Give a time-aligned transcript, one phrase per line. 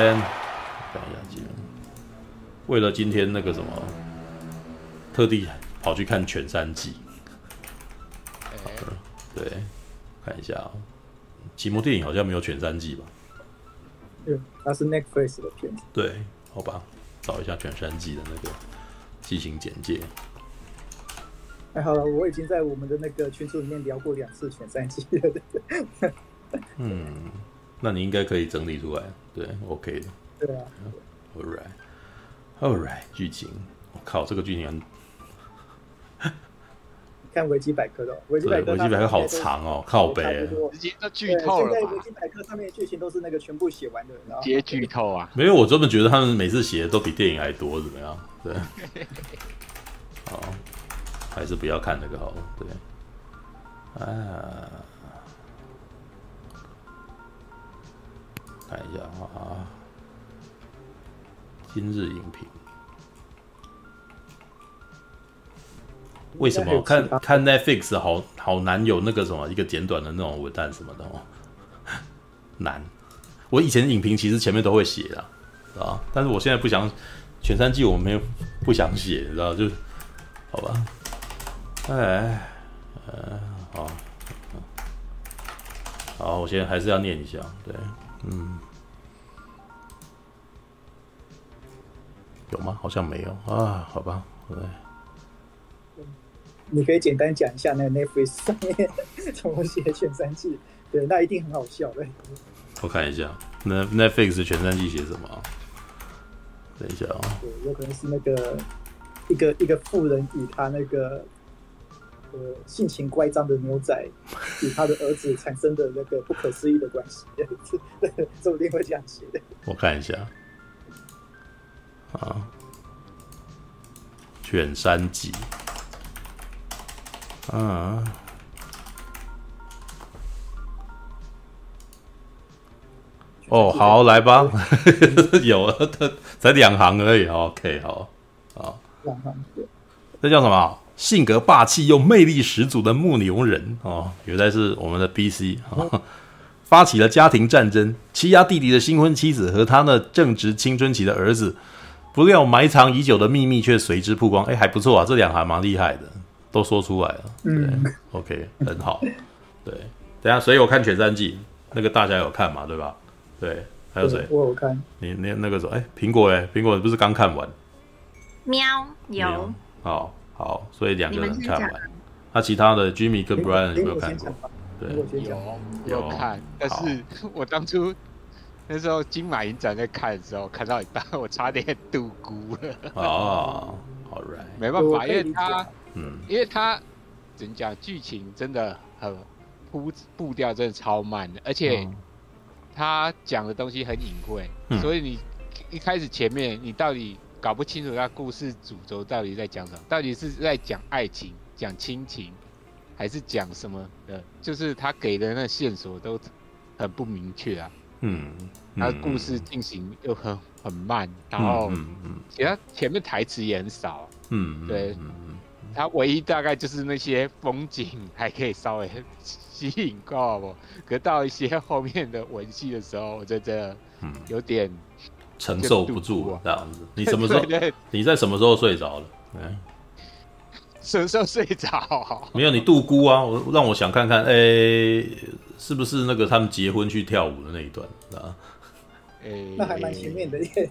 [0.00, 1.48] 看一下今天，
[2.68, 3.66] 为了今天那个什么，
[5.12, 5.46] 特地
[5.82, 6.94] 跑去看全三季。
[8.64, 8.70] 欸、
[9.34, 9.62] 对，
[10.24, 10.70] 看一下啊，
[11.56, 13.04] 奇摩电影好像没有全三季吧？
[14.24, 15.82] 对，它是 Netflix 的片子。
[15.92, 16.22] 对，
[16.52, 16.82] 好吧，
[17.20, 18.54] 找一下全三季的那个
[19.22, 20.00] 剧情简介。
[21.74, 25.32] 哎，好了，我已经在我们的那个群组里面聊过两次全三季了。
[26.78, 27.30] 嗯，
[27.80, 30.06] 那你应该可以整理出来，对，OK 的。
[30.38, 30.62] 对啊。
[31.36, 33.48] All right，All right，剧情，
[33.92, 34.82] 我靠，这个剧情。
[37.32, 41.72] 看维基百科的，维基百科，维基百科好长哦，靠北，直接都剧透了。
[41.72, 45.30] 现在维基百科上面的剧情都是那个全部写完的，然后直接剧透啊。
[45.34, 48.18] 没有，我专门觉得他们每次写的都比电影还多，怎么样？
[48.42, 48.52] 对。
[50.28, 50.40] 好，
[51.32, 52.36] 还是不要看那个好了。
[52.58, 54.04] 对。
[54.04, 54.68] 啊。
[58.70, 59.02] 看一下
[59.34, 59.66] 啊，
[61.74, 62.46] 今日影评。
[66.38, 71.20] 为什么看看 Netflix 好好难有那个什么一个简短的那种文案什么的哦？
[72.56, 72.80] 难。
[73.50, 76.88] 我以前影评其实前面都会写的，啊，但是我现在不想
[77.42, 78.20] 全三季我没有
[78.64, 79.68] 不想写，你知道就
[80.52, 80.86] 好吧？
[81.88, 82.48] 哎，
[83.08, 83.40] 呃，
[83.74, 83.90] 好，
[86.16, 87.74] 好，我现在还是要念一下，对，
[88.24, 88.58] 嗯，
[92.50, 92.78] 有吗？
[92.80, 94.56] 好像没有啊，好吧，对。
[96.72, 98.88] 你可以简单讲一下那个 Netflix 上面
[99.34, 100.56] 怎么写全三季？
[100.92, 102.06] 对，那一定很好笑的。
[102.82, 105.42] 我看一下，那 Netflix 全三季写什么？
[106.78, 107.28] 等一下啊、哦。
[107.40, 108.56] 对，有可能是那个
[109.28, 111.24] 一个一个富人与他那个
[112.32, 114.08] 呃性情乖张的牛仔
[114.62, 117.24] 与他的儿子产生的那个不可思议的关系，
[118.00, 119.40] 对，说不定会这样写的。
[119.66, 120.14] 我看一下，
[122.12, 122.48] 啊，
[124.42, 125.32] 全三集。
[127.52, 128.04] 啊！
[133.48, 134.48] 哦，好，来吧，
[135.42, 135.90] 有了，
[136.38, 137.26] 才两行而已。
[137.26, 138.08] OK，好，
[138.54, 138.78] 好。
[139.02, 139.34] 两行。
[140.22, 140.78] 这叫什么？
[141.00, 146.02] 性格霸气又魅力十足的牧牛人哦，原来是我们的 BC 啊！
[146.62, 151.56] 发起了家庭战争，欺压弟弟的新婚妻子和他那正值青春期的儿子，
[152.12, 154.44] 不料埋藏已久的秘密却随之曝光。
[154.44, 156.02] 哎，还不错啊，这两行蛮厉害的。
[156.52, 159.00] 都说出来了，对、嗯、，OK，很好，
[159.64, 159.72] 对，
[160.20, 161.38] 等下，所以我看全三季，
[161.72, 162.94] 那个大家有看嘛，对吧？
[163.40, 164.26] 对，还有谁？
[164.28, 164.78] 我有看。
[164.98, 167.48] 你那那个时候，哎，苹果哎，苹果不是刚看完？
[168.44, 169.54] 喵，有。
[169.82, 171.70] 好，好，所以两个人看完。
[172.32, 174.32] 那其他的 Jimmy 跟 Brian 有没有看过？
[174.80, 175.36] 对，有
[175.84, 177.94] 有看，但是 我当初
[178.66, 182.74] 那时候金马影展在看的时候，看到一半，我差点度孤了。
[182.94, 183.74] 哦，
[184.08, 185.66] 好，right，没办法，因为他。
[185.92, 186.80] 嗯，因为他
[187.34, 189.14] 怎么讲，剧情真的很
[189.70, 191.86] 铺步调真的超慢的，而且
[192.74, 195.18] 他讲的东西很隐晦，嗯，所以你
[195.68, 202.32] 一开始前面你到底搞不清楚他故事主轴到底在讲什么，到底是在讲爱情、讲亲情，
[202.96, 204.22] 还是讲什么的？
[204.42, 206.20] 就是他给的那线索都
[206.76, 207.70] 很不明确啊。
[208.00, 208.32] 嗯，
[208.76, 211.70] 他的故事进行又很很慢，然后
[212.28, 214.08] 其他前面台词也很少。
[214.30, 214.96] 嗯，对。
[215.72, 218.90] 他唯一大概就是那些风景还可以稍微
[219.22, 223.76] 吸引过我，可到一些后面的文戏的时候，我觉得
[224.26, 224.68] 有点
[225.40, 226.80] 承受不住这样子。
[226.94, 227.44] 你什么时候？
[227.90, 229.06] 你在什么时候睡着了？
[229.34, 229.56] 嗯，
[230.80, 232.30] 什么时候睡着？
[232.32, 233.24] 没有，你度孤啊！
[233.24, 235.18] 我让我想看看，哎、欸，
[235.58, 238.36] 是不是那个他们结婚去跳舞的那一段啊？
[239.22, 240.70] 欸、那还蛮前面的耶，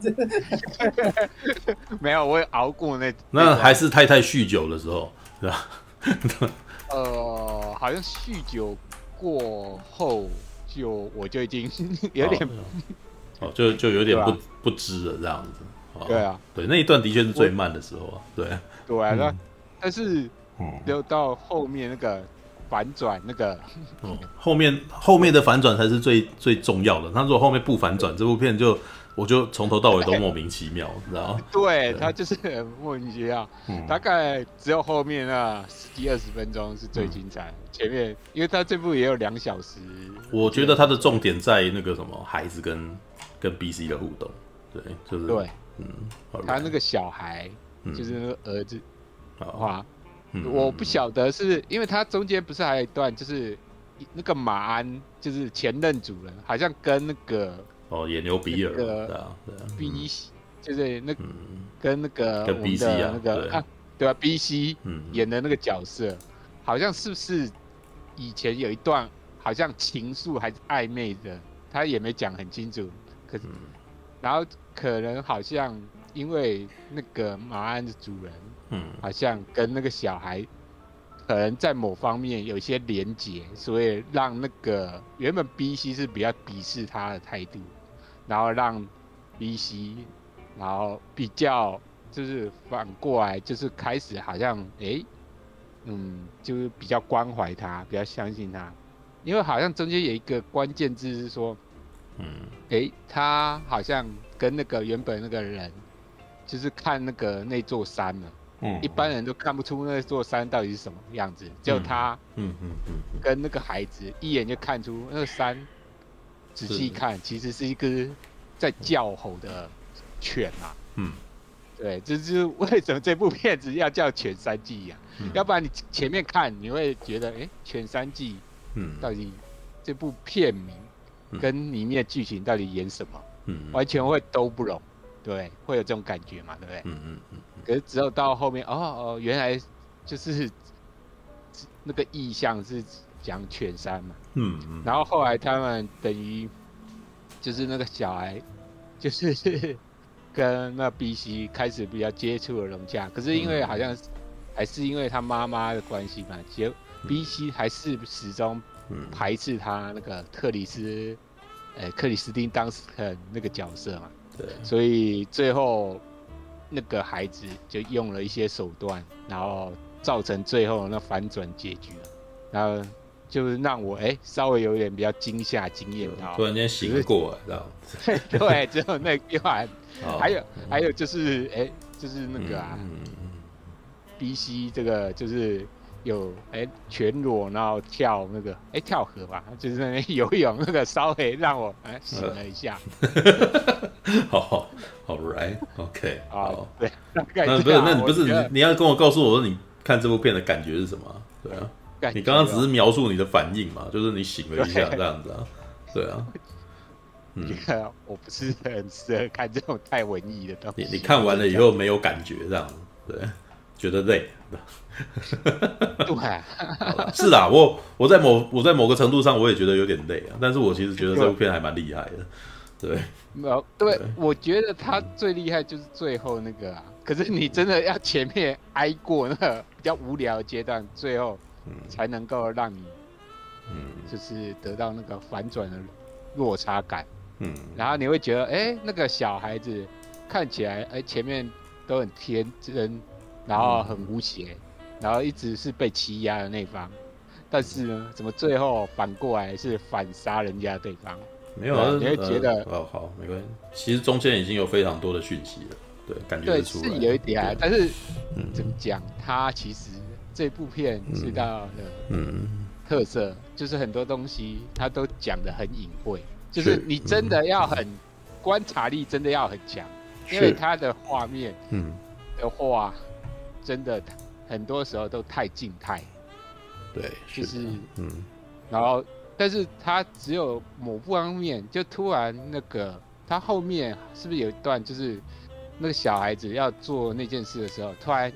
[2.02, 3.14] 没有，我也熬过那。
[3.30, 5.68] 那还是太太酗酒的时候，是吧？
[6.90, 8.76] 呃，好像酗酒
[9.20, 10.28] 过后，
[10.68, 11.70] 就我就已经
[12.14, 12.50] 有点哦，
[13.40, 15.60] 哦，就就有点不、啊、不知了这样子。
[15.94, 18.22] 哦、对啊，对，那一段的确是最慢的时候啊。
[18.36, 18.46] 对，
[18.88, 19.40] 对啊，那、嗯、
[19.80, 20.30] 但是，
[20.86, 22.22] 就到后面那个。
[22.70, 23.60] 反转那个，
[24.04, 27.12] 嗯，后面后面的反转才是最最重要的。
[27.12, 28.78] 他如果后面不反转，这部片就
[29.16, 31.40] 我就从头到尾都莫名其妙，你知道吗？
[31.52, 33.84] 对，他就是很莫名其妙，嗯。
[33.88, 39.80] 大概只有后面那十几二十分钟是最精彩，嗯，前面因为他这部也有两小时。
[40.32, 42.96] 我觉得他的重点在那个什么孩子跟
[43.40, 44.30] 跟 BC 的互动，
[44.74, 45.86] 对，就是对，嗯，
[46.46, 47.50] 他那个小孩，
[47.84, 48.80] 嗯，就是那个儿子，
[49.40, 49.86] 哇。
[50.46, 53.58] 我不晓得是因为他中间不是还有一段，就是
[54.14, 57.58] 那个马鞍，就是前任主人，好像跟那个
[57.90, 59.36] 哦，野牛比尔，那个、对啊
[59.76, 60.08] ，，B
[60.62, 63.66] 就是那、嗯、跟那个跟 B C 啊，那个对啊，
[63.98, 66.16] 对啊，B C 嗯演的那个角色，
[66.64, 67.50] 好像是不是
[68.16, 69.10] 以前有一段
[69.40, 71.40] 好像情愫还是暧昧的，
[71.72, 72.88] 他也没讲很清楚，
[73.30, 73.54] 可是、嗯、
[74.22, 75.80] 然后可能好像
[76.14, 78.34] 因为那个马鞍的主人，
[78.70, 80.46] 嗯，好像跟那个小孩。
[81.28, 87.60] 可能在某方面有些连结，所以让那个原本 B C 是比较鄙视他的态度，
[88.26, 88.84] 然后让
[89.38, 89.96] B C，
[90.58, 91.80] 然后比较
[92.10, 95.06] 就是反过来，就是开始好像哎、欸，
[95.84, 98.74] 嗯，就是比较关怀他，比较相信他，
[99.24, 101.56] 因为好像中间有一个关键字是说，
[102.20, 102.26] 嗯，
[102.70, 104.06] 哎、欸，他好像
[104.38, 105.72] 跟那个原本那个人，
[106.46, 108.28] 就是看那个那座山嘛。
[108.62, 115.58] 嗯，一般人都看不出那座山到底是什么样子，只有他，嗯嗯嗯，跟那个孩子一眼就看出那个山，
[116.54, 118.12] 仔细看其实是一只
[118.58, 119.70] 在叫吼的
[120.20, 120.76] 犬啊。
[120.96, 121.14] 嗯，
[121.78, 124.98] 对，这就是为什么这部片子要叫《犬山记》呀？
[125.34, 128.34] 要不然你前面看你会觉得，哎，《犬山记》，
[128.76, 129.32] 嗯，到底
[129.82, 130.76] 这部片名
[131.38, 133.22] 跟里面的剧情到底演什么？
[133.46, 134.82] 嗯，完全会都不容，
[135.24, 136.82] 对，会有这种感觉嘛，对不对？
[136.86, 137.40] 嗯嗯嗯。
[137.66, 139.60] 可是只有到后面，哦哦，原来
[140.06, 140.50] 就是
[141.84, 142.84] 那个意象是
[143.22, 144.16] 讲犬山嘛。
[144.36, 144.82] 嗯嗯。
[144.86, 146.48] 然后后来他们等于
[147.42, 148.42] 就是那个小孩，
[149.00, 149.78] 就是
[150.34, 153.10] 跟那 B C 开始比较接触了融洽。
[153.10, 153.98] 可是因为好像
[154.56, 156.72] 还是因为他妈妈的关系嘛，结
[157.08, 158.62] B C 还是始终
[159.12, 161.18] 排斥他那个克里斯，
[161.78, 164.10] 呃，克里斯汀当时的那个角色嘛。
[164.38, 164.48] 对。
[164.64, 166.00] 所以最后。
[166.72, 172.10] 那个孩子就用了一些手段，然后造成最后那反转结局了，
[172.52, 172.88] 然后
[173.28, 177.40] 就是让我哎、欸、稍微有点比较惊吓惊艳到，突然间醒过来，
[178.30, 179.68] 知道对，只有那一段，
[180.20, 183.00] 还有还有就是哎、欸，就是那个啊、嗯、
[184.20, 185.66] ，B C 这个就是
[186.04, 192.80] 有哎、欸、全裸然后跳那个哎、欸、跳河吧，就是那边游泳那个稍微让我哎、欸、醒了一下，
[194.30, 194.70] 好好。
[195.10, 201.22] Alright，OK，好，对，那不是，那你不是你你要跟我告诉我说你看这部片的感觉是什么？
[201.42, 205.44] 对啊，你刚刚只是描述你的反应嘛，就是你醒了一下这样子啊，
[205.96, 206.28] 对啊，
[207.34, 207.52] 嗯，
[208.06, 210.84] 我不是很适合看这种太文艺的东西。
[210.84, 212.76] 你你看完了以后没有感觉这样子，
[213.08, 213.28] 对，
[213.80, 214.30] 觉得累，
[216.06, 216.42] 对，
[217.14, 222.26] 是啊，我我在某我在某个程度上我也觉得有点累啊，但是我其实觉得这部片还蛮厉害的。
[222.80, 222.98] 对，
[223.34, 226.84] 没有对，我觉得他最厉害就是最后那个啊。
[227.04, 231.38] 可是你真的要前面挨过那个比较无聊的阶段，最后
[231.90, 232.84] 才能够让你，
[233.70, 233.76] 嗯，
[234.10, 235.78] 就是得到那个反转的
[236.36, 237.06] 落差感。
[237.40, 239.86] 嗯，然后你会觉得，哎，那个小孩子
[240.30, 241.50] 看起来，哎，前面
[241.88, 243.02] 都很天真，
[243.46, 244.56] 然后很无邪，
[245.02, 246.90] 然后一直是被欺压的那方，
[247.50, 251.18] 但是呢，怎么最后反过来是反杀人家的对方？
[251.56, 253.46] 没有啊，你会觉得、呃、哦好，没关系。
[253.74, 255.76] 其实中间已经有非常多的讯息了，
[256.08, 257.90] 对，感觉出来对是有一点啊，但是、
[258.36, 259.02] 嗯、怎么讲？
[259.26, 259.90] 它其实
[260.34, 262.66] 这部片知道的嗯。
[262.88, 268.00] 特色、嗯、就是很多东西它都讲的很隐晦，就是你真的要很、嗯、
[268.42, 269.86] 观察力真的要很强，
[270.32, 271.94] 因为它的画面嗯。
[272.40, 272.92] 的话，
[273.64, 274.02] 真的
[274.50, 276.04] 很多时候都太静态，
[276.94, 277.66] 对，就是
[277.96, 278.26] 嗯，
[278.70, 279.02] 然后。
[279.42, 285.18] 但是他只有某方面，就突然那个，他后面是不是有一段，就是
[285.78, 288.30] 那个小孩子要做那件事的时候，突然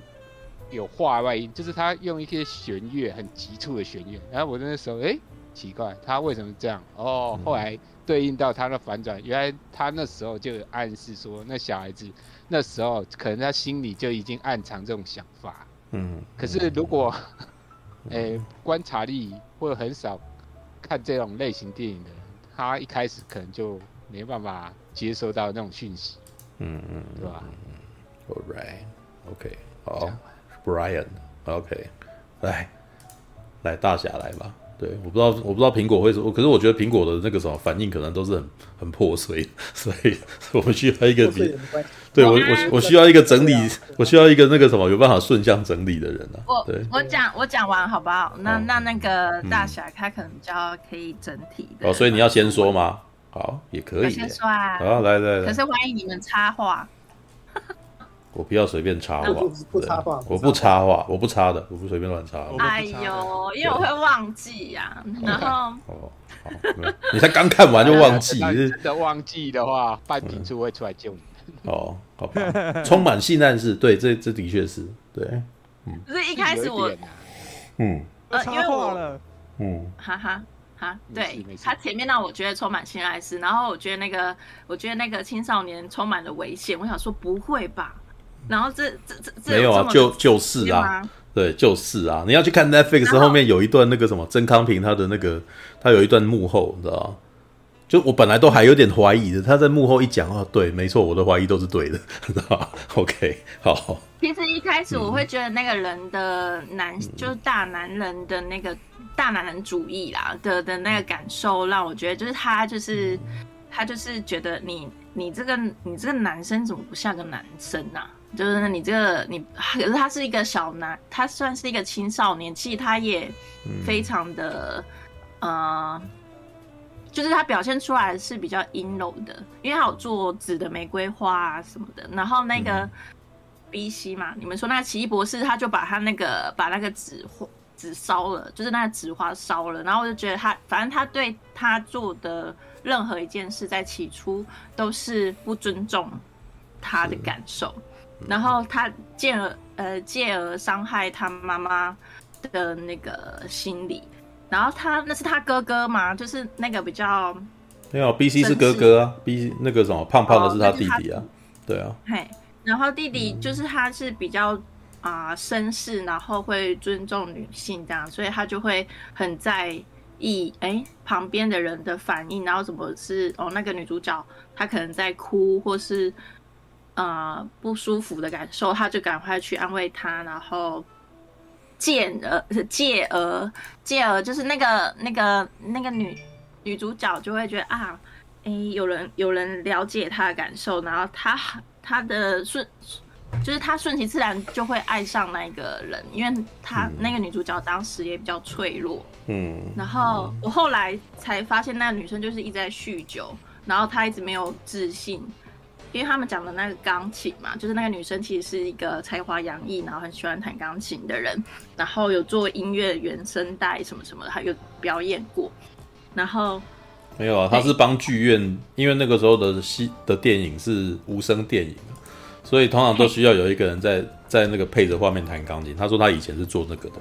[0.71, 4.17] 有话外音，就是他用一些弦乐，很急促的弦乐。
[4.31, 5.19] 然后我那时候，哎、欸，
[5.53, 6.81] 奇怪，他为什么这样？
[6.95, 12.09] 哦，后来对应到他的反转，原来他那时候就有暗示说，那小孩子
[12.47, 15.67] 那时候可能他心里就已经暗藏这种想法。
[15.93, 16.21] 嗯。
[16.37, 17.15] 可是如果，
[18.09, 20.19] 哎、欸，观察力会很少。
[20.85, 22.19] 看这种类型电影的人，
[22.57, 26.17] 他一开始可能就没办法接收到那种讯息，
[26.57, 27.41] 嗯嗯，对吧
[28.27, 30.11] ？All right，OK，好
[30.65, 31.89] ，Brian，OK，
[32.41, 32.69] 来，
[33.61, 34.53] 来大侠来吧。
[34.77, 38.43] 对，我不知道，我不知道苹果会说，可是我觉得苹果的那个什么反应可能都是很
[38.79, 40.17] 很破碎，所以
[40.51, 41.55] 我们需要一个比，
[42.13, 43.53] 对我我我需要一个整理，
[43.97, 46.41] 我需要一个那个什么有办法顺向整理的人啊。
[46.45, 48.33] 我对我讲我讲完好不好？
[48.39, 51.87] 那那那个大侠他可能比较可以整体的。
[51.87, 52.99] 哦，所以你要先说吗？
[53.29, 54.09] 好，也可以。
[54.09, 54.77] 先说啊。
[54.79, 55.45] 好，来来来。
[55.45, 56.87] 可是欢迎你们插话。
[58.33, 59.33] 我不要随便插话，
[59.71, 62.43] 不插话，我不插话，我不插的，我不随便乱插。
[62.59, 66.11] 哎呦，因为我会忘记呀，然后哦，
[66.43, 66.49] 好，
[67.13, 71.19] 你才刚看完就忘记， 真的忘记的话，半瓶醋会出来救你。
[71.69, 72.41] 哦，好吧，
[72.83, 75.25] 充满性暗示，对，这这的确是对，
[75.85, 76.89] 嗯，可是一开始我，
[77.77, 79.19] 嗯，呃，因为我，
[79.59, 80.41] 嗯，哈哈。
[80.79, 84.35] 啊，对他前面让我觉得充满性爱是，然后我觉得那个，
[84.67, 86.77] 我觉得那个青少年充满了危险。
[86.77, 87.95] 我想说不会吧，
[88.47, 91.01] 然后这这这这没有啊，就就是啊，
[91.33, 92.23] 对，就是啊。
[92.27, 95.41] 你要去看 Netflix 后面有一段那个什么曾康平他的那个，
[95.81, 97.15] 他有一段幕后，你知道吗？
[97.87, 103.99] 就我本来都还有点怀疑的，他在幕后一讲啊，对，没错，我的怀疑都是对的， 知道吧？OK，好。
[104.21, 108.75] 其实一开始我会觉得那个人的男，嗯、就是大男人的那个。
[109.15, 113.19] 大男人主义啦的的那个感受，让我觉得就是他就是
[113.69, 118.09] 他就是觉得你你这个你这个男生怎么不像个男生啊？
[118.35, 123.31] 就是你这个你可是他是一个小男，他算是一个青少年，其实他也
[123.85, 124.83] 非常的、
[125.39, 126.01] 嗯、呃，
[127.11, 132.09] 就是他表现出来是比较阴柔的，因为他有做纸的玫瑰花啊什么的。
[132.11, 132.89] 然后那个
[133.69, 137.25] B C 嘛，嗯、你们说那个奇异博士，他就把他那个把那个纸
[137.75, 146.09] 纸烧了，就是那个纸花烧了，然后我就觉得他，反正他对他做的任何一件事，在起初都是不尊重
[146.79, 147.73] 他的感受，
[148.27, 151.95] 然后他借而呃借而伤害他妈妈
[152.51, 154.03] 的那个心理，
[154.49, 156.13] 然后他那是他哥哥嘛？
[156.15, 157.35] 就是那个比较
[157.91, 161.23] 没有，B C 是哥哥啊，B 那个什么胖胖的是他弟弟啊，哦、
[161.65, 162.27] 对啊，嘿，
[162.63, 164.61] 然后弟弟就是他是比较。
[165.01, 169.77] 啊，绅士，然后会尊重女性这样，所以他就会很在
[170.17, 176.13] 意哎旁边的人的反应，然后怎么是哦那个女主角她可能在哭或是
[176.95, 180.83] 呃不舒服的感受，他就赶快去安慰她，然后
[181.77, 183.51] 进而借而
[183.83, 186.17] 借而就是那个那个那个女
[186.63, 187.99] 女主角就会觉得啊，
[188.43, 191.39] 哎有人有人了解她的感受，然后她
[191.81, 192.67] 她的顺。
[193.43, 203.35] 就是她顺其自然就会爱上那个人，因为她那个女主角当时也比较脆弱，嗯，然后我后来才发现那个女生就是一直在酗酒，
[203.65, 205.19] 然后她一直没有自信，
[205.93, 211.41] 因为他们讲的那个钢琴嘛，就是那个女生其实是一个才华洋溢，然后很喜欢弹钢琴的人，
[211.77, 215.49] 然后有做音乐原声带什么什么的，还有表演过，
[216.13, 216.61] 然后
[217.17, 221.73] 没有啊，他是帮剧院，因为那个时候的戏的电影是无声电影。
[222.45, 225.73] 所以通常都需要有一个人在在那个配着画面弹钢琴。
[225.77, 226.95] 他说他以前是做那个的，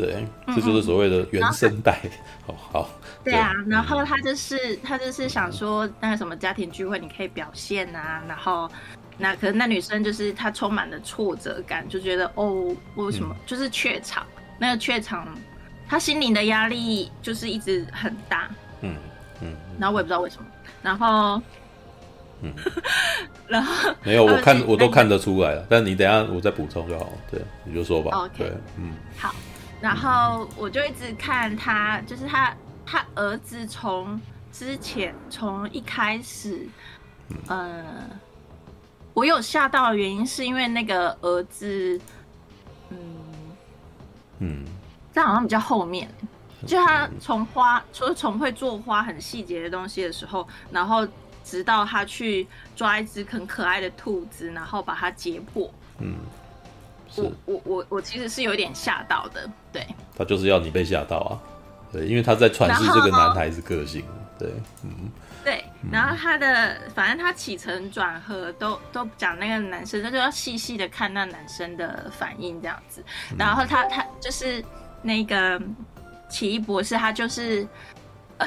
[0.00, 2.00] 对，这就是所谓的原声带。
[2.46, 2.90] 好好，
[3.22, 8.70] 对啊，然后他就是他就是想说那个什么家庭聚会你可以表现啊，然后
[9.18, 14.26] 那可能那女生就是她充满了挫折感，就觉得哦为什么就是怯场，
[14.58, 15.28] 那个怯场，
[15.86, 18.94] 她心灵的压力就是一直很大，嗯
[19.42, 20.46] 嗯，然后我也不知道为什么，
[20.82, 21.40] 然后。
[22.42, 22.50] 嗯，
[23.46, 27.12] 然后没有，我看我都看得出来了，但你等一下我再补充就好。
[27.30, 28.16] 对，你就说吧。
[28.16, 29.34] OK，对，嗯，好。
[29.80, 34.20] 然后我就一直看他，就是他他儿子从
[34.52, 36.66] 之前从一开始，
[37.46, 37.84] 呃，
[39.14, 42.00] 我有吓到的原因是因为那个儿子，
[42.90, 42.98] 嗯
[44.38, 44.64] 嗯，
[45.12, 46.08] 这好像比较后面，
[46.66, 51.06] 就他从花，就是从会做花很细节的东西的时候，然后。
[51.42, 52.46] 直到他去
[52.76, 55.68] 抓一只很可爱的兔子，然后把它解剖。
[55.98, 56.14] 嗯，
[57.16, 59.48] 我我我我其实是有点吓到的。
[59.72, 59.86] 对，
[60.16, 61.38] 他就是要你被吓到啊。
[61.92, 64.04] 对，因为他在诠释这个男孩子个性。
[64.38, 64.48] 对，
[64.82, 65.10] 嗯，
[65.44, 65.64] 对。
[65.90, 73.04] 然后他的，反正他起承转合都都讲那个男生，他就要细细的看那男生的反应这样子。
[73.38, 74.64] 然后他他就是
[75.02, 75.60] 那个
[76.28, 77.66] 奇异博士，他就是。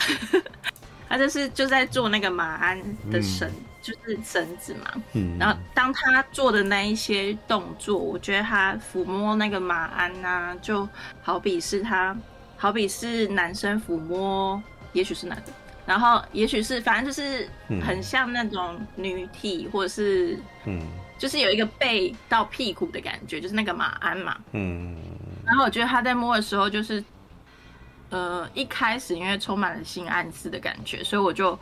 [1.07, 4.91] 他就是就在做那个马鞍的神，嗯、就是绳子嘛。
[5.13, 5.37] 嗯。
[5.37, 10.89] 然后当他做的那一些动作，我觉得他抚摸那个马鞍啊，就
[11.21, 12.17] 好比是他，
[12.57, 14.59] 好比是男生抚摸，
[14.93, 15.51] 也许是男的，
[15.85, 17.47] 然后也许是，反正就是
[17.85, 20.81] 很像那种女体，或者是嗯，
[21.19, 24.37] 就是有一个背到屁股的感觉，就是那个马鞍嘛。
[24.53, 24.97] 嗯。
[25.45, 27.03] 然后我觉得他在摸的时候，就是。
[28.09, 31.57] 呃，一开始因为充满了性暗示的感觉，所以我就，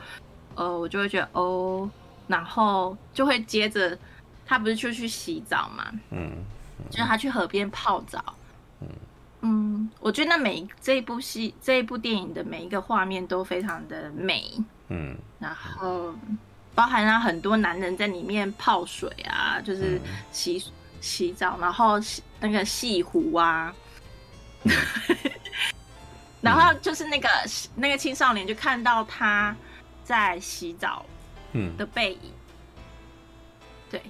[0.55, 1.89] 呃，我就会觉得哦，
[2.31, 3.97] 然后就会接着，
[4.45, 6.31] 他不是就去洗澡嘛，嗯，
[6.79, 8.23] 嗯，就是他去河边泡澡，
[8.79, 8.87] 嗯，
[9.41, 14.49] 嗯，我觉得那每这一部戏这一部电影的每一个画面都非常的美，
[14.87, 16.15] 嗯，然后
[16.73, 19.99] 包含了很多男人在里面泡水啊，就是
[20.31, 20.71] 洗、嗯、
[21.01, 21.99] 洗澡，然后
[22.39, 23.75] 那个戏湖啊，
[26.39, 29.53] 然后就是那个、嗯、那个青少年就看到他
[30.05, 31.05] 在洗澡，
[31.53, 32.81] 嗯的背影，嗯、
[33.89, 34.01] 对，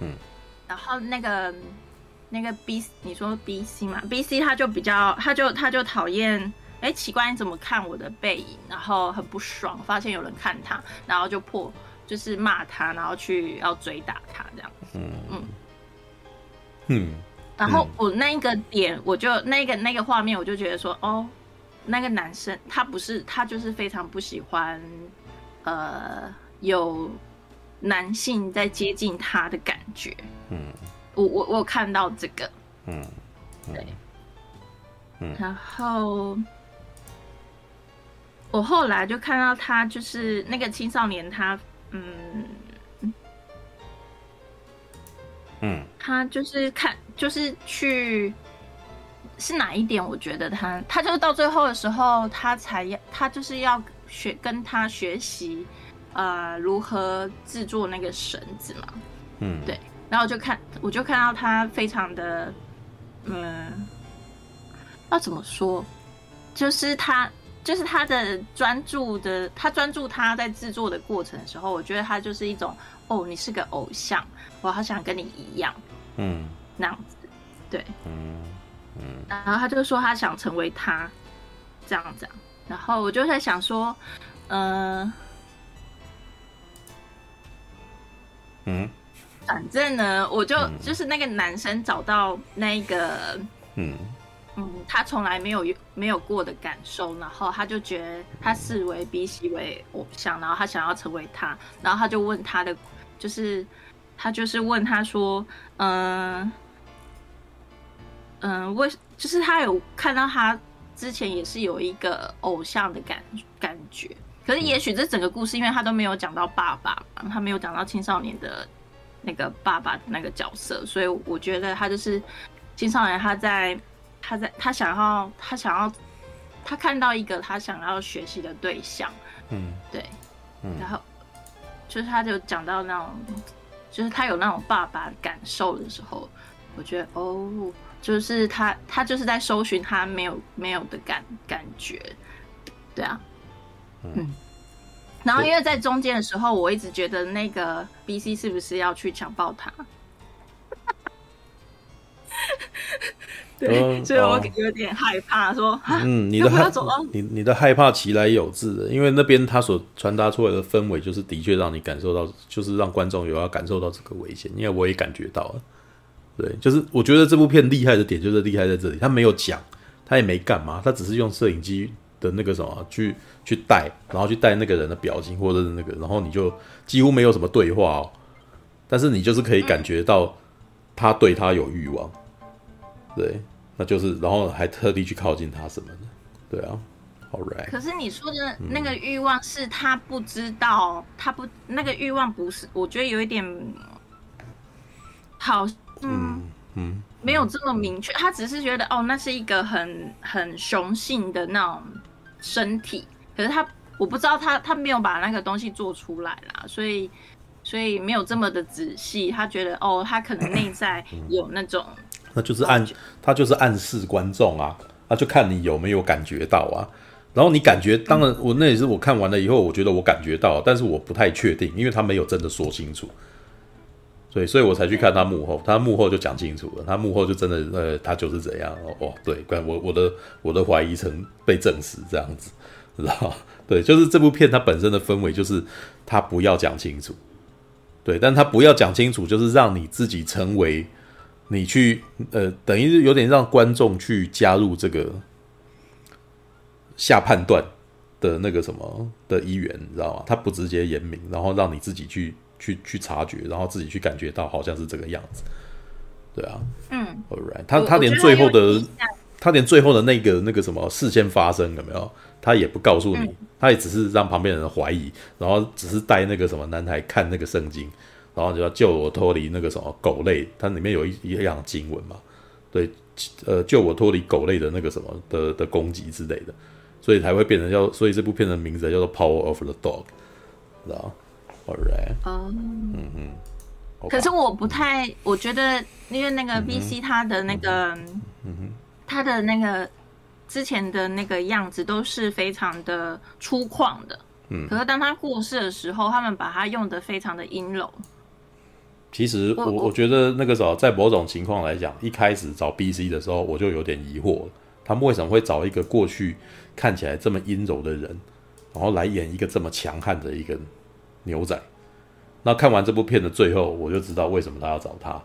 [0.00, 0.12] 嗯，
[0.66, 1.54] 然后那个
[2.28, 6.52] 那个 B，你说 B C 嘛，B C 他就比较，他就他就讨厌。
[6.80, 8.56] 哎，奇怪，你怎么看我的背影？
[8.68, 11.72] 然后很不爽，发现有人看他，然后就破，
[12.06, 14.70] 就是骂他，然后去要追打他这样。
[14.94, 15.42] 嗯嗯
[16.86, 17.14] 嗯。
[17.56, 21.26] 然后我那一个点，我就那个那个画面，我就觉得说，哦，
[21.84, 24.80] 那个男生他不是，他就是非常不喜欢，
[25.64, 27.10] 呃，有
[27.80, 30.16] 男性在接近他的感觉。
[30.50, 30.58] 嗯。
[31.14, 32.50] 我我我看到这个。
[32.86, 33.04] 嗯。
[33.72, 33.86] 对。
[35.20, 35.34] 嗯。
[35.38, 36.38] 然后。
[38.50, 42.44] 我后来就看到他，就是那个青少年他，他嗯
[45.60, 48.32] 嗯，他就是看，就是去
[49.36, 50.02] 是哪一点？
[50.02, 55.66] 我觉得他，他就是到最后的时候，他才要，他就是要学跟他学习，
[56.12, 58.88] 呃，如何制作那个绳子嘛。
[59.40, 59.78] 嗯，对。
[60.10, 62.52] 然后我就看，我就看到他非常的，
[63.24, 63.86] 嗯，
[65.10, 65.84] 要怎么说？
[66.54, 67.30] 就是他。
[67.64, 72.74] 就是他的专注的，他专注他在制作的过程的时候，我觉得他就是一种
[73.08, 74.26] 哦，你是个偶像，
[74.62, 75.74] 我好想跟你一样，
[76.16, 76.48] 嗯，
[76.78, 77.28] 那样子，
[77.68, 78.42] 对，嗯
[78.96, 81.10] 嗯，然后他就说他想成为他，
[81.86, 82.26] 这样子，
[82.66, 83.94] 然后我就在想说，
[84.46, 85.12] 呃，
[88.68, 88.88] 嗯，
[89.46, 93.40] 反正呢，我就、嗯、就是那个男生找到那个，
[93.76, 93.96] 嗯。
[94.60, 102.76] 嗯，他从来没有没有过的感受，然后他就觉得他视为 B C 为偶像，然后他想要成为他，然后他就问他的，
[103.20, 103.64] 就是
[104.16, 105.46] 他就是问他说，
[105.76, 106.50] 嗯
[108.40, 110.58] 嗯，为就是他有看到他
[110.96, 113.22] 之前也是有一个偶像的感
[113.60, 114.10] 感觉，
[114.48, 118.66] 可是也许这整个故事，因为他都没有讲到爸爸，他没有讲到青少年的
[119.22, 122.20] 那个爸爸的那个角色，所以我觉得他就是
[122.74, 123.78] 青少年他在。
[124.20, 125.90] 他在，他想要，他想要，
[126.64, 129.10] 他看到一个他想要学习的对象，
[129.48, 130.04] 嗯，对，
[130.62, 131.00] 嗯，然后
[131.88, 133.08] 就是他就讲到那种，
[133.92, 136.28] 就是他有那种爸爸感受的时候，
[136.76, 142.02] 我觉得哦，就是他，他就是在搜寻他没有没有的感感觉，
[142.94, 143.18] 对啊，
[144.04, 144.32] 嗯，
[145.24, 149.72] 然后因为在中间的时候，我一直觉得那个 BC 是不是要去强暴他？
[153.58, 156.70] 对，所以我有点害怕，说，嗯，你的害，
[157.10, 165.60] 你你的害怕其来有自的，因为那边他所传达出来的氛围，就是的确让你感受到，就是让观众有要感受到这个危险，因为我也感觉到了，
[166.36, 169.60] 对，就是我觉得这部片厉害的点就是厉害在这里，他没有讲，
[170.06, 173.16] 他也没干嘛，他只是用摄影机的那个什么去
[173.48, 176.52] 去带，然后去带那个人的表情或者是那个，然后你就
[176.84, 178.12] 几乎没有什么对话哦，
[178.86, 180.36] 但是你就是可以感觉到
[180.94, 182.10] 他对他有欲望。
[183.16, 183.40] 对，
[183.78, 185.96] 那就是，然后还特地去靠近他什么的，
[186.50, 186.78] 对啊
[187.32, 187.70] ，All right。
[187.70, 193.42] 可是你说的那个欲望是他不知道，嗯、他不那个欲望不是，我觉得有一点
[195.38, 195.64] 好，
[196.02, 196.42] 嗯嗯，
[196.74, 201.82] 嗯没有这么明确，他只是觉得哦，那是一个很很雄性的那种
[202.40, 203.08] 身体，
[203.38, 203.64] 可是他
[203.98, 207.08] 我不知道他他没有把那个东西做出来啦，所以
[207.62, 211.84] 所以没有这么的仔细，他觉得哦，他可能内在有那种。
[212.34, 212.84] 那就是暗，
[213.22, 214.76] 他就是暗示观众啊，
[215.08, 216.82] 他就看你有没有感觉到啊。
[217.32, 223.08] 然后你感觉，当然我那也是我看完了以后，我觉得我感觉到，但是我不太确定，因为他没有真的说清楚，
[224.30, 232.50] 所以所以我才去看他幕后，他幕后就讲清楚了，他幕后就真的呃，他就是怎样哦，对，怪我我的我的怀疑曾被证实这样子，
[233.02, 233.34] 知道？
[233.66, 235.62] 对，就是这部片它本身的氛围就是
[236.04, 237.14] 他不要讲清楚，
[238.04, 240.86] 对，但他不要讲清楚，就是让你自己成为。
[241.50, 245.10] 你去呃，等于是有点让观众去加入这个
[246.94, 247.64] 下判断
[248.20, 250.22] 的那个什么的一员，你知道吗？
[250.26, 255.42] 他不直接言明，然后让你自己去去去察觉，然后自己去感觉到好像是这个样子，
[256.34, 258.82] 对啊，嗯，All right，他他连最后的
[259.40, 262.10] 他连最后的那个那个什么事件发生有没有？
[262.40, 267.90] 他也不告诉你，嗯、他也只是让旁边人怀疑，然后只是带那个什么男孩看那个圣经。
[268.34, 272.14] 然后就要救我脱离那个什么狗类，它里面有一一样经文嘛，
[272.70, 272.88] 对，
[273.44, 276.54] 呃，救我脱离狗类的那个什么的的攻击之类的，
[277.00, 280.04] 所以才会变成叫，所以这部片的名字叫做《Power of the Dog》，
[280.86, 281.12] 知道
[281.66, 284.08] ，Alright，哦，嗯嗯。
[284.08, 287.92] 可是我不太，我觉得因为那个 BC 他的那个，
[288.44, 288.72] 嗯哼，
[289.08, 289.88] 他的那个
[290.46, 294.18] 之前的那个样子都是非常的粗犷的，
[294.50, 294.68] 嗯。
[294.68, 297.90] 可是当他过世的时候，他们把他用的非常的阴柔。
[299.10, 304.52] 其实我我觉得那个时候，在某种情况来讲，一开始找 BC 的时候，我就有点疑惑了，
[304.84, 306.36] 他们为什么会找一个过去
[306.76, 308.20] 看起来这么阴柔的人，
[308.74, 310.58] 然后来演一个这么强悍的一个
[311.22, 311.58] 牛仔？
[312.42, 315.20] 那看完这部片的最后，我就知道为什么他要找他，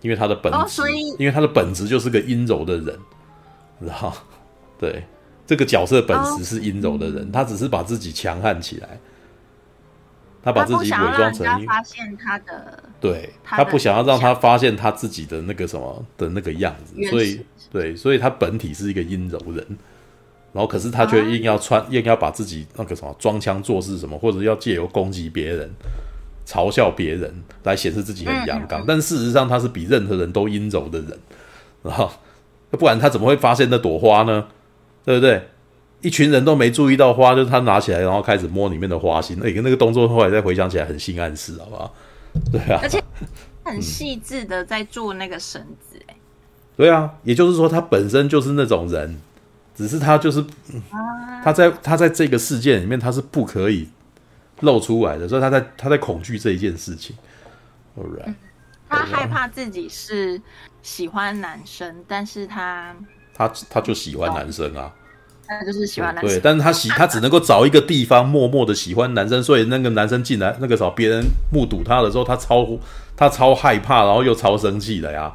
[0.00, 2.98] 因为他的本质，哦、所以因为他的本质就是个阴柔的人，
[3.80, 4.12] 然后
[4.78, 5.02] 对
[5.46, 8.98] 这个角色本质是阴柔的人，哦、他只是把自己强悍起来，
[10.42, 19.66] 他把自己伪装成发现他的，对他不想要让他发现他自己的那个什么的那个样子，所以对，所以他本体是一个阴柔人，
[20.52, 25.70] 然后可是他却硬要穿，硬要把自己那个什么装腔作势什么，或者要借由攻击别人。
[26.48, 31.18] 嘲笑别人来显示自己很阳刚，但事实上他是比任何人都阴柔的人，
[31.82, 32.10] 然后
[32.70, 34.46] 不然他怎么会发现那朵花呢？
[35.04, 35.46] 对不对？
[36.00, 41.94] 一群人都没注意到花，就是他拿起来然后开始摸里面的花心，哎，那个动作后来再回想起来很性暗示，好不好？
[42.50, 43.02] 对啊，而且
[43.64, 46.16] 很细致的在做那个绳子，哎，
[46.78, 49.20] 对啊，也就是说他本身就是那种人，
[49.74, 50.42] 只是他就是
[51.44, 53.88] 他在他在这个世界里面他是不可以。
[54.60, 57.14] 露出来的，所以他在他在恐惧这一件事情。
[58.88, 60.40] 他害怕自己是
[60.82, 62.94] 喜欢男生，但是他
[63.34, 64.94] 他他就喜欢男生啊，
[65.46, 66.32] 他就是喜欢男生。
[66.32, 72.66] 对，但是他喜他只能够找一个地方默默的喜欢男生，所以那个男生进来，那个时候别人目睹他的时候，他超
[73.16, 75.34] 他超害怕，然后又超生气的呀。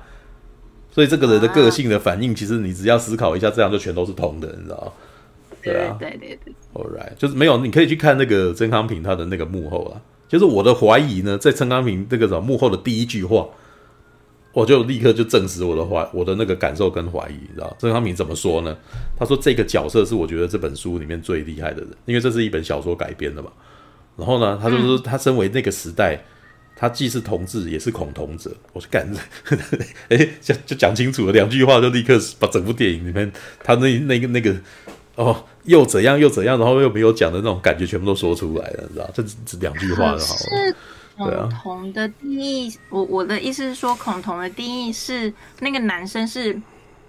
[0.91, 4.91] 所以这个人的个性的反应，其实你只要思考一下，这样就全都是通的，你知道吗？
[5.63, 10.01] 对啊，对对对，Alright，就是没有，你可以去看那个曾康平他的那个幕后啊。
[10.27, 13.47] 就是我的怀疑呢，在曾康平这个什么幕后的第一句话，
[14.51, 18.75] 我就立刻就证实我的怀，我的那个感受跟怀疑，你知道曾康平怎么说呢？
[19.15, 23.51] 他说这个角色是我觉得这本书里面最厉害的人，因为这是一本小说改编的嘛。
[24.17, 26.19] 然后呢，他就说他身为那个时代，
[26.75, 28.51] 他既是同志也是恐同者。
[28.71, 29.19] 我就感觉，
[30.09, 33.31] 哎，就就讲清楚了，两句话就立刻把整部电影里面
[33.63, 34.55] 他那那个那个。
[35.15, 39.09] 哦，又怎样又怎样，然后又没有讲的那种感觉，全部都说出来了，你知道？
[39.13, 40.17] 这只两句话就好了。
[40.17, 40.75] 是
[41.15, 46.59] 恐同的定义，啊、我我的意思是说，孔同的定义是那个男生是，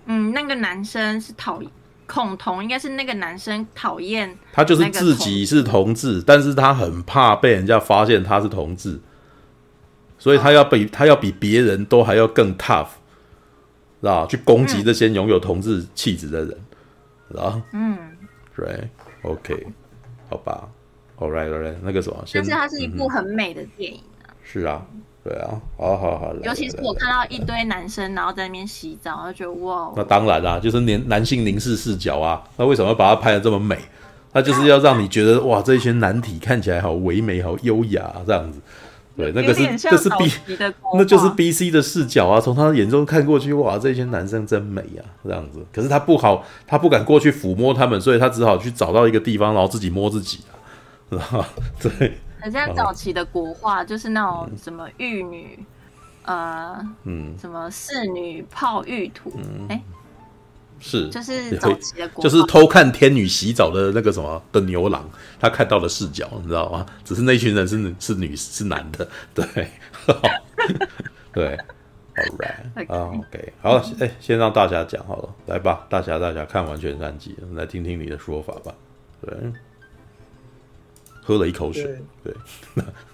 [0.07, 1.71] 嗯，那个男生是讨厌
[2.07, 9.01] 恐同，应该是那个男生讨厌他就是自己是同志，但是他很怕被人家发现他是同志，
[10.19, 12.89] 所以他要比、哦、他要比别人都还要更 tough，
[14.01, 14.27] 知道？
[14.27, 16.51] 去攻击这些拥有同志气质的人。
[16.51, 16.61] 嗯
[17.41, 17.99] 啊，嗯
[18.57, 19.67] ，right，OK，
[20.31, 20.69] 好吧
[21.19, 24.33] ，all right，all right，那个什么，但是它是一部很美的电影啊。
[24.43, 24.85] 是啊，
[25.23, 26.35] 对啊，好好好。
[26.43, 29.93] 尤其是我看到一堆男生然后在那边洗澡，我就觉得哇。
[29.97, 32.43] 那当然啦，就是男男性凝视视角啊。
[32.57, 33.79] 那为什么要把它拍的这么美？
[34.33, 38.61] 那就是要让你觉得哇，这一群男体看起来好唯美、好优雅这样子。
[39.17, 40.31] 对，那个是这是 B，
[40.95, 42.41] 那就是 B C 的视角啊。
[42.41, 45.65] 从他眼中看过去，哇，这些男生真美啊，这样子。
[45.73, 51.47] 可是他不好，他不敢过去抚摸他们，所以他只好去找到一个地方，然后自己摸自己啊。
[51.81, 55.59] 对，很像早期的国画，就是那种什么玉女，
[56.25, 59.33] 呃，嗯，什么侍女泡玉土，
[59.69, 59.81] 哎。
[60.87, 61.59] 是，就是
[62.21, 65.09] 就是偷看天女洗澡的那个什么的牛郎，
[65.41, 66.85] 他看到的视角，你知道吗？
[67.03, 69.45] 只是那群人是是女是男的， 对，
[71.33, 71.59] 对
[72.17, 78.75] ，All right，啊，OK，好了，哎、欸，先让大侠讲好了，来吧，大侠，大侠看完全三集，来听听你的说法吧。
[79.23, 79.35] 对，
[81.23, 82.35] 喝了一口水，对，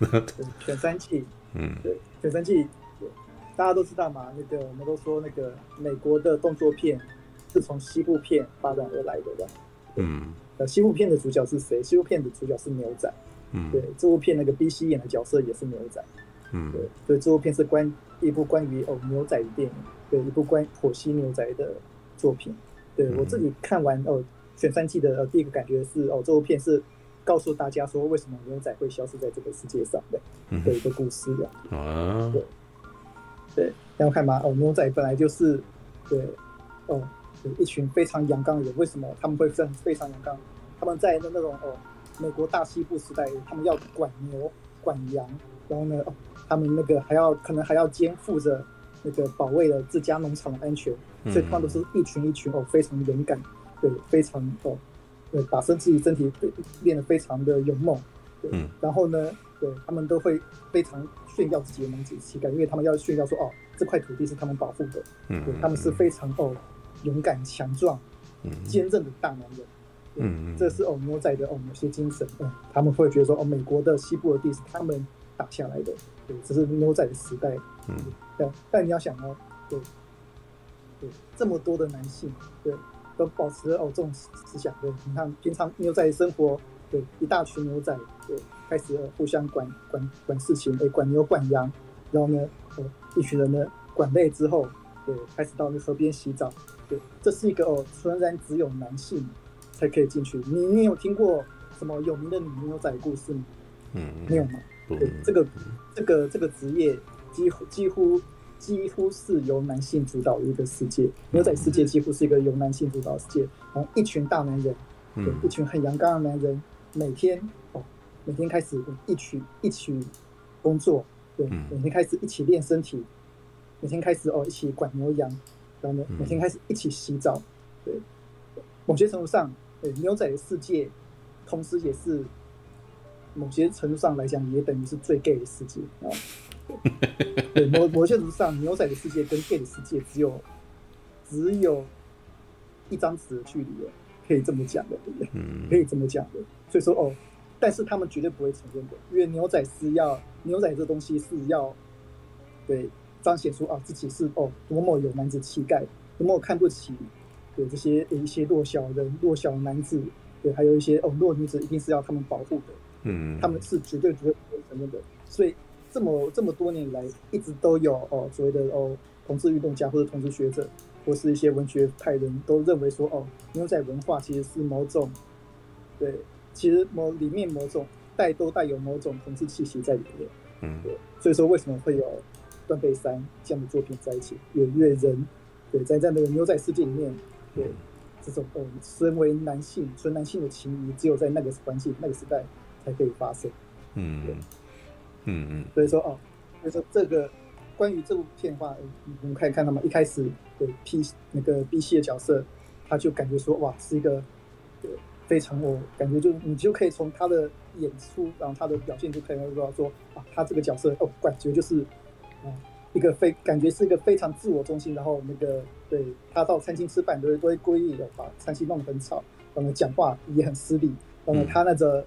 [0.00, 0.22] 对。
[0.66, 2.66] 犬三季，嗯，对，全三季，
[3.56, 7.00] 大家都知道嘛，那个我们都说那个美国的动作片。
[7.52, 9.46] 是从西部片发展而来的吧？
[9.96, 11.82] 嗯，呃，西部片的主角是谁？
[11.82, 13.12] 西部片的主角是牛仔。
[13.52, 16.00] 嗯，对，这部片那个 BC 演的角色也是牛仔。
[16.52, 19.74] 嗯，对，所以这部片是关一部关于哦牛仔的电影，
[20.08, 21.72] 对，一部关于剖析牛仔的
[22.16, 22.54] 作品。
[22.94, 24.22] 对、嗯、我自己看完哦，
[24.56, 26.80] 选三季的、呃、第一个感觉是哦，这部片是
[27.24, 30.20] 告诉大家说为什么牛仔会消失在这个世界上的
[30.64, 31.76] 的一个故事的。
[31.76, 32.44] 啊，对，
[33.56, 34.40] 对，要看吗？
[34.44, 35.60] 哦，牛仔本来就是
[36.08, 36.24] 对，
[36.86, 37.02] 哦。
[37.58, 40.36] 一群非常阳刚的人，为什么他们会非常非常阳刚？
[40.78, 41.76] 他们在那那种哦，
[42.18, 44.50] 美国大西部时代，他们要管牛、
[44.82, 45.28] 管羊，
[45.68, 46.12] 然后呢，哦，
[46.48, 48.64] 他们那个还要可能还要肩负着
[49.02, 50.92] 那个保卫了自家农场的安全，
[51.24, 53.40] 所以他们都是一群一群哦，非常勇敢，
[53.80, 54.76] 对，非常哦，
[55.30, 56.32] 对，把身自己身体
[56.82, 57.98] 练得非常的勇猛，
[58.40, 60.40] 对，然后呢，对他们都会
[60.72, 66.54] 非常炫耀自己的男子气概，因为他们要炫耀说哦，这块土地是他们保护的，嗯，对，他们是非常哦
[67.04, 67.98] 勇敢强壮、
[68.64, 69.66] 坚韧的大男人，
[70.16, 75.92] 嗯，这是哦牛仔的哦某些精神，嗯，他们会觉得说哦，美国的西部的地是他们打下来的，
[76.26, 77.56] 对，这是牛仔的时代，
[77.88, 77.96] 嗯，
[78.36, 79.36] 对，但你要想哦，
[79.68, 79.78] 对，
[81.00, 82.32] 对，这么多的男性，
[82.62, 82.74] 对，
[83.16, 86.58] 都保持哦这种思想，对，你看平常牛仔生活。
[86.92, 88.36] 对，一大群牛仔，对，
[88.68, 91.70] 开始互相管管管事情，哎，管牛管羊，
[92.10, 92.84] 然后呢，呃，
[93.14, 94.68] 一群人呢管累之后，
[95.06, 96.52] 对，开始到那河边洗澡，
[96.90, 99.26] 对，这是一个哦，纯然只有男性
[99.72, 100.36] 才可以进去。
[100.46, 101.42] 你你有听过
[101.78, 103.44] 什么有名的女牛仔故事吗？
[103.94, 104.60] 嗯，没有吗？
[104.88, 105.46] 对，这个
[105.94, 106.98] 这个这个职业
[107.32, 108.20] 几乎几乎
[108.58, 113.40] 几乎是由男性主导的一个世界，牛仔世界几乎是一个由男性主导的世界，
[113.72, 114.74] 然后一群大男人，
[115.14, 116.62] 对，一群很阳刚的男人。
[116.92, 117.80] 每天哦，
[118.24, 118.76] 每天开始
[119.06, 120.04] 一起一起
[120.60, 121.04] 工作，
[121.36, 123.00] 对，每天开始一起练身体，
[123.80, 125.30] 每天开始哦一起管牛羊，
[125.80, 127.40] 然后呢，每天开始一起洗澡，
[127.84, 127.94] 对，
[128.86, 130.88] 某些程度上，对牛仔的世界，
[131.46, 132.24] 同时也是
[133.34, 136.08] 某些程度上来讲，也等于是最 gay 的世界啊。
[137.54, 140.40] 对，某某些程度上，牛仔的世界跟 gay 的世界只有
[141.28, 141.84] 只有
[142.88, 143.90] 一张纸的距离了。
[144.28, 145.28] 可以这么讲的，对不对？
[145.32, 146.38] 嗯，可以这么讲的。
[146.68, 147.12] 所以说哦，
[147.58, 151.74] 但是他们绝对不会承认的，因为牛仔是要牛仔这东西是要
[152.64, 152.88] 对
[153.22, 155.84] 彰显出啊自己是哦多么有男子气概，
[156.18, 156.94] 多么看不起
[157.56, 160.02] 对这些一些弱小人、弱小男子，
[160.42, 162.74] 对，还有一些哦弱女子，一定是要他们保护的。
[163.02, 164.98] 嗯，他们是绝对绝对不会承认的。
[165.24, 165.54] 所以
[165.90, 170.68] 这么这么多年来，一直都有哦所谓的哦同志运动家或者同志学者。
[171.06, 175.10] 或是一些文学派人都认为说，哦，牛仔文化其实是某种，
[175.98, 176.14] 对，
[176.52, 180.28] 其实某里面某种带都带有某种同志气息在里面，
[180.60, 182.04] 嗯，对，所以说为什么会有
[182.70, 184.36] 断背山这样的作品在一起？
[184.54, 185.26] 因为人，
[185.72, 187.12] 对，在在那个牛仔世界里面，
[187.54, 187.66] 对，
[188.22, 192.44] 这种哦，身为男性纯男性的情谊，只有在那个环境那个时代
[192.84, 193.50] 才可以发生，
[193.94, 194.34] 嗯，对，
[195.24, 196.16] 嗯嗯，所以说哦，
[196.60, 197.28] 所以说这个。
[197.76, 198.76] 关于这部片的话，
[199.22, 201.00] 我们可以看到嘛，一开始对 P
[201.32, 202.44] 那个 B C 的角色，
[202.86, 204.22] 他就感觉说哇，是一个
[204.82, 204.90] 对
[205.26, 211.82] 非常我感觉就你就可以从他的演出，然后他的表现就可以知道说啊，他这个角色哦，感觉就是
[212.44, 212.52] 啊
[212.92, 219.22] 一个非感觉是一个非常自我中心，然后那个对他到餐厅吃饭都会都会故意的把餐厅弄得很吵，
[219.54, 220.92] 然后讲话也很失礼，
[221.24, 222.04] 然后他那个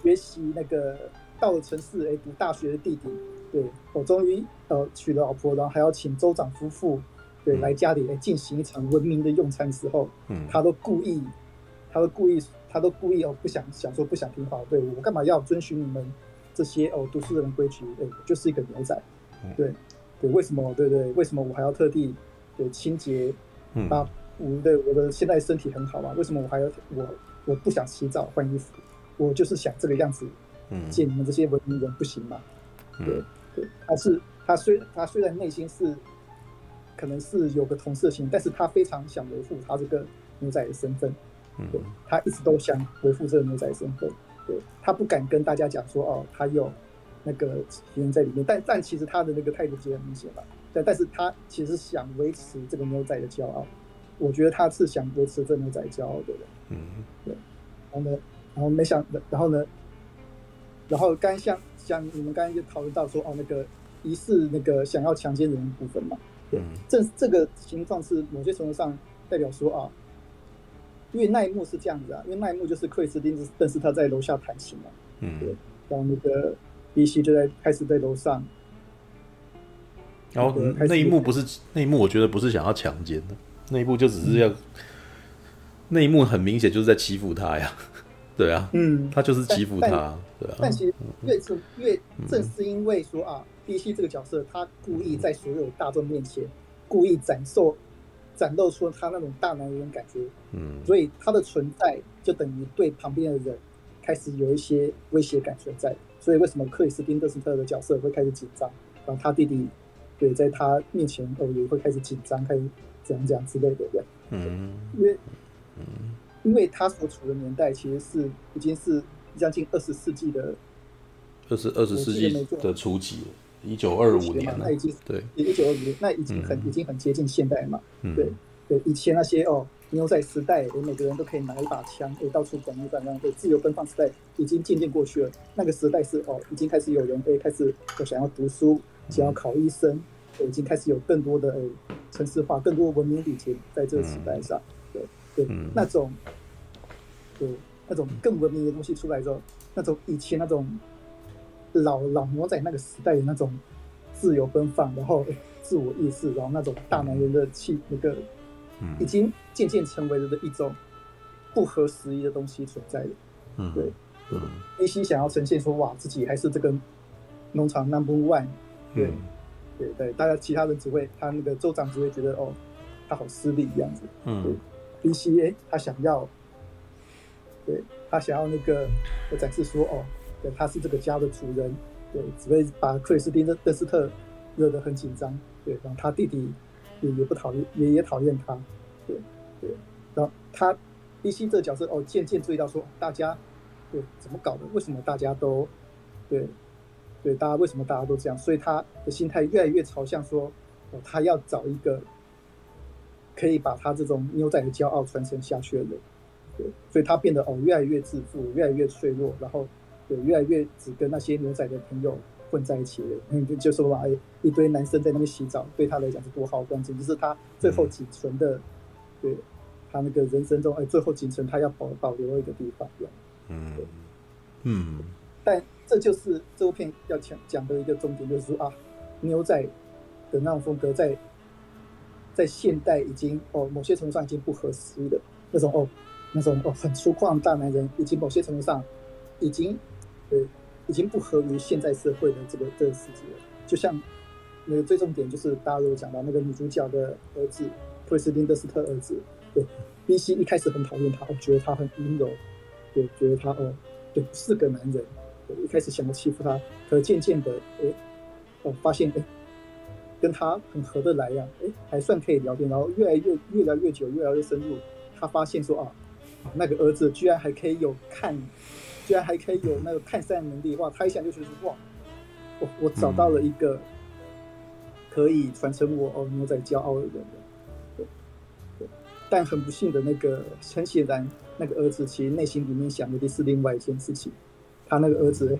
[0.00, 0.96] 学习那个
[1.40, 3.08] 到了城市哎读大学的弟弟。
[3.52, 7.00] 对，我终于呃娶了老婆，然后还要请州长夫妇
[7.44, 11.20] 对来家里来进行一场文明的用餐的时候，嗯，他都故意，
[11.90, 16.08] 他都故意，他都故意哦不想想说不想听话，对我干嘛要遵循你们
[16.54, 17.84] 这些哦读书人规矩？
[17.96, 19.02] 对，我就是一个牛仔，
[19.56, 19.72] 对
[20.20, 20.72] 对，为什么？
[20.74, 22.14] 对对，为什么我还要特地
[22.56, 23.32] 对清洁？
[23.74, 27.06] 嗯啊，我的我的现在身体很好嘛，为什么我还要我
[27.44, 28.72] 我不想洗澡换衣服？
[29.16, 30.26] 我就是想这个样子，
[30.70, 32.40] 嗯，见你们这些文明人不行吗？
[32.98, 33.22] 对。
[33.52, 35.92] 对，他是他虽他虽然内心是
[36.96, 40.06] 可能是有个同色心，但是他非常想维护他这个
[40.38, 41.12] 牛仔的身份。
[41.72, 44.08] 对，他一直都想维护这个牛仔的身份。
[44.46, 46.72] 对，他不敢跟大家讲说哦，他有
[47.24, 47.62] 那个
[47.94, 50.42] 人在里面，但但其实他的那个态度其实很明显吧。
[50.72, 53.66] 但但是他其实想维持这个牛仔的骄傲。
[54.18, 56.40] 我觉得他是想维持这个牛仔骄傲的人。
[56.68, 57.34] 嗯，对。
[57.92, 58.18] 然后呢，
[58.54, 59.64] 然后没想，然后呢，
[60.88, 61.58] 然后刚像。
[61.76, 63.66] 像你们刚才就讨论到说哦，那个
[64.04, 66.16] 疑似那个想要强奸人的部分嘛，
[66.50, 68.96] 对，这这个情况是某些程度上
[69.30, 69.90] 代表说啊，
[71.10, 74.84] 因为那一幕是这样子啊，因为那一幕就是克里斯汀但是他在楼下弹琴嘛，
[75.20, 75.48] 嗯，对，
[75.88, 76.54] 然后那个
[76.94, 78.44] B.C 就在开始在楼上，
[80.32, 83.36] 然后那一幕不是那一幕，我觉得不是想要强奸的，
[83.70, 84.52] 那一幕就只是要，
[85.88, 87.72] 那一幕很明显就是在欺负他呀。
[88.36, 90.56] 对啊，嗯，他就是欺负他，对啊。
[90.60, 90.94] 但其实
[91.26, 96.44] 越是越正是因为说啊，B C 这个角色，他故意在所有大众面前
[96.88, 97.76] 故意展露
[98.34, 100.20] 展露出他那种大男人感觉，
[100.52, 103.58] 嗯，所以他的存在就等于对旁边的人
[104.00, 105.94] 开始有一些威胁感存在。
[106.20, 108.70] 所以为什么克里斯汀·邓斯特的角色会开始紧张，
[109.06, 109.66] 然后他弟弟
[110.18, 112.62] 对在他面前哦也会开始紧张，开始
[113.02, 114.02] 怎样怎样之类的，对？
[114.30, 115.16] 嗯，因为
[115.78, 115.84] 嗯。
[116.42, 119.02] 因为他所处的年代其实是已经是
[119.36, 120.54] 将近二十世纪的
[121.50, 123.24] 二十二十世纪的初期，
[123.62, 127.78] 一九二五年那已经对，一九二五年，那已经很已经很接近现代嘛。
[128.16, 128.32] 对
[128.66, 135.30] 对，以前那些哦牛仔时代，我，每个人都可以拿一把枪，诶，到处闯一闯，诶，自由奔放时代已经渐渐过去了。
[135.56, 140.00] 那个时代是哦，已经开始有人诶开始有想要读书，想要考医生，
[140.38, 141.68] 已经开始有更多的诶
[142.12, 144.60] 城市化，更多文明礼节在这个时代上，
[144.92, 145.02] 对
[145.34, 146.12] 对，那种
[147.36, 147.48] 对
[147.88, 149.40] 那种更文明的东西出来之后，
[149.74, 150.64] 那种以前那种
[151.72, 153.52] 老老牛仔那个时代的那种
[154.14, 155.26] 自由奔放，然后
[155.62, 158.16] 自我意识，然后那种大男人的气那个。
[158.98, 160.74] 已经渐渐成为了的一种
[161.54, 163.10] 不合时宜的东西存在了。
[163.56, 163.92] 嗯，对，
[164.30, 164.40] 嗯
[164.78, 166.72] ，DC 想要呈现说，哇，自己还是这个
[167.52, 168.46] 农场 number one。
[168.94, 169.16] 对，嗯、
[169.78, 172.52] 对对，大家其他人只会他那个州长只会觉得哦，
[173.08, 174.02] 他好失礼这样子。
[174.24, 174.56] 嗯
[175.02, 176.28] 哎，他想要，
[177.66, 178.88] 对他想要那个
[179.38, 180.04] 展示说哦，
[180.42, 181.74] 对，他是这个家的主人。
[182.12, 184.10] 对，只会把克里斯汀·邓斯特
[184.56, 185.32] 惹得很紧张。
[185.64, 186.52] 对，然后他弟弟。
[187.00, 188.58] 也也不讨厌，也也讨厌他，
[189.06, 189.16] 对
[189.60, 189.70] 对，
[190.14, 190.72] 然后他
[191.22, 193.36] DC 这个角色哦，渐渐注意到说大家
[193.90, 194.60] 对怎么搞的？
[194.72, 195.66] 为什么大家都
[196.28, 196.46] 对
[197.22, 198.38] 对大家为什么大家都这样？
[198.38, 200.50] 所以他的心态越来越朝向说
[200.90, 202.00] 哦，他要找一个
[203.36, 205.90] 可以把他这种牛仔的骄傲传承下去的人，
[206.56, 209.66] 对，所以他变得哦越来越自负，越来越脆弱，然后
[210.08, 212.18] 对越来越只跟那些牛仔的朋友。
[212.50, 214.10] 混在一起的，嗯，就就说嘛，哎，
[214.42, 218.60] 一堆男生在那边洗澡，对他来讲是多好光景，就是他最后仅存的，嗯、
[219.22, 219.36] 对，
[219.90, 222.88] 他那个人生中，哎，最后仅存他要保保留的一个地方，
[223.48, 223.76] 嗯，
[224.64, 224.98] 嗯，
[225.44, 228.72] 但这就是这部片要讲讲的一个重点，就是说啊，
[229.20, 229.62] 牛仔
[230.32, 231.16] 的那种风格在
[232.34, 235.88] 在现代已经哦，某些程度上已经不合时宜的那种哦，
[236.32, 238.82] 那种哦很粗犷大男人，以及某些程度上
[239.38, 239.78] 已经
[240.28, 240.46] 对。
[240.90, 243.38] 已经不合于现在社会的这个这个世界了。
[243.64, 243.96] 就像
[244.64, 247.62] 那个最重点就是大家都有讲到那个女主角的儿子，
[248.08, 249.16] 克里斯汀·德斯特儿子。
[249.54, 249.64] 对
[250.08, 252.28] ，DC 一开始很讨厌他，我觉得他很阴柔，
[252.92, 253.72] 对，觉得他哦，
[254.12, 255.04] 对，是个男人。
[255.46, 257.86] 对，一开始想要欺负他，可渐渐的，哎，
[258.64, 259.22] 哦，发现哎，
[260.20, 262.68] 跟他很合得来呀，哎，还算可以聊天。
[262.68, 264.76] 然后越来越越聊越久，越来越深入，
[265.20, 265.92] 他发现说啊，
[266.54, 268.36] 那个儿子居然还可以有看。
[269.10, 270.88] 居然还可以有那个看山的能力，的话！
[270.90, 271.74] 他一想就觉得哇，
[272.60, 273.76] 我我找到了一个
[275.10, 277.26] 可以传承我哦牛仔骄傲的人了。
[277.96, 278.06] 对
[278.78, 278.88] 对，
[279.28, 280.44] 但很不幸的那个，
[280.76, 284.30] 很显然那个儿子其实内心里面想的是另外一件事情。
[284.86, 285.58] 他那个儿子，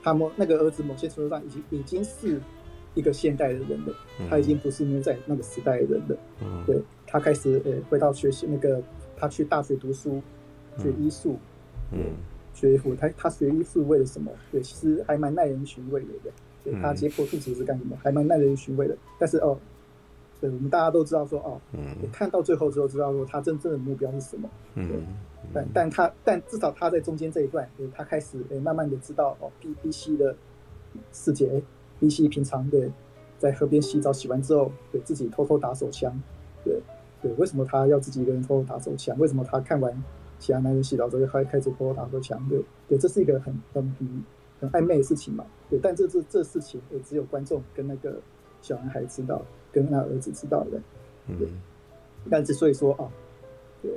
[0.00, 2.40] 他某那个儿子某些程度上已经已经是
[2.94, 3.92] 一个现代的人了，
[4.30, 6.16] 他已经不是牛仔那个时代的人了。
[6.64, 8.80] 对，他开始呃回到学习那个，
[9.16, 10.22] 他去大学读书，
[10.80, 11.36] 学医术。
[11.90, 12.14] 嗯。
[12.58, 14.32] 学医他他学医是为了什么？
[14.50, 16.32] 对，其实还蛮耐人寻味的，对。
[16.64, 17.96] 对他解剖肚脐是干什么？
[18.02, 18.96] 还蛮耐人寻味的。
[19.18, 19.56] 但是哦，
[20.40, 24.50] 对，我们大家都知道说哦，嗯，看到最后之后知道说他真正的目标是什么？
[24.74, 24.88] 嗯，
[25.54, 30.34] 但但他但至少他在中间这一段，对，他开始诶慢慢的知道哦，B B C 的
[31.12, 31.62] 世界
[32.00, 32.90] ，B C 平常对
[33.38, 36.12] 在河边洗澡洗完之后，对自己偷偷打手枪，
[36.64, 36.82] 对
[37.22, 39.16] 对，为什么他要自己一个人偷偷打手枪？
[39.18, 40.04] 为什么他看完？
[40.38, 44.24] 其他男人洗澡之后开开始偷偷打手枪，对对，这是一个很很很
[44.60, 48.20] 很暧昧的事情嘛，对，但这这这事情也只有观众跟那个
[48.62, 50.80] 小男孩知道，跟他儿子知道的，
[51.38, 51.58] 对，嗯、
[52.30, 53.10] 但是所以说啊，
[53.82, 53.90] 对，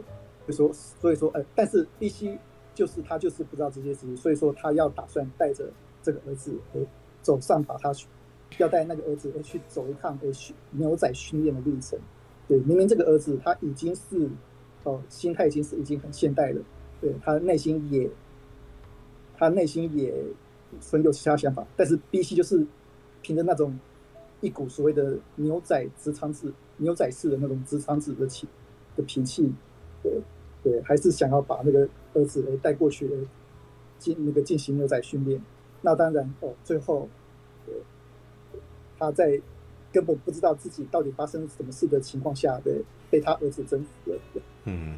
[0.47, 2.37] 就说所以说呃，但是必须
[2.73, 5.69] 就是他就是不知道这些事情，所以说他要打算带着
[6.01, 6.81] 这个儿子呃
[7.21, 7.93] 走上把他
[8.57, 11.99] 要带那个儿子去走一趟呃训牛仔训练的历程，
[12.47, 14.27] 对，明明这个儿子他已经是。
[14.83, 16.61] 哦，心态已经是已经很现代了，
[16.99, 18.09] 对，他内心也，
[19.37, 20.13] 他内心也
[20.79, 22.65] 存有其他想法，但是 BC 就是
[23.21, 23.77] 凭着那种
[24.39, 28.47] 一股所谓的牛仔直肠子、牛仔式的那种直肠子的气
[28.95, 29.53] 的脾气，
[30.01, 30.21] 对
[30.63, 33.09] 对，还是想要把那个儿子带过去
[33.99, 35.41] 进那个进行牛仔训练。
[35.81, 37.07] 那当然哦，最后，
[38.97, 39.41] 他在
[39.91, 44.17] 根本不知道自己到底发生什么事的情况下，对，被他儿子征服了。
[44.33, 44.95] 对嗯，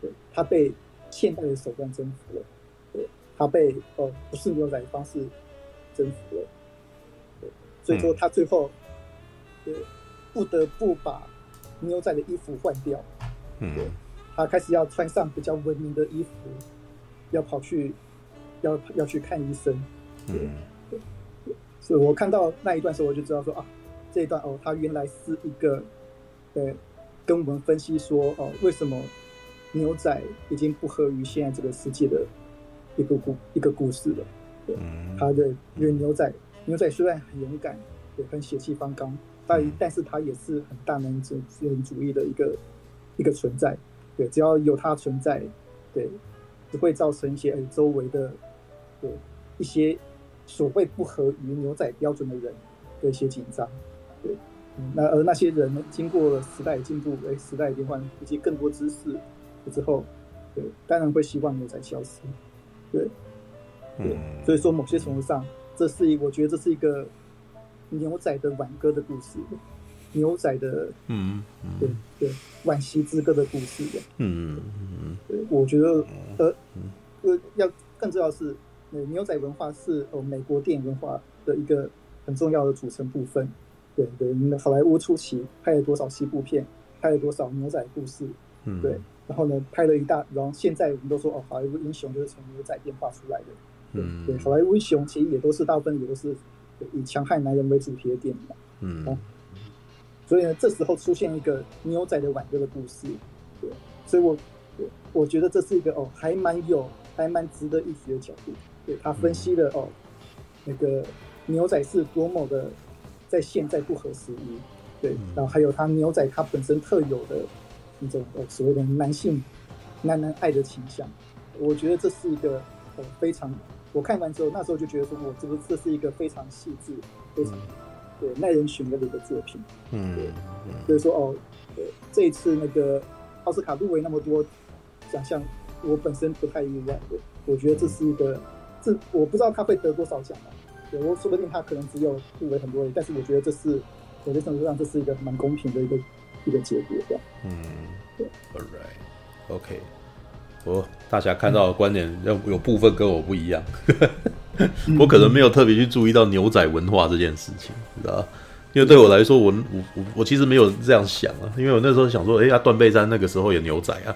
[0.00, 0.72] 对，他被
[1.10, 2.44] 现代的手段征服了，
[2.92, 5.20] 对，他被哦不是牛仔的方式
[5.92, 6.46] 征服了，
[7.40, 7.50] 对，
[7.82, 8.70] 所以说他最后，
[9.64, 9.74] 对，
[10.32, 11.20] 不得不把
[11.80, 12.98] 牛仔的衣服换掉，
[13.58, 13.90] 嗯，对，
[14.36, 16.30] 他开始要穿上比较文明的衣服，
[17.32, 17.92] 要跑去，
[18.60, 19.76] 要要去看医生，
[20.28, 20.48] 对，
[20.90, 21.00] 对，
[21.80, 23.66] 所以我看到那一段时候我就知道说啊，
[24.12, 25.82] 这一段哦，他原来是一个，
[26.54, 26.74] 对。
[27.24, 29.00] 跟我们分析说，哦，为什么
[29.72, 30.20] 牛仔
[30.50, 32.26] 已经不合于现在这个世界的
[32.96, 34.24] 一个故一个故事了？
[34.66, 34.76] 对，
[35.18, 36.32] 他的因为牛仔，
[36.66, 37.78] 牛仔虽然很勇敢，
[38.16, 39.16] 也，很血气方刚，
[39.46, 41.40] 但但是他也是很大男子
[41.84, 42.56] 主义的一个
[43.16, 43.76] 一个存在。
[44.16, 45.42] 对，只要有他存在，
[45.94, 46.08] 对，
[46.70, 48.32] 只会造成一些哎周围的
[49.00, 49.10] 对
[49.58, 49.96] 一些
[50.46, 52.52] 所谓不合于牛仔标准的人
[53.00, 53.66] 的一些紧张，
[54.22, 54.38] 对，嗯、
[54.94, 59.18] 那而那些人，经过了时代进步，哎，时代变换以及更多知识
[59.70, 60.04] 之后，
[60.54, 62.20] 对，当然会希望牛仔消失，
[62.90, 63.06] 对，
[63.98, 65.44] 对，嗯、所以说某些程度上，
[65.76, 67.06] 这是一，我觉得这是一个
[67.90, 69.38] 牛仔的挽歌的故事。
[70.14, 72.30] 牛仔的，嗯，嗯对对，
[72.64, 74.60] 惋惜之歌的故事的，嗯
[75.02, 76.04] 嗯对，我觉得，
[76.36, 76.54] 呃，
[77.22, 78.54] 呃，要更重要的是，
[78.90, 81.88] 牛仔文化是呃美国电影文化的一个
[82.26, 83.48] 很重要的组成部分。
[83.94, 86.66] 对对，好莱坞初期拍了多少西部片，
[87.00, 88.26] 拍了多少牛仔故事，
[88.64, 93.46] 嗯，对，然后呢，拍了一大，然后现在我们都说哦，好莱坞英雄就是从牛仔变化出来的，
[93.92, 96.34] 嗯，对，好莱坞英雄其实也都是大部分也都是
[96.92, 99.18] 以强悍男人为主题的电影嘛，嗯。
[100.24, 103.06] 所以呢，这时候出现一个牛仔的挽歌的故事，
[103.60, 103.68] 对，
[104.06, 104.34] 所以我，
[104.78, 108.52] 我我觉得这是一个哦，还蛮有，还蛮值得一提的角度。
[108.86, 109.86] 对，他分析了哦，
[110.64, 111.04] 那个
[111.44, 112.70] 牛仔是多么的
[113.32, 114.58] 在现在不合时宜，
[115.00, 117.36] 对，然后还有他牛仔他本身特有的
[117.98, 119.42] 那种呃所谓的男性
[120.02, 121.08] 男男爱的倾向，
[121.58, 122.62] 我觉得这是一个
[122.98, 123.50] 呃非常，
[123.94, 126.92] 我看完之后那时候就觉得说，我这个这是一个非常细致，
[127.34, 127.54] 非常。
[128.20, 129.60] 对，耐人寻味的一个作品。
[129.90, 130.30] 嗯，对，
[130.86, 131.34] 所以说哦，
[131.74, 133.02] 对，这一次那个
[133.44, 134.44] 奥斯卡入围那么多
[135.10, 135.42] 奖项，
[135.82, 137.00] 我本身不太意外。
[137.08, 138.38] 对，我觉得这是一个，
[138.80, 140.48] 这我不知道他会得多少奖啊。
[140.92, 143.80] 对，我说不定他可能只有入围很多，但是我觉得这是
[144.26, 145.96] 某些程度上这是一个蛮公平的一个
[146.44, 147.18] 一个结果的。
[147.44, 147.50] 嗯，
[148.18, 149.80] 对，All right，OK，
[150.64, 153.62] 我大家看到的观点有有部分跟我不一样。
[155.00, 158.22] 我可能没有特别去注意到牛仔文化这件事情，你知道？
[158.74, 161.48] 因为对我来说，我我我我其实没有这样想啊。
[161.56, 164.14] 因为我那时候想说，哎呀，断背山那个时候有牛仔啊，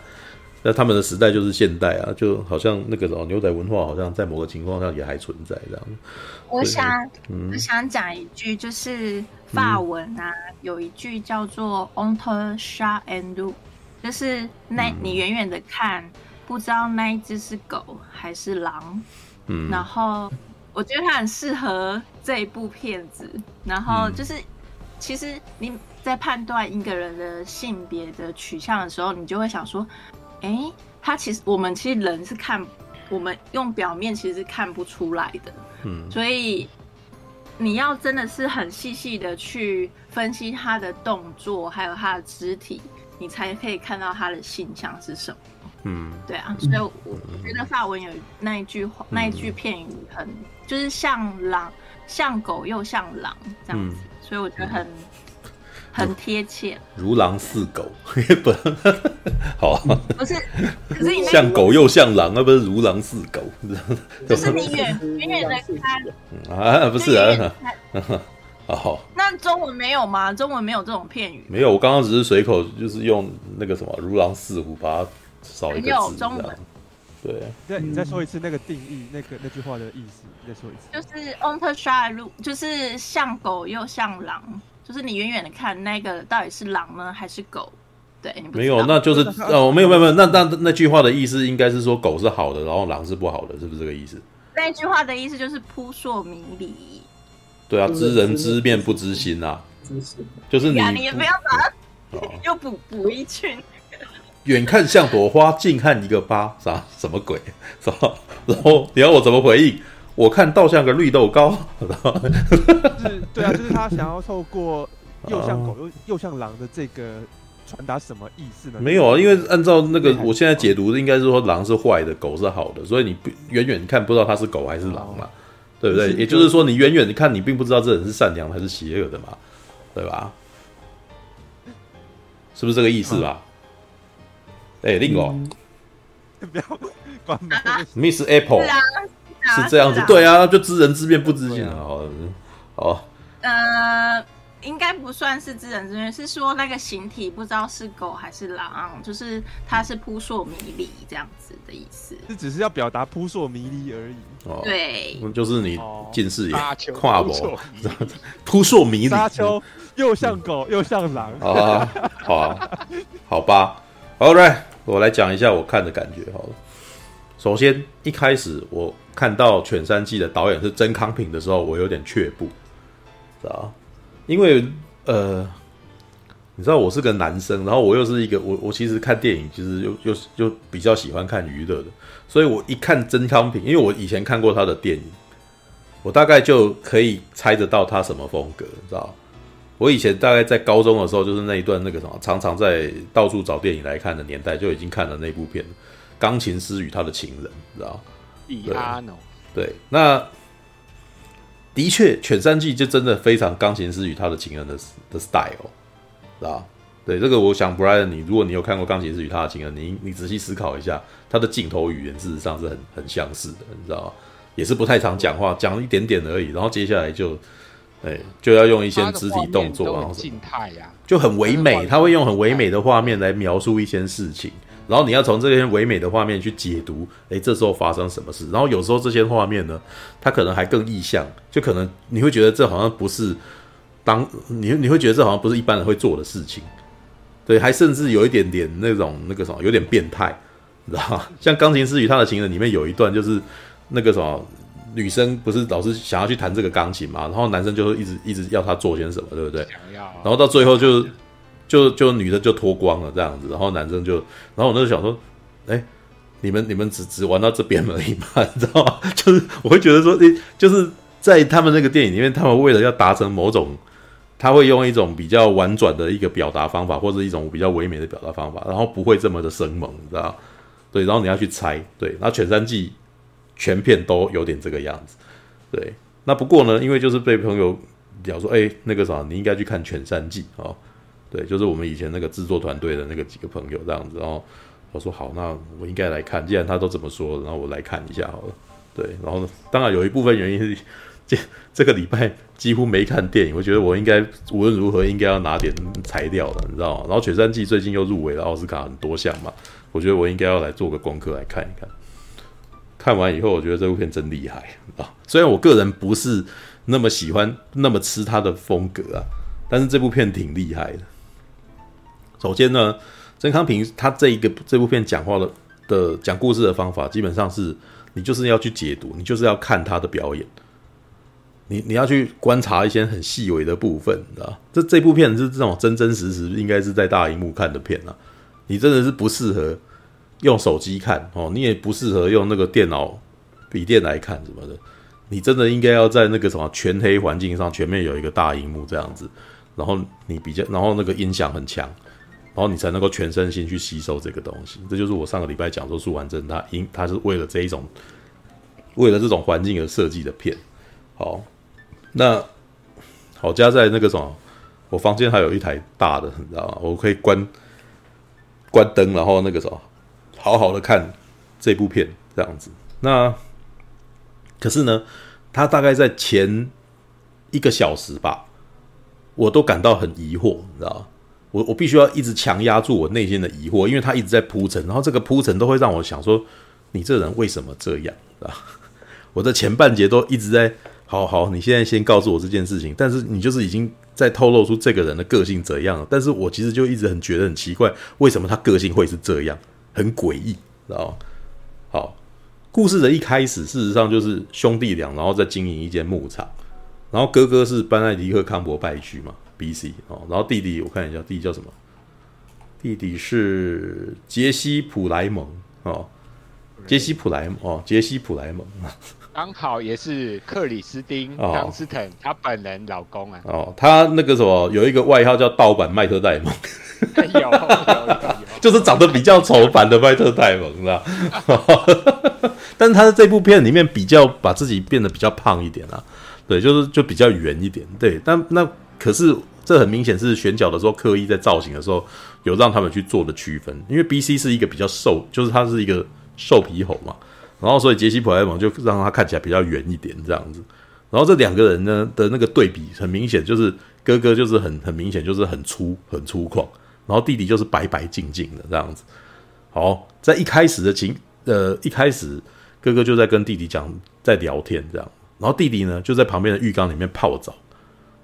[0.67, 5.87] 那他们的时代就是现代啊，就好像那个什么牛仔文化，好像在某个情况下也还存在这样。
[6.49, 6.85] 我想，
[7.29, 13.55] 嗯、我想讲一句，就是法文啊，嗯、有一句叫做 “on te chat et loup”，
[14.03, 16.11] 就是那你远远的看，嗯、
[16.49, 19.01] 不知道那一只是狗还是狼。
[19.47, 20.29] 嗯，然后
[20.73, 23.31] 我觉得它很适合这一部片子。
[23.64, 24.35] 然后就是，
[24.99, 29.87] 其实你在判断一个人的性别的取向的时候，你就会想说，
[30.43, 30.72] 哎，
[31.03, 32.64] 他其实我们其实人是看，
[33.09, 35.53] 我们用表面其实是看不出来的。
[35.84, 36.68] 嗯，所以
[37.59, 42.80] 你要真的是很细细的去分析他的动作，还有他的肢体，
[43.18, 45.39] 你才可以看到他的形象是什么。
[45.89, 48.11] 嗯，对啊，所以我觉得法文有
[48.41, 50.28] 那一句话，嗯、那一句片语很，
[50.66, 51.72] 就是像狼，
[52.09, 54.93] 像狗又像狼这样子，嗯、所以我觉得很、嗯、
[55.97, 56.79] 很贴切。
[56.95, 57.91] 如狼似狗，
[58.45, 58.53] 不，
[59.59, 60.35] 好、啊，不是，
[60.89, 63.41] 可是你像狗又像狼，而不是如狼似狗，
[64.29, 67.53] 就是你远远远的看啊，不是啊，
[68.69, 70.33] 好，那中文没有吗？
[70.33, 75.09] 中文没有这种片语，没有，我刚刚只是随口就是用那个什么如狼似虎把它。
[75.49, 76.59] 少一个字，中文。
[77.23, 80.89] 对，对，你再说一次那个定义，那个那句话的意思，你再说一次。
[80.93, 84.43] 就是 on the side 就是像狗又像狼，
[84.87, 87.72] 就是你远远的看那个到底是狼呢还是狗？
[88.22, 89.20] 对，你没有，那就是
[89.53, 94.20] 哦，没有没有没有，那那那句话的意思应该是说狗是好的，然后狼是不好的，是不是这个意思？
[94.55, 96.72] 那句话的意思就是扑朔迷离。
[97.68, 99.61] 对啊，知人知面不知心啊，
[100.49, 101.72] 就是你，你也不要把它
[102.45, 103.57] 又补补一句。
[104.45, 107.37] 远看像朵花，近看一个疤，啥什么鬼？
[107.82, 108.14] 是吧？
[108.47, 109.80] 然后你要我怎么回应？
[110.17, 111.57] 我看倒像个绿豆糕。
[112.99, 114.89] 是，对啊，就是他想要透过
[115.29, 117.21] 又像狗又又像狼的这个
[117.69, 118.81] 传达什么意思呢？
[118.81, 123.17] 没有啊，因为按照那个我现在解读的，应该是说狼是坏的，狗是好的，所以你
[123.51, 125.31] 远远看不知道它是狗还是狼嘛，哦、
[125.81, 126.12] 对不对？
[126.14, 129.37] 也就是说，你远远看，你并不知道这人是善良还是邪恶的嘛，
[129.95, 130.33] 对吧？
[132.55, 133.43] 是不是这个意思吧？
[134.83, 135.35] 哎，另外，
[136.51, 136.64] 不要
[137.27, 137.59] 关门。
[137.95, 138.64] Miss Apple
[139.47, 141.75] 是这样子，对啊，就知人知面不知心啊。
[141.77, 142.03] 好，
[142.75, 143.09] 好。
[143.43, 144.25] 呃，
[144.63, 152.17] 应该不算是知人知面，是说那个形体不知道是狗还是狼，就是它是扑朔迷离这样子的意思。
[152.29, 154.17] 是只是要表达扑朔迷离而已。
[154.65, 155.79] 对，就是你
[156.13, 156.61] 近视眼
[156.95, 157.61] 跨博，
[158.45, 159.09] 扑朔迷离。
[159.09, 159.63] 沙丘
[159.95, 161.89] 又像狗又像狼啊，
[162.25, 162.71] 好啊，
[163.29, 163.83] 好吧
[164.19, 164.57] ，All right。
[164.85, 166.51] 我来讲一下我看的感觉好了。
[167.39, 172.47] 首先一开始我看到《犬山记》的导演是曾康平的时候，我有点却步，
[173.43, 173.73] 知道
[174.27, 174.64] 因为
[175.07, 175.49] 呃，
[176.55, 181.89] 你知道我是个男生，然后我又是一个我我其实看电影其实又又又比较喜欢看娱乐的，
[182.29, 185.03] 所以我一看曾康平，因为我以前看过他的电影，
[186.03, 189.14] 我大概就可以猜得到他什么风格，知道？
[189.79, 195.64] 我以前大概在高中的时候，就是那一段那个什么，常常在到处找电影来看的年代，就已经看了那部片
[196.19, 197.45] 《钢琴师与他的情人》，
[197.79, 198.01] 知道？
[198.47, 199.17] 李阿诺。
[199.55, 200.27] 对，那
[201.75, 204.77] 的确，犬山记就真的非常《钢琴师与他的情人》的
[205.11, 205.71] 的 style，
[206.39, 206.67] 知道？
[207.05, 214.13] 对，这个我想，Brian，你如果你有看过《钢琴师与他的情人》，你你仔细思考一下，他的镜头语言事实上是很很相似的，你知道吗？
[214.55, 217.39] 也是不太常讲话，讲一点点而已，然后接下来就。
[218.03, 221.87] 对，就要用一些肢体动作，然后静态呀，就很唯美。
[221.87, 224.53] 他会用很唯美的画面来描述一些事情，
[224.89, 228.49] 然后你要从这些唯美的画面去解读，诶，这时候发生什么事？
[228.51, 229.80] 然后有时候这些画面呢，
[230.20, 233.34] 它可能还更意象，就可能你会觉得这好像不是
[234.05, 236.62] 当你 你会觉得这好像不是一般人会做的事情，
[237.47, 240.39] 对，还甚至有一点点那种那个什么，有点变态，
[240.84, 241.26] 你知道吗？
[241.41, 243.41] 像《钢琴师与他的情人》里面有一段就是
[243.89, 244.47] 那个什么。
[244.95, 249.61] 女生不是老是想要去弹这个钢琴嘛，然后男生就会一直一直要她做些什么，对不对？
[249.64, 250.05] 想要。
[250.24, 251.05] 然后到最后就
[251.69, 254.14] 就就女的就脱光了这样子，然后男生就，
[254.55, 255.19] 然后我那时候想说，
[255.67, 255.85] 哎，
[256.41, 259.01] 你们你们只只玩到这边而已嘛， 你知道吗？
[259.14, 260.89] 就是我会觉得说，诶，就是
[261.21, 263.77] 在他们那个电影里面，他们为了要达成某种，
[264.39, 270.37] 他会用一种比较婉转的一个表达方法，或者一种比较唯美的表达方法，然后不会这么的生猛，你知道？
[270.93, 272.93] 对，然后你要去猜，对，然后犬山记。
[273.59, 275.17] 全片都有点这个样子，
[275.73, 275.95] 对。
[276.25, 277.75] 那不过呢，因为就是被朋友
[278.23, 280.77] 讲说，哎、那个啥，你应该去看《犬山记》哦。
[281.37, 284.18] 对，就是我们以前那个制作团队的那个几个朋友这样子。
[284.18, 284.43] 然后
[284.93, 286.47] 我说好，那我应该来看。
[286.47, 288.55] 既然他都这么说，然后我来看一下好了。
[288.95, 290.78] 对，然后当然有一部分原因是
[291.26, 291.37] 这
[291.74, 295.70] 这个礼拜几乎没看电影，我觉得我应该无论如何应该要拿点
[296.03, 297.05] 材料的，你知道吗？
[297.07, 299.53] 然后《犬山记》最近又入围了奥斯卡很多项嘛，
[299.93, 301.87] 我觉得我应该要来做个功课来看一看。
[302.97, 304.64] 看完以后，我觉得这部片真厉害
[304.97, 305.12] 啊！
[305.28, 306.43] 虽然我个人不是
[306.87, 309.22] 那么喜欢、那么吃他的风格啊，
[309.68, 311.01] 但是这部片挺厉害的。
[312.43, 312.95] 首先呢，
[313.39, 315.51] 曾康平他这一个这部片讲话的
[315.89, 317.74] 的讲故事的方法，基本上是
[318.14, 320.47] 你就是要去解读，你就是要看他的表演，
[321.68, 324.59] 你你要去观察一些很细微的部分，知道？
[324.72, 328.14] 这这部片是这种真真实实应该是在大荧幕看的片啊，
[328.66, 329.78] 你真的是不适合。
[330.43, 333.18] 用手机看哦，你也不适合用那个电脑、
[333.70, 334.76] 笔电来看什么的。
[335.30, 339.26] 你真的应该要在那个什么全黑环境上，前面有一个大荧幕这样子，
[339.76, 341.91] 然后你比较，然后那个音响很强，
[342.57, 344.81] 然后你才能够全身心去吸收这个东西。
[344.89, 347.85] 这就是我上个礼拜讲说素还真他因他是为了这一种，
[348.95, 350.57] 为了这种环境而设计的片。
[351.19, 351.45] 好，
[352.13, 352.43] 那
[353.37, 354.35] 好家在那个什么，
[354.89, 356.79] 我房间还有一台大的，你知道吗？
[356.81, 357.47] 我可以关
[358.71, 359.79] 关灯，然后那个什么。
[360.39, 361.13] 好好的看
[361.61, 362.71] 这部片，这样子。
[363.01, 363.35] 那
[364.59, 365.03] 可是呢，
[365.53, 366.71] 他大概在前
[367.51, 368.47] 一个小时吧，
[369.35, 371.07] 我都感到很疑惑，你知道吗？
[371.57, 376.45] 我我必须要一直强压住我内心的疑惑，因为他一直在铺陈，然后这个铺陈都会让我想说，
[376.93, 378.15] 你这人为什么这样？
[378.41, 378.53] 啊，
[379.33, 380.75] 我的前半节都一直在，
[381.07, 389.59] 好好，你现在先告诉我这件事情，但是你就是已经在透露出这个人的个性怎样了，但是我其实就一直很觉得很奇怪，为什么他个性会是这样？
[389.95, 390.53] 很诡异，
[390.87, 391.15] 知道吗？
[391.91, 392.17] 好，
[392.71, 396.47] 故事的一开始，事实上就是兄弟俩，然后在经营一间牧场，
[397.11, 401.67] 然后哥哥是班艾迪克康伯拜区嘛，BC 哦，然后弟弟我看一下，弟弟叫什么？
[402.83, 405.47] 弟弟是杰西普莱蒙
[405.83, 406.07] 哦，
[406.87, 408.65] 杰西普莱哦，杰西普莱蒙，
[409.35, 413.41] 刚好也是克里斯汀康斯坦他本人老公啊。
[413.45, 416.53] 哦，他那个什么有一个外号叫盗版麦特戴蒙。
[417.17, 418.19] 有，有， 有，
[418.61, 421.03] 就是长得比较丑版的麦特戴蒙，是吧？
[422.79, 426.03] 但是他在这部片里面比较把自己变得比较胖一点啊，
[426.47, 428.21] 对，就是就比较圆一点，对。
[428.25, 428.67] 但那
[428.99, 432.05] 可是这很明显是选角的时候刻意在造型的时候
[432.45, 437.15] 有让他们去做的区分，因为 BC 是一个比较瘦，就是他是一个瘦皮猴嘛，
[437.61, 440.63] 然后所以杰西普莱蒙就让他看起来比较圆一点这样子。
[441.11, 443.73] 然后这两个人呢的那个对比很明显，就是
[444.05, 446.67] 哥哥就是很很明显就是很粗很粗犷。
[447.07, 449.05] 然后弟弟就是白白净净的这样子。
[449.71, 452.41] 好，在一开始的情，呃，一开始
[452.81, 453.93] 哥哥就在跟弟弟讲，
[454.23, 455.11] 在聊天这样。
[455.39, 457.55] 然后弟弟呢就在旁边的浴缸里面泡澡。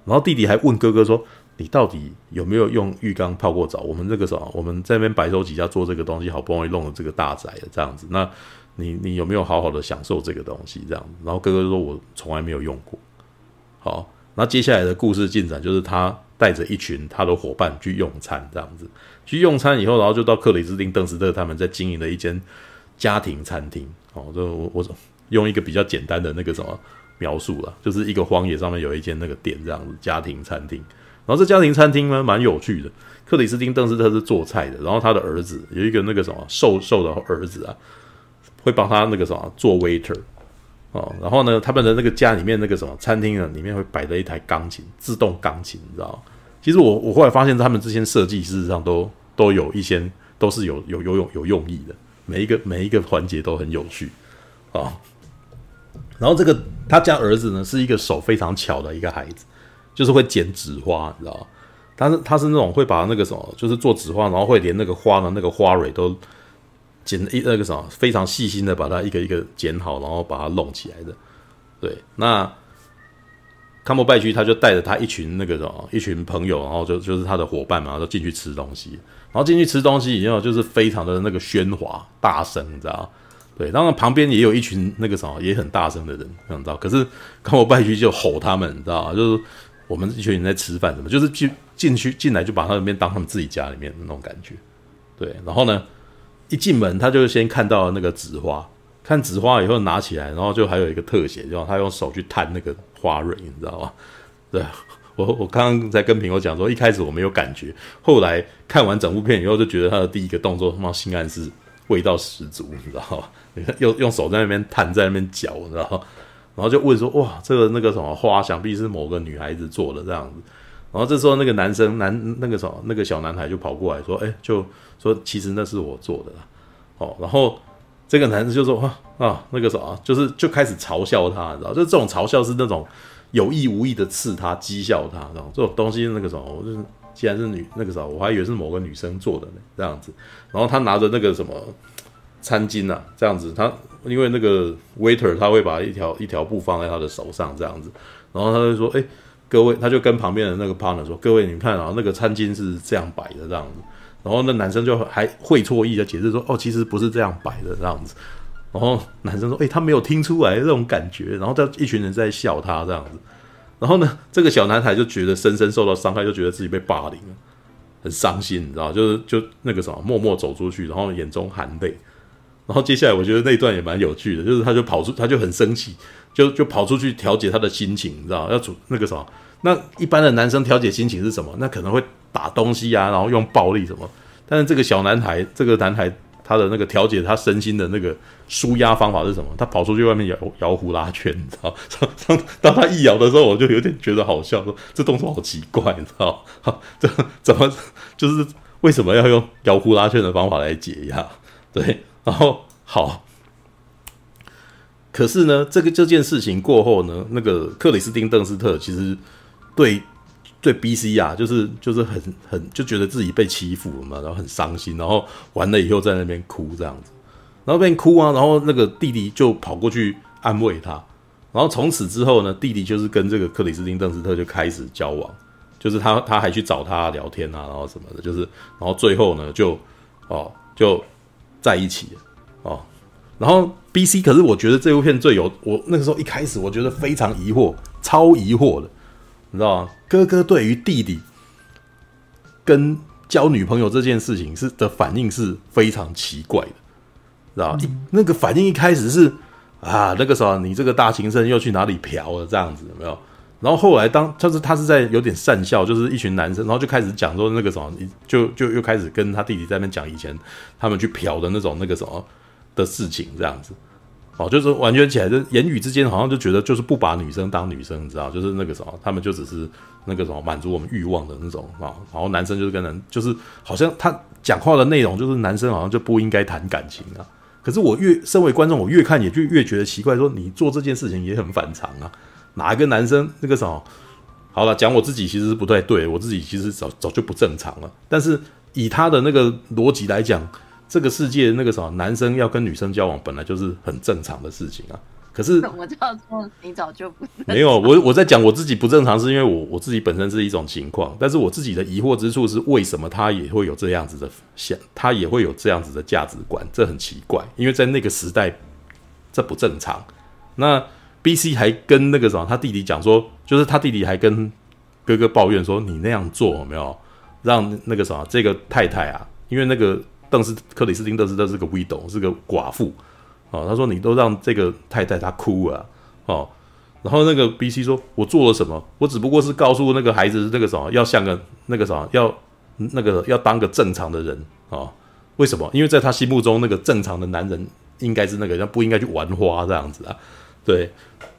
[0.05, 1.25] 然后弟弟还问哥哥说
[1.59, 3.81] ：“你到底有没有用浴缸泡过澡？
[3.81, 8.07] 我们这个时候我们在那边白手起家做这个东西，好不容易弄了这个大宅了这样子。
[8.11, 8.29] 那
[8.77, 10.85] 你你有没有好好的享受这个东西？
[10.89, 11.09] 这样。
[11.25, 12.99] 然后哥哥说：我从来没有用过。
[13.79, 16.17] 好，那接下来的故事进展就是他。
[16.39, 18.91] 带着一群他的伙伴去用餐，这样子
[19.25, 22.43] 去用餐以后，然后就到克里斯汀邓斯特他们在经营的一间
[22.99, 23.89] 家庭餐厅。
[24.13, 24.85] 哦，就我我
[25.29, 26.81] 用一个比较简单的那个什么
[27.23, 30.79] 描述了，就是一个荒野上面有一间那个店这样子家庭餐厅。
[31.25, 32.91] 然后这家庭餐厅呢蛮有趣的，
[33.25, 37.71] 克里斯汀邓斯特是做菜的，然后他的儿子有一个那个什么瘦瘦的儿子啊，
[38.65, 40.19] 会帮他那个什么做 waiter。
[40.91, 46.23] 哦，然后呢，他们的那个家里面那个什么餐厅呢，里面会摆着一台钢琴，自动钢琴，你知道？
[46.61, 51.95] 其实我我后来发现，他们这些设计事实上都都有一些都是有有有有有用意的，
[52.27, 54.11] 每一个每一个环节都很有趣
[54.73, 54.93] 啊、
[56.19, 56.59] 然后这个
[56.89, 59.45] 他家儿子呢，是一个手非常巧的一个孩子，
[59.95, 61.47] 就是会剪纸花，你知道？
[61.97, 66.17] 他是他是那种会把那个什么，就是做纸花，然后会连那个花的那个花蕊都。
[67.05, 71.13] 剪一那个什么，非常细心的把它一个一个剪好，然后把它弄起来的。
[71.81, 72.49] 对，那
[73.83, 78.91] 康伯拜区他就带着他一群那个什么一群朋友，然后就就是他的伙伴嘛，然后就进去吃东西。
[79.33, 83.13] 然后进去吃东西以后，就是非常的那个喧哗大声，你知道？
[83.57, 86.77] 对，当然旁边也有一群那个什么也很大声的人，你知道？
[86.77, 87.07] 可是
[87.43, 89.15] 康伯拜区就吼他们，你知道？
[89.15, 89.43] 就是
[89.87, 94.55] 我们一群人在吃饭，什么就是进进去进来就把他那边当他们自己家里面的那种感觉。
[95.19, 95.83] 对，然后呢？
[96.49, 98.69] 一进门，他就先看到了那个纸花，
[99.03, 103.91] 看纸花以后拿起来，然后就还有一个特写，就他用手去探那个花蕊，你知道吗？
[104.53, 104.63] 对，
[105.17, 111.51] 我我刚刚在跟苹果讲说，一开始我没有感觉，后来看完整部片以后，就觉得他的第一个动作他妈性暗示
[111.87, 113.29] 味道十足，你知道吗？
[113.79, 115.89] 用用手在那边探，在那边搅，你知道？
[116.55, 120.41] 然后就问说，哇，这个那个什么花，想必是某个女孩子做的这样子。
[120.93, 124.65] 然后这时候那个男生男那个什么那个小男孩就跑过来说，哎，就。
[125.03, 126.47] 说其实那是我做的啦，
[126.99, 127.59] 哦，然后
[128.07, 132.87] 这个男生就说啊啊那个什么，就是就开始嘲笑他，你知道，就这种嘲笑是那种
[133.33, 136.79] 有意无意的刺他、讥笑他，这种这种东西那个什么，我就是
[137.15, 140.13] 既然是女那个什么，我还以为是某个女生做的呢，这样子。
[140.53, 141.53] 然后他拿着那个什么
[142.43, 143.73] 餐巾呐，这样子，他
[144.05, 147.91] 因为那个 waiter 他会把一条一条布放在他的手上这样子，
[148.35, 149.03] 然后他就说，哎，
[149.49, 153.81] 各位，他就跟旁边的那个 partner 说，各位，你们看啊，那个餐巾是这样摆的这样子。
[154.25, 158.15] 然后那男生就还会错意的解释说：“哦，其实不是这样摆的这样子。”
[158.73, 163.19] 然后男生说：“诶，他没有听出来这种感觉。”然后这一群人在笑他这样子。
[163.81, 167.35] 然后呢，这个小男孩就觉得深深受到伤害，就觉得自己被霸凌了，
[168.05, 168.93] 很伤心，你知道？
[168.93, 171.99] 就是就那个什么，默默走出去，然后眼中含泪。
[172.73, 175.95] 然后接下来我觉得那段也蛮有趣的，就是他就跑出，他就很生气，
[176.33, 178.51] 就就跑出去调节他的心情，你知道？
[178.51, 179.27] 要主那个什么？
[179.61, 181.55] 那一般的男生调节心情是什么？
[181.59, 182.03] 那可能会。
[182.35, 184.09] 打东西啊，然后用暴力什么？
[184.49, 186.11] 但是这个小男孩，这个男孩
[186.43, 188.17] 他的那个调节他身心的那个
[188.49, 189.51] 舒压方法是什么？
[189.59, 191.75] 他跑出去外面摇摇呼啦圈，你知道？
[192.27, 196.43] 当当他一摇的时候，我就有点觉得好笑，说这动作好奇怪，你知道？
[196.99, 197.07] 这
[197.43, 197.71] 怎么
[198.17, 198.47] 就是
[198.81, 201.27] 为什么要用摇呼啦圈的方法来解压？
[201.71, 203.25] 对，然后好，
[205.13, 209.17] 可是呢，这个这件事情过后呢，那个克里斯汀邓斯特其实
[209.77, 210.03] 对。
[210.63, 217.11] 对 BC 啊，就是就是很很就觉得自己被欺负了嘛，然后很伤心，然后完了以后在那边哭这样子，
[217.65, 220.93] 然后那边哭啊，然后那个弟弟就跑过去安慰他，
[221.51, 225.29] 然后从此之后呢，弟弟就是跟这个克里斯汀邓斯特就开始交往，
[225.81, 228.43] 就是他他还去找他聊天啊，然后什么的，就是
[228.79, 229.77] 然后最后呢就
[230.29, 231.05] 哦就
[231.63, 232.21] 在一起了
[232.65, 232.81] 哦，
[233.39, 238.91] 然后 BC 可是我觉得这部片最有我那个时候一开始我觉得非常疑惑，超疑惑的。
[239.51, 239.91] 你知道吗？
[240.09, 241.21] 哥哥对于弟弟
[242.65, 242.99] 跟
[243.29, 246.73] 交女朋友这件事情是的反应是非常奇怪的，
[247.55, 247.79] 知道吗？
[247.83, 249.33] 嗯、那个反应一开始是
[249.81, 253.19] 啊，那个时候你这个大情圣又去哪里嫖了这样子有没有？
[253.63, 257.91] 然后后来当就是他是在有点讪笑，就是一群男生，然后就开始讲说那个什么，
[258.27, 260.37] 就就又开始跟他弟弟在那边讲以前
[260.79, 262.23] 他们去嫖的那种那个什么
[262.75, 263.73] 的事情这样子。
[264.39, 268.31] 哦，就是完全起来，就言语之间好像就觉得就是不把女生当女生，你知道？
[268.31, 269.69] 就是那个什么，他们就只是
[270.07, 271.93] 那个什么满足我们欲望的那种啊。
[272.13, 273.33] 然后男生就是跟人，就是
[273.63, 277.23] 好像他讲话的内容就是男生好像就不应该谈感情啊。
[277.63, 282.11] 可是我越身为观众，我越看也就越觉得奇怪，说你做这件事情也很反常啊。
[282.55, 283.83] 哪一个男生那个什么？
[284.53, 287.93] 好了，讲我自己其实是不太对，我自己其实早早就不正常了。
[288.09, 288.41] 但是
[288.73, 290.47] 以他的那个逻辑来讲。
[290.89, 295.01] 这个世界那个什么，男生要跟女生交往本来就是很正常的事情啊。
[295.33, 297.81] 可是怎么叫做你早就不没有？
[297.81, 301.17] 我我在讲我自己不正常，是因为我我自己本身是一种情况。
[301.19, 306.63] 但是我自己的疑惑之处是，为什么他也会有这样子的想，他也会有这样子的价值观？
[306.75, 308.55] 这很奇怪，因为在那个时代，
[309.33, 310.05] 这不正常。
[310.57, 310.85] 那
[311.23, 314.51] BC 还跟那个什么他弟弟讲说，就是他弟弟还跟
[315.05, 316.97] 哥哥抱怨说：“你那样做有没有
[317.43, 319.27] 让那个什么这个太太啊？
[319.49, 320.01] 因为那个
[320.31, 322.93] 邓斯克里斯汀邓斯特是个 widow，是个寡妇
[323.51, 323.67] 哦。
[323.69, 325.85] 他说你都让这个太太她哭啊
[326.27, 326.49] 哦。
[327.03, 328.85] 然后那个 BC 说：我做了什么？
[328.99, 332.33] 我只不过是告诉那个孩子那个什么要像个那个什么要
[332.77, 334.37] 那个要当个正常的人
[334.71, 334.93] 啊、哦？
[335.37, 335.69] 为什么？
[335.73, 337.67] 因为在他心目中那个正常的男人
[337.99, 340.17] 应该是那个，他不应该去玩花这样子啊？
[340.65, 340.91] 对。”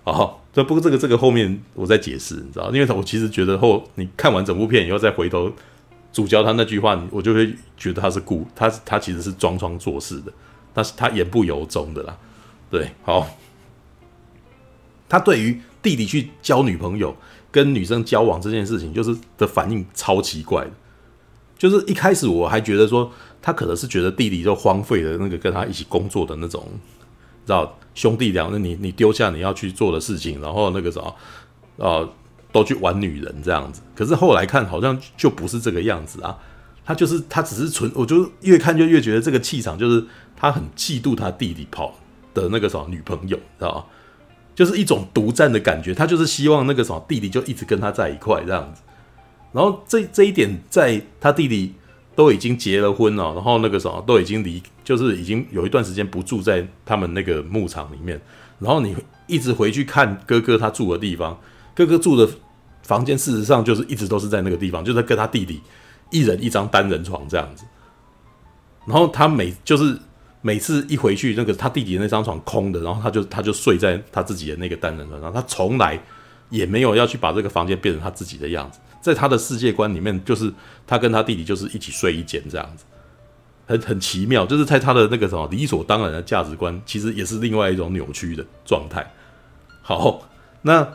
[0.05, 5.49] 哦，这不过这个这个后面我再解释，你知道，因为我其实觉得后你看完整部片以后再回头
[6.11, 10.34] 主角他那句话，我就会觉得他是故他他其实是装装作势的，
[10.74, 12.17] 但是他言不由衷的啦。
[12.69, 13.26] 对，好，
[15.07, 17.15] 他对于弟弟去交女朋友
[17.49, 20.71] 跟女生交往这件事情，就是的反应超奇怪的，
[21.57, 23.09] 就是一开始我还觉得说
[23.41, 26.67] 他可能是觉得弟弟就荒废了那个跟他一起工作的那种，
[27.46, 27.78] 知道。
[27.96, 31.16] 兄弟俩，那你你丢下你要去做的事情，然后那个什么，
[31.78, 32.10] 呃，
[32.52, 33.84] 都去玩女人这样子。
[33.94, 36.36] 可是后来看好像就不是这个样子啊，
[36.84, 40.04] 他就是他只是纯，我就越看就越觉得这个气场就是
[40.36, 41.94] 他很嫉妒他弟弟跑
[42.34, 43.86] 的那个什么女朋友，知道吗？
[44.56, 48.82] 就是一种独占的感觉，他就是希望那个什么弟弟就一直跟他在一块这样子。
[49.52, 51.76] 然后这这一点在他弟弟。
[52.16, 58.20] 都已经结了婚了，然后那个什么都已经离，就是已经有一段时间不住在他们那个牧场里面。
[58.60, 58.96] 然后你
[59.28, 61.40] 一直回去看哥哥他住的地方，
[61.74, 62.30] 哥哥住的
[62.84, 65.62] 房间事实上就是一直都是在那个地方，就在跟他弟弟
[66.12, 67.66] 一人一张单人床这样子。
[68.86, 69.98] 然后他每就是
[70.42, 75.98] 每次一回去，那个他弟弟那张床空的，然后他就他就睡在他自己的那个单人床上，他从来
[76.50, 78.80] 也没有要去把这个房间变成他自己的样子。
[79.02, 80.54] 在他的世界观里面，就是
[80.88, 82.86] 他跟他弟弟就是一起睡一间这样子，
[83.66, 84.45] 很很奇妙。
[84.45, 89.05] 就是在他的那个什么理所当然的价值观，其实也是另外一种扭曲的状态。
[89.82, 90.30] 好，
[90.61, 90.88] 那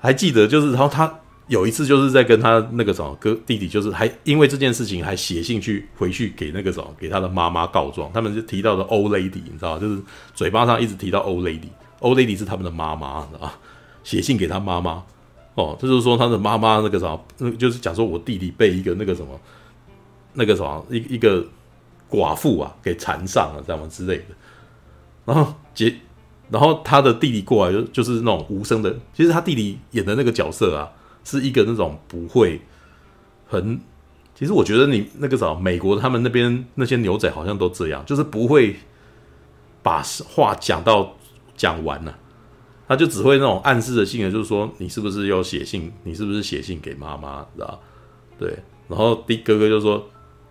[0.00, 1.12] 还记得就是，然后他
[1.48, 8.10] 有一次就是在跟他那个什么哥弟弟，就是还因为这件事情还写信去回去给那个什么给他的妈妈告状。
[8.12, 10.00] 他们就提到的 old lady，你知道就是
[10.34, 13.52] 嘴巴上一直提到 old lady，old lady 是他们的妈妈，知道？
[14.02, 15.02] 写信给他妈妈。
[15.56, 19.38] 哦，就是说他的妈妈那个什么，就是讲说我弟弟被一个那个什么，
[20.32, 21.44] 那个什么一一个
[22.10, 24.24] 寡妇啊给缠上了，这样之类的。
[25.24, 25.94] 然后结，
[26.50, 28.94] 然后他的弟弟过来就就是那种无声的。
[29.14, 30.90] 其实他弟弟演的那个角色啊，
[31.24, 32.60] 是一个那种不会
[33.46, 33.80] 很。
[34.34, 38.76] 其实我觉得你那个什么，美国他们那边那些牛仔好像都这样，就是不会
[39.82, 41.14] 把话讲到
[41.56, 42.18] 讲完了。
[42.88, 45.92] 他就只会那种暗示的性格，就是说你是不是有写信？
[46.02, 47.46] 你是不是写信给妈妈？
[47.54, 47.80] 知道？
[48.38, 48.58] 对。
[48.88, 50.04] 然后弟哥哥就说：“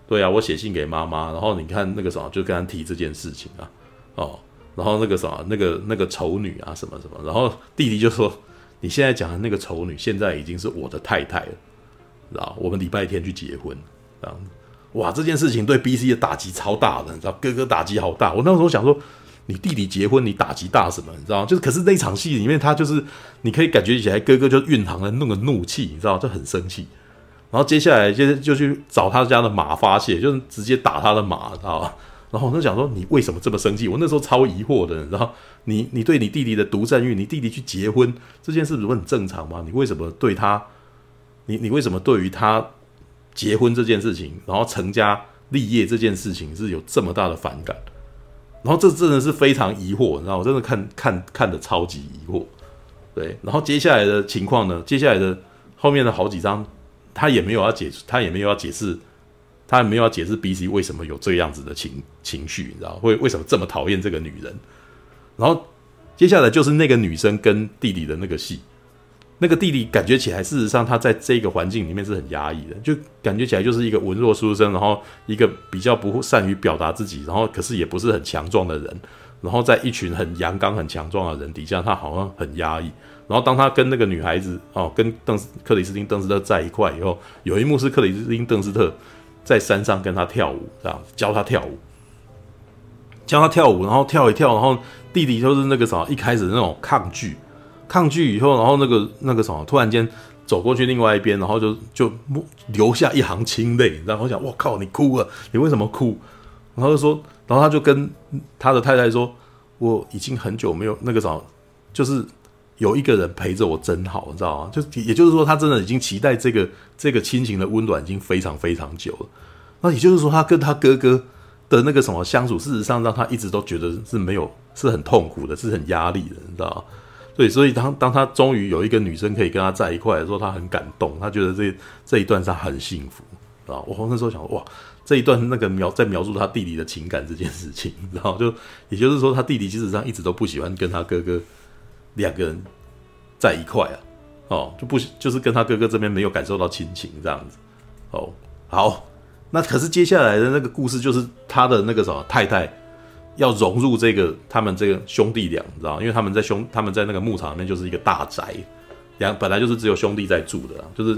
[0.09, 3.69] 对啊，我写信给妈妈。”然后你看那个什么，就跟他提这件事情啊，
[4.15, 4.39] 哦。
[4.75, 7.17] 然后那个什么，那个那个丑女啊，什么什么。
[7.23, 8.33] 然后弟弟就说
[8.81, 11.51] ：“你现在讲的那个丑女，现在已经是我的太太了，
[12.31, 12.57] 知道？
[12.59, 13.77] 我们礼拜天去结婚，
[14.21, 14.37] 这样。
[14.93, 17.31] 哇，这件事情对 BC 的打击超大的，你知道？
[17.33, 18.33] 哥哥打击好大。
[18.33, 18.99] 我那时候想说。
[19.45, 21.11] 你弟弟结婚，你打击大什么？
[21.17, 21.43] 你知道？
[21.43, 23.03] 就是，可是那场戏里面，他就是
[23.41, 26.85] 你可以感觉起来，哥哥就蕴藏了那个怒气，你知道，就很生气。
[27.51, 31.95] 然后接下来就就去找他家的马发泄，就是直接打他的马，知道吧？
[32.31, 33.87] 然后我就想说，你为什么这么生气？
[33.87, 35.33] 我那时候超疑惑的，你知道？
[35.63, 39.63] 你你对你弟弟的独占欲，你弟弟去结婚这件事，不是很正常吗？
[39.65, 40.63] 你为什么对他，
[41.47, 42.63] 你你为什么对于他
[43.33, 45.19] 结婚这件事情，然后成家
[45.49, 47.75] 立业这件事情，是有这么大的反感？
[48.61, 52.45] 然后这真的是非常疑惑，你知道，我真的看看看的超级疑惑，
[53.15, 53.39] 对。
[53.41, 54.83] 然后接下来的情况呢？
[54.85, 55.35] 接下来的
[55.77, 56.63] 后面的好几张，
[57.19, 58.97] 他也没有要解，他也没有要解释，
[59.67, 64.57] 他也没有要解释 BC 为什么有这样子的情情绪，你知道，会为什么这么讨厌这个女人？
[65.35, 65.67] 然后
[66.15, 68.61] 接下来就是那个女生跟弟弟的那个戏。
[69.41, 78.99] 那个弟弟感觉起来，事实上他在这个环境里面是很压抑的，就感觉起来就是一个文弱书生，然后一个比较不善于表达自己，然后可是也不是很强壮的人，
[79.41, 82.91] 然后在一群很阳刚、很强壮的人底下，他好像很压抑。
[83.29, 88.91] 然后当他跟那个女孩子哦，跟邓斯克里斯汀邓斯特在一块以后，有一幕是克里斯汀邓斯特
[89.45, 91.77] 在山上跟他跳舞，这样教他跳舞，
[93.27, 94.77] 教他跳舞，然后跳一跳，然后
[95.13, 97.37] 弟弟就是那个啥，一开始那种抗拒。
[97.87, 100.07] 抗拒以后，然后那个那个什么，突然间
[100.45, 102.11] 走过去另外一边，然后就就
[102.67, 103.99] 流下一行清泪。
[104.05, 106.15] 然后想，我靠，你哭了，你为什么哭？
[106.75, 108.07] 然后就说，然后他就跟
[108.59, 109.33] 他的太太说，
[109.79, 111.43] 我已经很久没有那个什么，
[111.91, 112.23] 就是
[112.79, 114.71] 有一个人陪着我真好，你知道吗？
[114.73, 116.67] 就也就是说，他真的已经期待这个
[116.97, 119.27] 这个亲情的温暖已经非常非常久了。
[119.81, 121.23] 那也就是说，他跟他哥哥
[121.69, 126.83] 的那个什么相处，事实上让他一直都觉得是没有，是很痛苦的，是很压力的，你知道吗？
[127.35, 131.73] 对，所以当当他终于有一个女生可以跟他在一块的时候，他很感动，他觉得这
[132.05, 133.23] 这一段是他很幸福
[133.71, 133.79] 啊。
[133.87, 134.63] 我那时候想，哇，
[135.05, 138.53] 这一段那个描在描述他弟弟的情感这件事情，然后就
[138.89, 141.39] 也就是说，他弟弟其实上一直都不喜欢跟他哥哥
[142.15, 142.61] 两个人
[143.37, 143.97] 在一块啊，
[144.49, 147.57] 哦，就不就是跟他哥哥这边没有感受到亲情这样子。
[148.11, 148.29] 哦，
[148.67, 149.05] 好，
[149.49, 152.71] 那可是接下来的那个故事就是他的那个什么太太。
[153.35, 156.01] 要融入这个他们这个兄弟俩，你知道？
[156.01, 158.53] 因为他们在兄他们在那个牧场里面就是一个大宅，
[159.17, 161.17] 两本来就是只有兄弟在住的，就是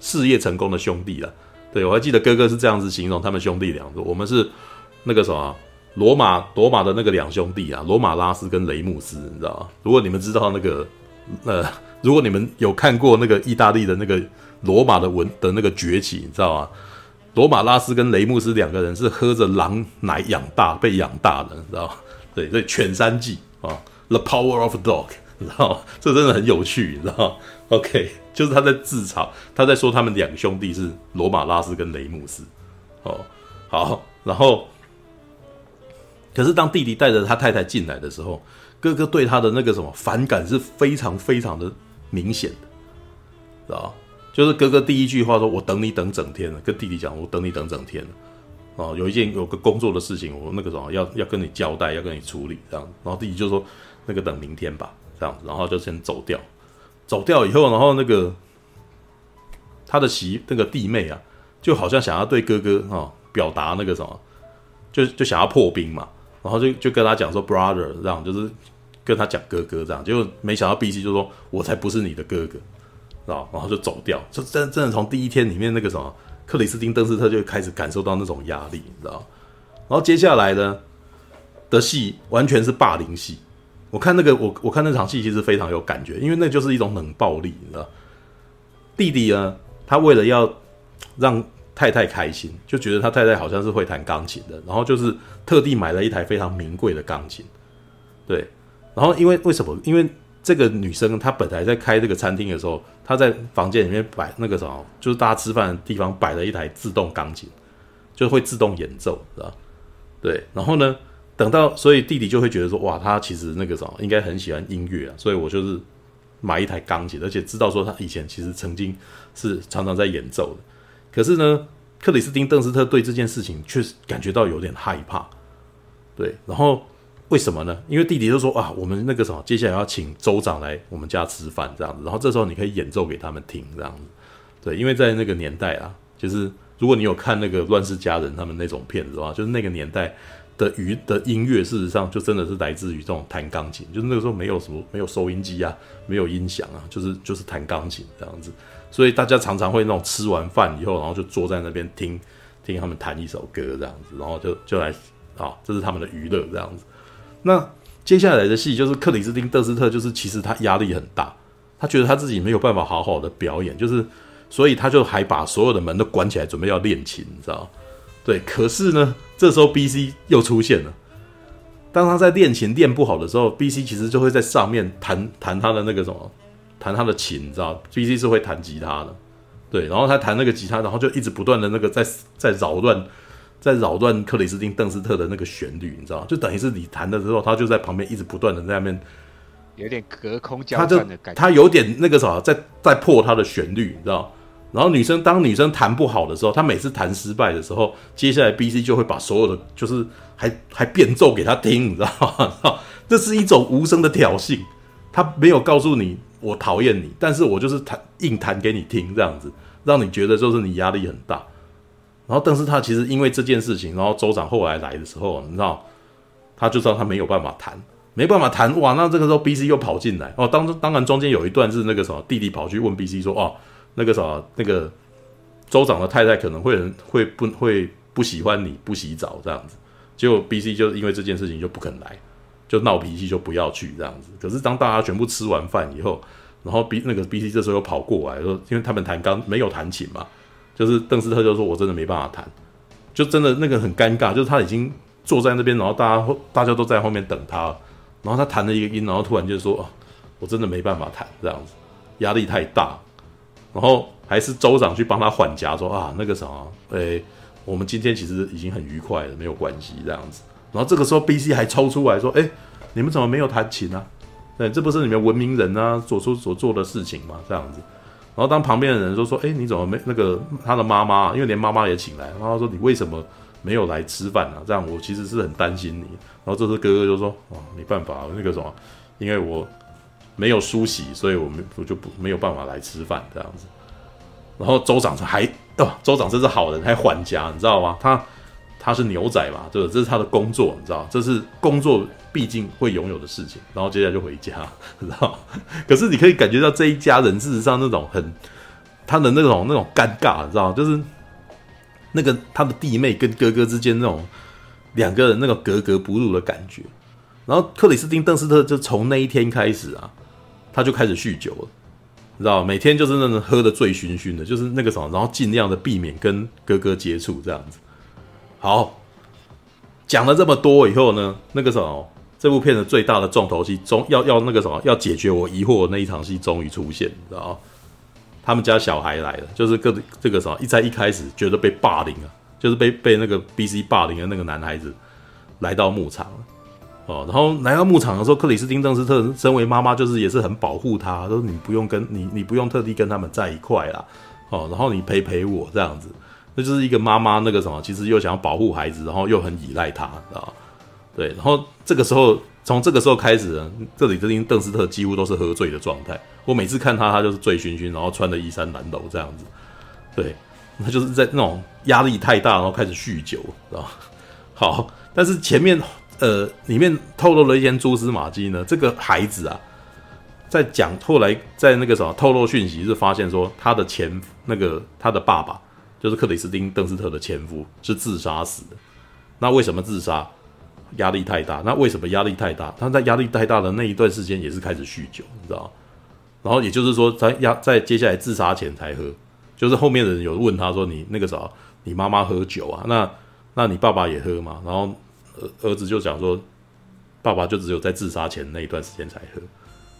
[0.00, 1.32] 事业成功的兄弟了。
[1.72, 4.50] 对，我还记得哥哥是这样子形容他们兄弟俩说：“我们是
[5.04, 5.54] 那个什么
[5.94, 9.68] 罗马罗马的那个两兄弟啊，罗马拉斯跟雷姆斯，你知道吗？
[9.82, 10.86] 如果你们知道那个
[11.44, 11.64] 呃，
[12.02, 14.20] 如果你们有看过那个意大利的那个
[14.62, 16.68] 罗马的文的那个崛起，你知道吗？”
[17.34, 21.94] 罗马拉斯跟雷穆斯两个人是喝着狼奶养大、被养大的，你知道吗？
[22.34, 25.06] 对，所以犬山记啊，The Power of Dog，
[25.38, 25.78] 你知道吗？
[25.98, 27.34] 这真的很有趣，你知道吗
[27.70, 32.44] ？OK，就是他在自嘲，他在说他们两兄弟是罗马拉斯跟雷穆斯。
[33.04, 33.18] 哦，
[33.70, 34.68] 好，然后，
[36.34, 38.42] 可是当弟弟带着他太太进来的时候，
[38.80, 41.70] 哥哥对他的那个什么反感是非常非常的
[42.10, 42.56] 明显的，
[43.66, 43.92] 知道吗？
[44.32, 48.10] 就是哥哥第一句话说：“我等你等整天了。”跟弟弟讲：“我等你等整天了。”
[48.76, 52.88] 哦，有一件有个工作的事情，我那个什么要要跟你交代，要跟你处理这样。
[53.04, 53.62] 然后弟弟就说
[54.06, 56.40] ：“那个等明天吧。”这样，然后就先走掉。
[57.06, 58.34] 走掉以后，然后那个
[59.86, 61.20] 他的媳那个弟妹啊，
[61.60, 64.18] 就好像想要对哥哥啊、哦、表达那个什么，
[64.90, 66.08] 就就想要破冰嘛。
[66.42, 68.50] 然后就就跟他讲说：“brother，这样就是
[69.04, 72.58] 跟他讲哥哥这样。”结果没想到 BC 就说：“我才不是你的哥哥。”
[73.24, 76.12] 然后就走掉，就真真的从第一天里面那个什么
[76.44, 79.24] 克里斯汀邓斯特就开始感受到那种压力，你知道？
[79.88, 80.76] 然后接下来呢
[81.70, 83.38] 的戏完全是霸凌戏。
[83.90, 87.88] 我看那个我我看那场戏其实非常有感觉，因为那就是一种冷暴力，你知道？
[88.96, 90.52] 弟弟呢，他为了要
[91.16, 91.42] 让
[91.74, 95.14] 太太开心，就觉得他太太好像是会弹钢琴的，然后就是
[95.44, 97.44] 特地买了一台非常名贵的钢琴。
[98.26, 98.46] 对，
[98.94, 99.78] 然后因为为什么？
[99.84, 100.08] 因为
[100.42, 102.82] 这个女生她本来在开这个餐厅的时候。
[103.04, 107.48] 她在房间里面摆那个什么，就是大家吃饭的地方摆了一台自动钢琴，
[108.14, 109.52] 就会自动演奏，知道？
[110.22, 110.96] 对，然后呢，
[111.36, 115.78] 等到所以弟弟就会觉得说，哇，他其实那个什么应该很喜欢音乐啊，所以我就是
[116.40, 118.96] 买一台钢琴，而且知道说他以前其实曾经
[119.34, 120.71] 是常常在演奏的。
[121.12, 121.68] 可是呢，
[122.00, 125.28] 克里斯汀邓斯特对这件事情确实感觉到有点害怕，
[126.16, 126.82] 对，然后。
[127.28, 127.82] 为什么呢？
[127.88, 134.02] 因为弟弟就说啊，我们那个什么，接下来要请州长来我们家吃饭这样子，然后这时候你可以演奏给他们听这样子，
[134.62, 140.14] 对，因为在那个年代啊，就是如果你有看那个《乱世佳人》他们那种片子的话，就是那个年代
[140.58, 145.74] 的娱的音乐，事实上就真的是来自于这种弹钢琴，就是那个时候没有什么没有收音机啊，
[146.06, 148.52] 没有音响啊，就是就是弹钢琴这样子，
[148.92, 152.20] 所以大家常常会那种吃完饭以后，然后就坐在那边听
[152.64, 154.94] 听他们弹一首歌这样子，然后就就来
[155.36, 156.84] 啊，这是他们的娱乐这样子。
[157.42, 157.68] 那
[158.04, 161.34] 接下来的戏就是克里斯汀·德斯特，就是其实他压力很大，
[161.80, 164.04] 他觉得他自己没有办法好好的表演，就是
[164.50, 167.68] 所以他就还把所有的门都关起来，准备要练琴，你知道？
[168.24, 170.92] 对，可是呢，这时候 BC 又出现了。
[171.90, 176.30] 当他在练琴练不好的时候，BC 其实就会在上面弹弹他的那个什么，
[176.82, 179.14] 弹他的琴，你知道？BC 是会弹吉他的，
[179.70, 182.04] 对，然后他弹那个吉他，然后就一直不断的那个在
[182.36, 183.04] 在扰乱。
[183.62, 189.00] 在扰乱克里斯汀·邓斯特的那个旋律，你知道，就等于是你弹的时候，他就在旁边一直不断的在那边，
[189.76, 191.40] 有点隔空交战的感觉。
[191.40, 192.52] 他有点那个啥，在
[192.82, 194.32] 在破他的旋律，你知道。
[194.72, 200.04] 然后女生当女生弹不好的时候，她每次弹失败的时候，接下来 BC 就会把所有的就是
[200.34, 202.08] 还还变奏给他听，你知道
[202.64, 202.80] 吗？
[203.06, 204.58] 这是一种无声的挑衅。
[205.12, 209.50] 他没有告诉你我讨厌你，但是我就是弹硬弹给你听，这样子
[209.84, 211.42] 让你觉得就是你压力很大。
[212.26, 215.84] 然后，但是他其实因为这件事情，然后州长后来来的时候，你知道，
[216.56, 217.80] 他就知道他没有办法谈，
[218.14, 218.94] 没办法谈，哇！
[218.94, 223.54] 那这个时候 BC 又跑进来哦，当当然中间有一段是那个什么弟弟跑去问 BC 说，哦，
[223.94, 224.90] 那个什么那个
[225.68, 229.76] 州长的太太可能会会不会不喜欢你不洗澡这样子，
[230.16, 232.18] 结果 BC 就因为这件事情就不肯来，
[232.72, 234.30] 就闹脾气就不要去这样子。
[234.40, 236.18] 可是当大家全部吃完饭以后，
[236.64, 240.26] 然后 B 那个 BC 这时候又跑过来说，因为他们弹钢没有弹琴嘛。
[240.74, 242.50] 就是邓斯特就说：“我真的没办法弹，
[243.12, 244.32] 就真的那个很尴尬。
[244.32, 244.90] 就是他已经
[245.22, 247.76] 坐在那边，然后大家大家都在后面等他，
[248.22, 249.84] 然后他弹了一个音，然后突然就说：‘哦，
[250.40, 251.74] 我真的没办法弹，这样子
[252.20, 252.98] 压力太大。’
[253.74, 257.22] 然后还是州长去帮他缓颊，说：‘啊，那个什么，诶，
[257.66, 260.40] 我们今天其实已经很愉快了，没有关系，这样子。’
[260.72, 262.50] 然后这个时候，BC 还抽出来说：‘诶，
[262.94, 264.02] 你们怎么没有弹琴呢？
[264.58, 267.36] 对，这不是你们文明人啊所说所做的事情吗？
[267.48, 267.80] 这样子。
[268.34, 271.34] 然后当旁边的人说说，哎，你怎么没那个他的妈妈？
[271.34, 273.22] 因为连妈妈也请来，妈妈说你为什么
[273.60, 276.06] 没有来吃饭呢、这样我其实是很担心你。
[276.44, 278.72] 然后这时哥哥就说，哦，没办法，那个什么，
[279.18, 279.66] 因为我
[280.36, 283.66] 没有梳洗，所以我们我就不没有办法来吃饭这样子。
[284.58, 285.44] 然后州长还
[285.78, 287.96] 哦，州长真是好人，还还家，你知道吗？
[288.00, 288.22] 他
[288.84, 293.62] 他是牛仔嘛，对，这是他的工作，你知道，这是工作毕竟会拥有的事情。
[293.72, 294.66] 然后接下来就回家，
[294.98, 295.38] 你知道。
[295.86, 298.32] 可是你可以感觉到这一家人事实上那种很
[299.06, 301.00] 他的那种那种尴尬，你知道，就是
[302.10, 304.26] 那个他的弟妹跟哥哥之间那种
[304.94, 306.82] 两个人那个格格不入的感觉。
[307.46, 310.10] 然后克里斯汀邓斯特就从那一天开始啊，
[310.72, 311.68] 他就开始酗酒了。
[312.38, 317.78] 知道每天就是那种喝的醉醺醺的，就是那个什么，然后尽量的避免跟哥哥接触这样子。
[318.62, 318.94] 好，
[320.06, 322.08] 讲了这么多以后呢，那个什么，
[322.38, 327.58] 这部片的最大的重头戏，终要要那个什么，要解决我疑惑的那一场戏终于出现，你知道？
[328.44, 334.94] 他们家小孩来了，就是个这个什么，一在一开始觉得被霸凌啊，就是被被那个 BC 霸凌的那个男孩子
[335.58, 336.28] 来到牧场。
[337.06, 344.04] 哦，然后来到牧场的时候，克里斯汀邓斯特身为妈妈，就是也是很保护他，说你不用跟你，你不用特地跟他们在一块啦。
[344.50, 346.08] 哦，然后你陪陪我这样子，
[346.54, 350.52] 那就是一个妈妈那个什么，其实又想要保护孩子，然后又很依赖他，知道
[351.16, 356.20] 对，然后这个时候，从这个时候开始呢，克里斯汀邓斯特几乎都是喝醉的状态。
[356.44, 359.44] 我每次看他，他就是醉醺醺，然后穿的衣衫褴褛这样子。
[360.14, 360.34] 对，
[360.82, 363.38] 他就是在那种压力太大，然后开始酗酒，
[363.70, 363.86] 知道
[364.54, 365.80] 好，但是前面。
[366.18, 368.64] 呃，里面透露了一些蛛丝马迹呢。
[368.64, 369.58] 这个孩子啊，
[370.48, 375.60] 在讲后来在那个什么透露讯息，是发现说他的前那个他的爸爸
[376.02, 378.76] 就是克里斯汀邓斯特的前夫是自杀死的。
[379.38, 380.28] 那为什么自杀？
[380.96, 381.62] 压力太大。
[381.64, 382.74] 那为什么压力太大？
[382.76, 385.72] 他在压力太大的那一段时间也是开始酗酒，你知道？
[386.42, 389.04] 然后也就是说，在压在接下来自杀前才喝。
[389.56, 391.50] 就是后面的人有问他说：“你那个时候
[391.84, 392.84] 你妈妈喝酒啊？
[392.86, 393.08] 那
[393.54, 394.92] 那你爸爸也喝吗？”然后。
[395.62, 396.38] 儿子就讲说，
[397.22, 399.40] 爸爸就只有在自杀前那一段时间才喝，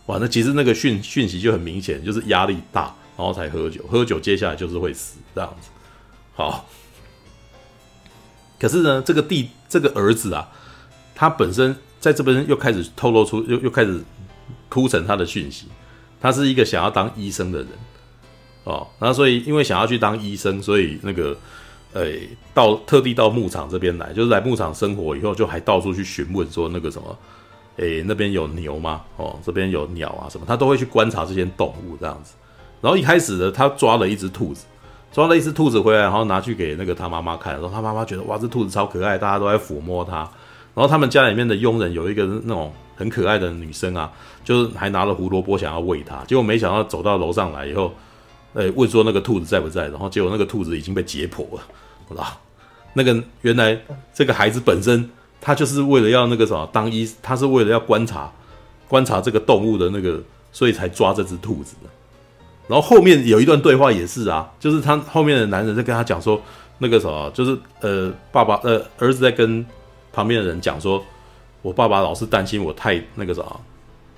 [0.07, 5.70] 哇，那其实那个讯讯息就很明显，就是压力大，然后才喝酒，喝酒接下来就是会死这样子。
[6.35, 6.66] 好，
[8.59, 10.49] 可是呢，这个弟这个儿子啊，
[11.14, 14.03] 他本身在这边又开始透露出，又又开始
[14.68, 15.66] 铺陈他的讯息，
[16.20, 17.68] 他是一个想要当医生的人
[18.64, 21.37] 哦，那所以因为想要去当医生，所以那个。
[21.95, 27.18] 诶，到特地到牧场这边来，就是来牧场生活以后，就还到处去询问说那个什么，
[27.76, 29.03] 诶，那边有牛吗？
[29.18, 32.33] 哦，这边有鸟啊什么，他都会去观察这些动物这样子。
[32.80, 34.64] 然后一开始呢，他抓了一只兔子，
[35.12, 40.18] 抓了一只兔子回来，然后拿去给那个他妈妈看，然后他妈妈觉得哇，这兔子超可爱，大家都在抚摸它。
[40.74, 44.10] 然后他们家里面的佣人有一个那种很可爱的女生啊，
[44.42, 47.92] 就是还拿了胡萝卜想要喂它，结果没想到走到楼上来以后，
[48.54, 51.62] 诶，问说那个兔子在不在，然后结果那个兔子已经被解剖了。
[52.20, 52.38] 啊，
[52.94, 53.78] 那个原来
[54.14, 55.10] 这个孩子本身，
[55.40, 58.32] 他就是为了要那个什么当医，他是为了要观察
[58.88, 61.90] 观察这个动物的那个，所以才抓这只兔子的。
[62.72, 66.40] 然后后面有一段对话也是啊，就是他后面的男人在跟他讲说，
[66.78, 69.62] 那个什么，就是呃爸爸呃儿子在跟
[70.10, 71.04] 旁边的人讲说，
[71.60, 73.60] 我爸爸老是担心我太那个什么，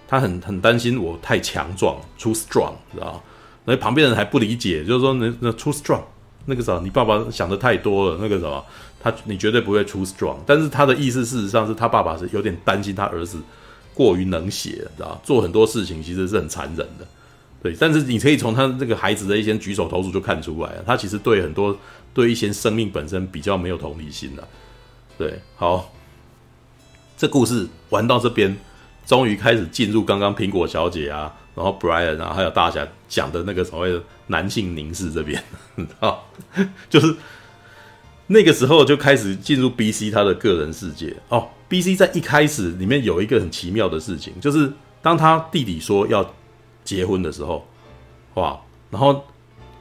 [0.07, 3.21] 他很很担心我太强壮，too strong，知道吗？
[3.65, 6.03] 那旁边人还不理解，就是说那那 too strong。
[6.47, 8.19] 那个啥，你爸爸想的太多了。
[8.21, 8.65] 那个什么，
[9.03, 13.39] 他你绝对不会出 strong，但是他的意思事实上是他爸爸是有点担心他儿子
[13.95, 17.07] 过于冷血，知道做很多事情其实是很残忍的，
[17.65, 17.75] 对。
[17.81, 21.77] 但是你可以从他这个孩子的一些举手投足就看出来了，他其实对很多
[22.13, 24.47] 对一些生命本身比较没有同理心的。
[25.19, 25.93] 对，好，
[27.17, 28.57] 这故事玩到这边，
[29.07, 31.35] 终于开始进入刚刚苹果小姐啊。
[31.57, 35.41] 然后 Brian 啊，还有大侠讲的那个所谓的男性凝视这边，
[36.01, 36.19] 啊，
[36.91, 37.15] 就是
[38.27, 41.47] 那个时候就开始进入 BC 他的个人世界哦。
[41.71, 46.35] BC 在一开始里面有一个很奇妙的事情，就是当他弟弟说要
[46.85, 47.67] 结婚的时候，
[48.35, 48.61] 哇，
[48.91, 49.25] 然后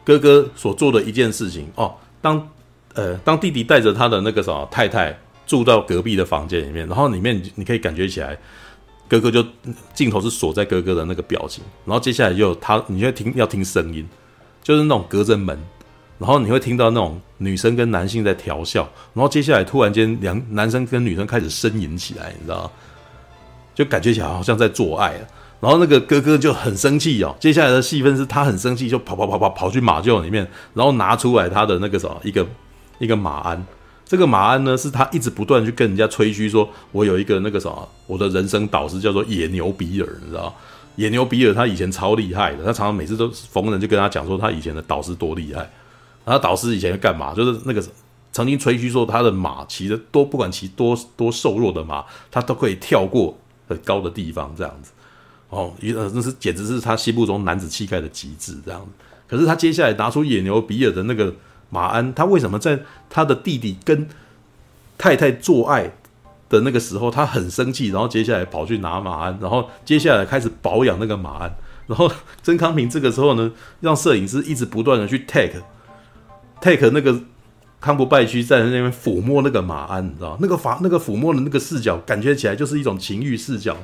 [0.03, 2.49] 哥哥所做的一件事情哦，当
[2.95, 8.37] 呃当弟弟带着他的那个什么太太住到隔壁的房间里面，然后里面你可以感觉起来。
[9.05, 9.45] 哥哥就
[9.93, 14.07] 镜头是锁在哥哥的那个表情，然后接下来就他，你会听要听声音，
[14.63, 15.55] 就是那种隔着门，
[16.17, 22.71] 然后你会听到那种女生跟男性在调笑，然后接下来突然间两男生跟女生开始呻吟起来，你知道吗？
[23.75, 25.21] 就感觉起来好像在做爱啊。
[25.63, 32.45] 然后那个哥哥就很生气哦，接下来的戏份是他很生气，就跑跑跑跑跑去马厩里面，然后拿出来他的那个什么一个
[32.99, 33.65] 一个马鞍，
[34.03, 40.53] 这个马鞍呢，是他一直不断去跟人家吹嘘说，我有一个那个什么，我的人生导师叫做野牛比尔，你知道？
[40.97, 45.61] 野牛比尔他以前超厉害的，他常常每次都逢人就跟他讲说他以前的导师多厉害。
[46.25, 47.33] 然后导师以前干嘛？
[47.33, 47.81] 就是那个
[48.33, 53.37] 曾经吹嘘说他的马骑的多，不管骑多多瘦弱的马，他都可以跳过
[53.69, 54.91] 很高的地方，这样子。
[55.53, 55.73] 哦，
[56.13, 58.83] 那是简直是他心目中男子气概的极致，这样。
[59.27, 61.33] 可是他接下来拿出野牛比尔的那个
[61.69, 62.79] 马鞍，他为什么在
[63.09, 64.07] 他的弟弟跟
[64.97, 65.91] 太太做爱
[66.49, 71.55] 的那个时候，他很生气，然后接下来跑去拿马鞍，然后接下来开始保养那个马鞍，
[71.87, 72.11] 然后
[72.43, 73.51] 曾康平这个时候呢，
[73.81, 75.61] 让摄影师一直不断的去 take
[76.61, 77.19] take 那个
[77.79, 83.75] 康伯拜区在那边抚摸那个马鞍，你知道那个法那个抚摸的那个视角，感觉起来就是一种情欲视角。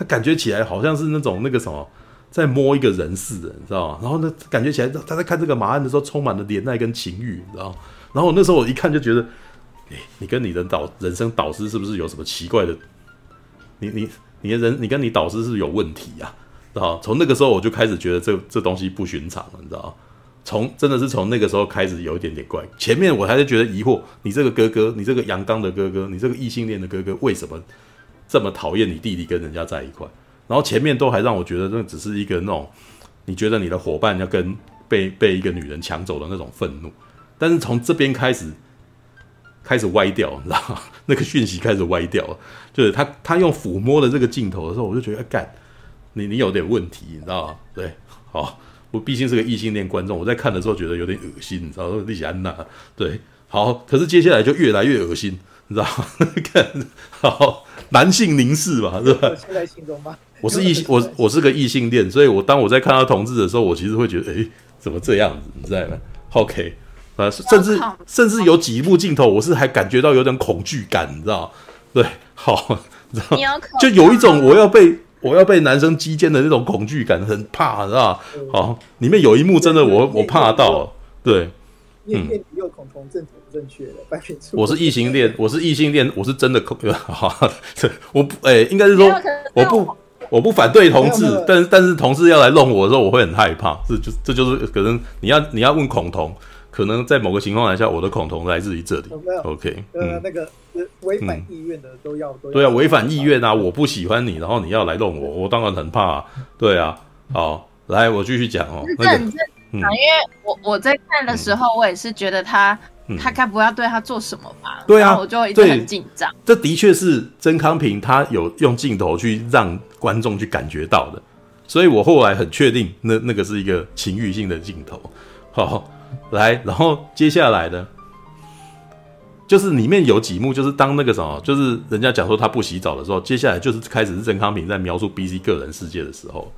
[0.00, 1.86] 他感觉起来好像是那种那个什么，
[2.30, 3.98] 在摸一个人似的，你知道吗？
[4.00, 7.76] 然后呢，感觉起来他在看这个马鞍的时候，充满了怜爱跟情欲，你知道？
[8.14, 9.20] 然后那时候我一看就觉得，
[9.90, 12.74] 哎，你跟你的导人生导师是不是有什么奇怪的？
[13.80, 14.08] 你你
[14.40, 16.32] 你的人，你跟你导师是不是有问题呀？
[16.72, 16.98] 知道？
[17.02, 19.94] 从那个时候我就开始觉得这这东西不寻常了，你知道？
[20.42, 22.66] 从真的是从那个时候开始有一点点怪。
[22.78, 27.62] 前面我还是觉得疑惑，你这个哥哥，你这个阳刚的哥哥，你这个异性恋的哥哥，为什么？
[28.30, 30.06] 这么讨厌你弟弟跟人家在一块，
[30.46, 32.70] 然后前面都还让我觉得那只是一个那种，
[33.24, 34.56] 你觉得你的伙伴要跟
[34.86, 36.92] 被被一个女人抢走的那种愤怒，
[37.36, 38.52] 但是从这边开始
[39.64, 40.80] 开始歪掉，你知道吗？
[41.06, 42.38] 那个讯息开始歪掉了，
[42.72, 45.52] 就是他他用抚摸的这个镜头的时候，我就觉得干，
[46.12, 47.56] 你你有点问题，你知道吗？
[47.74, 47.92] 对，
[48.30, 48.60] 好，
[48.92, 52.04] 我毕竟是个异性恋观众，我在看的时候觉得有点恶心，你知道吗？
[52.06, 52.54] 莉莉安娜，
[52.94, 56.06] 对，好，可是接下来就越来越恶心，你知道吗？
[56.52, 56.70] 看，
[57.10, 57.64] 好。
[57.90, 59.30] 男性凝视嘛，是吧？
[59.36, 60.18] 现在心中吧。
[60.40, 64.46] 我是异性， 我我是个异性恋，所以我当我在看到同志的时候，我其实会觉得，哎，
[64.78, 65.50] 怎么这样子？
[65.60, 65.96] 你知道吗
[66.32, 66.74] ？OK，
[67.16, 71.52] 啊，甚至甚至有几部镜头，我是还感觉到有点恐惧感，你知道？
[71.92, 72.78] 对，好，
[73.10, 73.36] 你知道，
[73.80, 78.18] 就有一种我要被我要被男生击奸的那种恐惧感，很怕，知道？
[78.52, 81.50] 好，里面有一幕真的我我怕到，对，
[82.06, 83.06] 嗯，又恐同
[83.50, 83.60] 正。
[83.60, 83.92] 正确的，
[84.52, 87.50] 我是异性恋，我是异性恋，我是真的恐，好，
[88.10, 89.06] 我不，哎、欸，应该是说，
[89.52, 89.96] 我不，
[90.30, 96.34] 我不反对同志，但是但是同志要来弄我的时候，我会很害怕，这就这就是可能你要你要问恐同，
[96.70, 99.04] 可能在某个情况下，我的恐同来自于这里
[99.44, 100.48] ，OK，嗯，那个
[101.02, 106.24] 违反意愿的都要，都要对啊，违反意愿啊，我不喜欢你，然后你要来弄我，我当然很怕、啊，
[106.56, 106.98] 对啊，
[107.34, 109.18] 好，来，我继续讲哦，那个，
[109.72, 109.86] 嗯，因为
[110.44, 112.78] 我我在看的时候，我也是觉得他。
[113.18, 114.84] 他该不会要对他做什么吧？
[114.86, 116.30] 对啊，我就一直很紧张。
[116.44, 121.22] 这的确是曾康平他有用镜头去让观众去感觉到的，
[121.66, 125.00] 所以我后来很确定那那个是一个情欲性的镜头。
[125.52, 125.90] 好，
[126.30, 127.86] 来，然后接下来呢，
[129.46, 136.52] 就是里面有几幕，就是当那个什么，就是人家讲说他不洗澡的时候，接下来就是开始是曾康平在描述 BC 个人世界的时候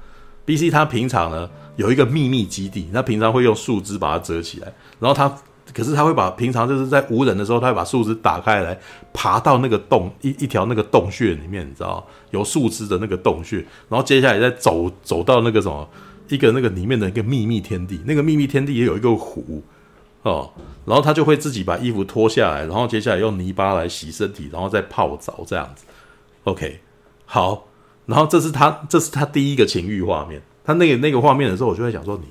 [0.46, 5.32] ，BC 他平常呢有一个秘密基地，他平常会用树枝把它遮起来，然后他。
[5.74, 8.78] 可是他会把平常就是在无人的时候，他会把树枝打开来，
[9.12, 13.58] 爬到那个洞一一条那个洞穴里面，你知道有树枝的那个洞穴，
[13.88, 15.88] 然后接下来再走走到那个什么
[16.28, 19.62] 一个那个里面的一个秘密天地，那个秘密天地也有一个湖
[20.22, 20.50] 哦，
[20.84, 25.84] 然后他就会自己把衣服脱下来，然后接下来用泥巴来洗身体，然后再泡澡这样子。
[26.44, 26.80] OK，
[27.24, 27.66] 好，
[28.06, 32.28] 然后这是他这是他第一个情欲画面，他那个那个画面的时候，我就会想说你。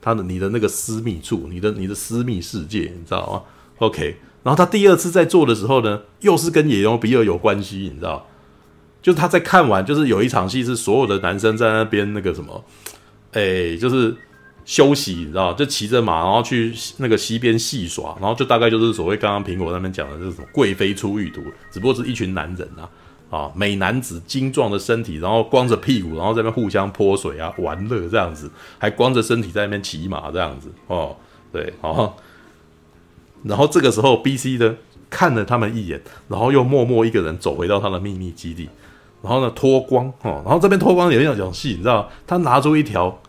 [0.00, 3.42] 他的你的那个私密处，你的你的私密世界，你知道吗
[3.78, 8.26] ？OK，然后他第二次在做的时候呢，又是跟野牛比尔有关系，你知道？
[9.02, 12.64] 就是他在看完，就是有一场戏是所有的男生在那边那个什么，
[13.32, 14.14] 哎，就是
[14.64, 15.54] 休息，你知道？
[15.54, 22.88] 就骑着马，然后去那个溪边戏耍，然后就大概就是所谓刚刚苹果那边讲的，就是什么贵妃出浴图，只不过是一群男人啊。
[23.30, 31.16] 啊，美男子精壮的身体，然后光着屁股，然后在那边互相泼水啊，玩乐这样子，还光着身体在那边骑马这样子哦，
[31.52, 32.12] 对，哦，
[33.44, 34.76] 然后这个时候 BC 呢
[35.08, 38.68] 看了他们一眼，然后又默默一个人走回到他的秘密基地，
[39.22, 43.22] 然后呢脱光哦，然后这边脱光有一场戏，你知道，他拿出一条，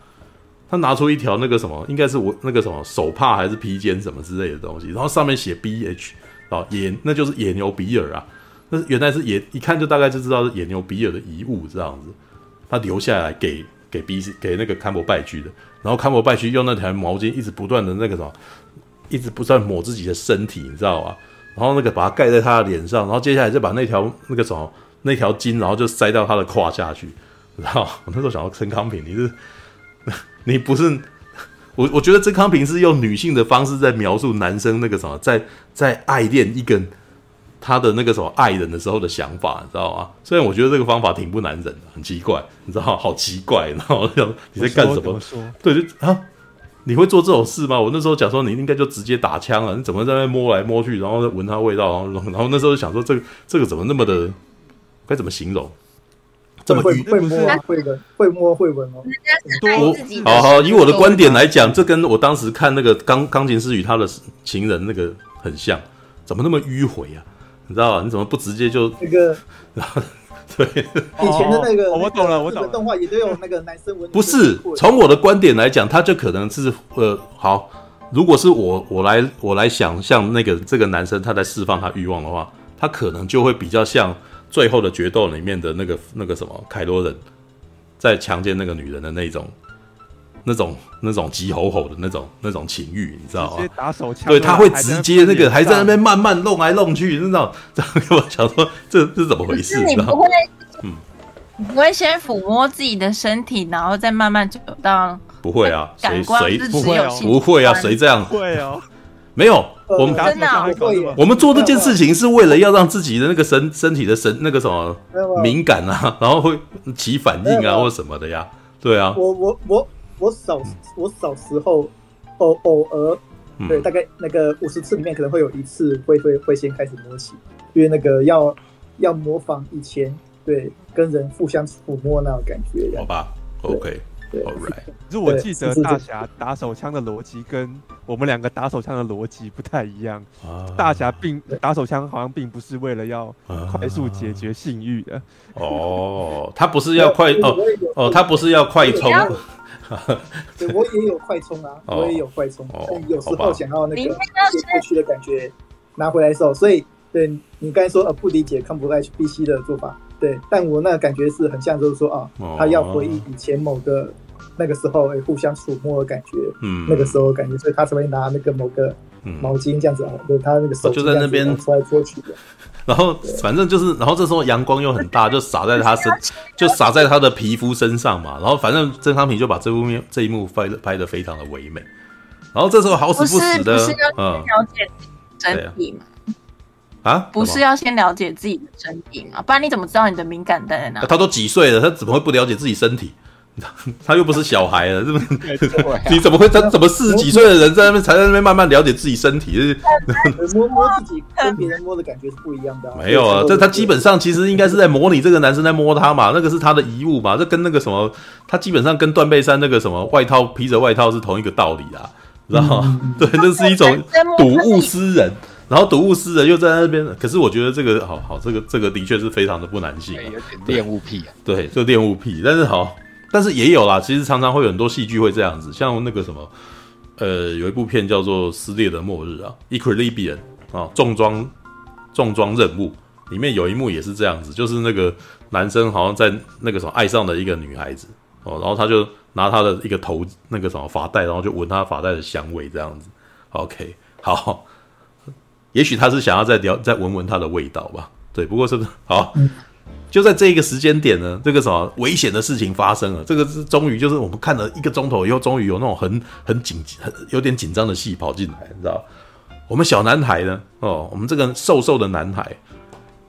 [0.68, 6.10] 他拿出一条那个什么，应该是我那个什么手帕还是披肩什么之类的东西，然后上面写 BH
[6.48, 8.26] 啊，野那就是野牛比尔啊。
[8.74, 12.08] 那原来是野，一看就大概就知道是野牛比尔的遗物这样子，
[12.70, 15.50] 他留下来给给 B 给那个坎伯拜居的，
[15.82, 18.32] 然后坎伯拜居用那条毛巾一直不断的那个什么，
[19.10, 21.14] 一直不断抹自己的身体，你知道吧？
[21.54, 24.72] 然后那个把它盖在他的脸上，然后接下来就把那条那个什么
[25.02, 27.10] 那条巾，然后就塞到他的胯下去，
[27.58, 27.86] 然后？
[28.06, 29.30] 我那时候想到陈康平，你是
[30.44, 30.98] 你不是
[31.74, 35.44] 我我觉得曾康平是用女性的方式在描述男生那个什么，在
[35.74, 36.80] 在爱恋一个
[37.62, 40.10] 他的那个什么爱人的时候的想法，你知道吗？
[40.24, 44.10] 虽然我觉得这个方法挺不男人的，很奇怪，你知道，好奇怪，然后
[44.52, 45.18] 你在干什么？
[45.62, 46.20] 对，就啊，
[46.84, 47.80] 你会做这种事吗？
[47.80, 54.28] 我那时候讲说，你应该就直接打枪了，你怎么在那摸来摸去，然后闻他味道，然后然后那时候就想说，这个这个怎么那么的，
[55.06, 55.70] 该怎么形容？
[56.64, 59.02] 这么会会摸会闻会摸会闻哦。
[60.24, 64.08] 我好好以我的观点来讲，这跟我当时看那个钢钢琴师与他的
[64.44, 65.12] 情人那个
[65.42, 65.80] 很像，
[66.24, 67.22] 怎么那么迂回啊？
[67.72, 68.02] 你知道吧？
[68.04, 69.34] 你怎么不直接就那个？
[70.54, 72.68] 对，以前的那个我懂了，我懂了。
[72.68, 74.10] 动画也都有那个男生文。
[74.10, 77.70] 不是，从我的观点来讲，他就可能是呃，好，
[78.12, 84.14] 如果是我我来我来想象那个这个男生他在释放他欲望的话，他可能就会比较像。
[84.50, 87.16] 最后的决斗里面的那个那个什么凯罗人，
[87.98, 89.48] 在强奸那个女人的那种、
[90.44, 93.56] 那种、那种急吼吼的那种、那种情欲，你知道吗？
[93.56, 97.52] 直接打手枪，对，他会直接那个还在那边慢慢弄来弄去，那种。
[97.74, 99.84] 这样我想说，这这是怎么回事？
[99.84, 100.28] 你不会，
[100.82, 100.92] 嗯，
[101.56, 105.18] 你不会先抚摸自己的身体，然后再慢慢走到？
[105.40, 107.08] 不会啊，谁谁不会？
[107.20, 108.24] 不会啊，谁这样？
[108.24, 108.80] 会哦。
[109.34, 110.46] 没有，我们真的
[111.16, 114.94] 我们做这件事情是为了要让自己的那个身身体的神那个什么
[115.42, 116.58] 敏感啊，然后会
[116.94, 118.46] 起反应啊或什么的呀，
[118.78, 119.14] 对啊。
[119.16, 119.88] 我我我
[120.22, 120.62] 我小
[120.96, 121.90] 我小时候
[122.38, 123.18] 偶偶尔
[123.68, 127.34] 对，大概那个五十次里面可能会有一次会会会先开始摸起，
[127.72, 128.54] 因为那个要
[128.98, 132.96] 要模仿以前对跟人互相抚摸那种感觉。
[132.96, 134.00] 好吧，OK。
[134.32, 137.70] Alright，可 是我记得大侠打手枪的逻辑跟
[138.06, 140.24] 我们两个打手枪的逻辑不太一样。
[140.74, 143.34] 大侠并打手枪好像并不是为了要
[143.70, 145.20] 快速解决性欲的。
[145.52, 147.58] 哦，他不是要快哦
[147.94, 149.12] 哦，他不是要快充。
[150.58, 155.50] 对，我也有快充啊，我也有快充，但有时候想要那个过去的感觉
[155.96, 157.26] 拿回来的时候，所以对
[157.58, 164.12] 你刚才说呃不理解康普 HBC 的做法，对，但我那个感觉是很像，就是说啊，他要回忆以前某个。
[164.54, 172.28] 那个时候会互相触摸的感觉，嗯，那个时候感觉，所以他才会拿那个某个毛巾这样子啊，对，他那个手就在那边搓来搓去的。
[172.84, 176.12] 然后反正就是，然后这时候阳光又很大，就洒在他身，
[176.56, 178.38] 就洒在他的皮肤身上嘛。
[178.40, 181.80] 然后反正曾康平就把这部面这一幕拍的拍的非常的唯美。
[182.52, 183.76] 然后这时候好死不死的，
[184.18, 184.90] 嗯，了解
[185.38, 186.34] 身体嘛？
[187.02, 189.40] 啊，不是要先了解自己的身体嘛？
[189.42, 191.00] 不然你怎么知道你的敏感带在哪？
[191.06, 193.12] 他都几岁了，他怎么会不了解自己身体？
[194.06, 195.26] 他又不是小孩了，是不是？
[196.10, 196.48] 你怎么会？
[196.48, 199.76] 他怎么四十几岁的人在那边才在那边慢慢了解自己身体？
[200.54, 202.90] 摸摸自己跟别人摸的感觉是不一样的。
[202.96, 208.10] 没有啊，这他基本上其实应该是在模拟这个男生在摸他嘛，那个是他的遗物嘛，这跟那个什么，
[208.48, 212.08] 他基本上跟断背山那个什么外套披着外套是同一个道理啦，
[212.48, 213.00] 知道吗？
[213.20, 214.02] 对，这是一种
[214.38, 215.30] 睹物思人，
[215.68, 217.06] 然后睹物思人又在那边。
[217.20, 221.18] 可是我觉得这个好好，这个这个的确是非常的不男性，有点恋物癖。
[221.18, 222.96] 啊对，就恋物癖，但是好。
[223.32, 226.48] 但是也有啦，其实常常会有很多戏剧会这样子，像那个什么，
[227.16, 230.38] 呃，有一部片叫做《撕裂的末日》啊，《Equilibrium》
[230.78, 231.50] 啊，重装
[232.12, 232.92] 重装任务
[233.30, 235.12] 里面有一幕也是这样子，就是那个
[235.48, 238.06] 男生好像在那个什么爱上了一个女孩子
[238.44, 243.08] 哦，然后他就拿他的一个头那个什么发带，然后就闻他发带的香味这样子。
[243.52, 244.66] OK，好，
[245.72, 248.10] 也许他是想要再聊再闻闻他的味道吧。
[248.34, 249.34] 对，不过是不是好？
[250.12, 253.24] 就在这一个时间点呢，这个什么危险的事情发生了。
[253.24, 259.02] 这个是终于就是我们看了一个钟头以后，终于有那种很很紧、很有点紧张的戏跑进来，你知道？
[259.68, 260.60] 我们小男孩呢？
[260.80, 262.54] 哦，我们这个瘦瘦的男孩，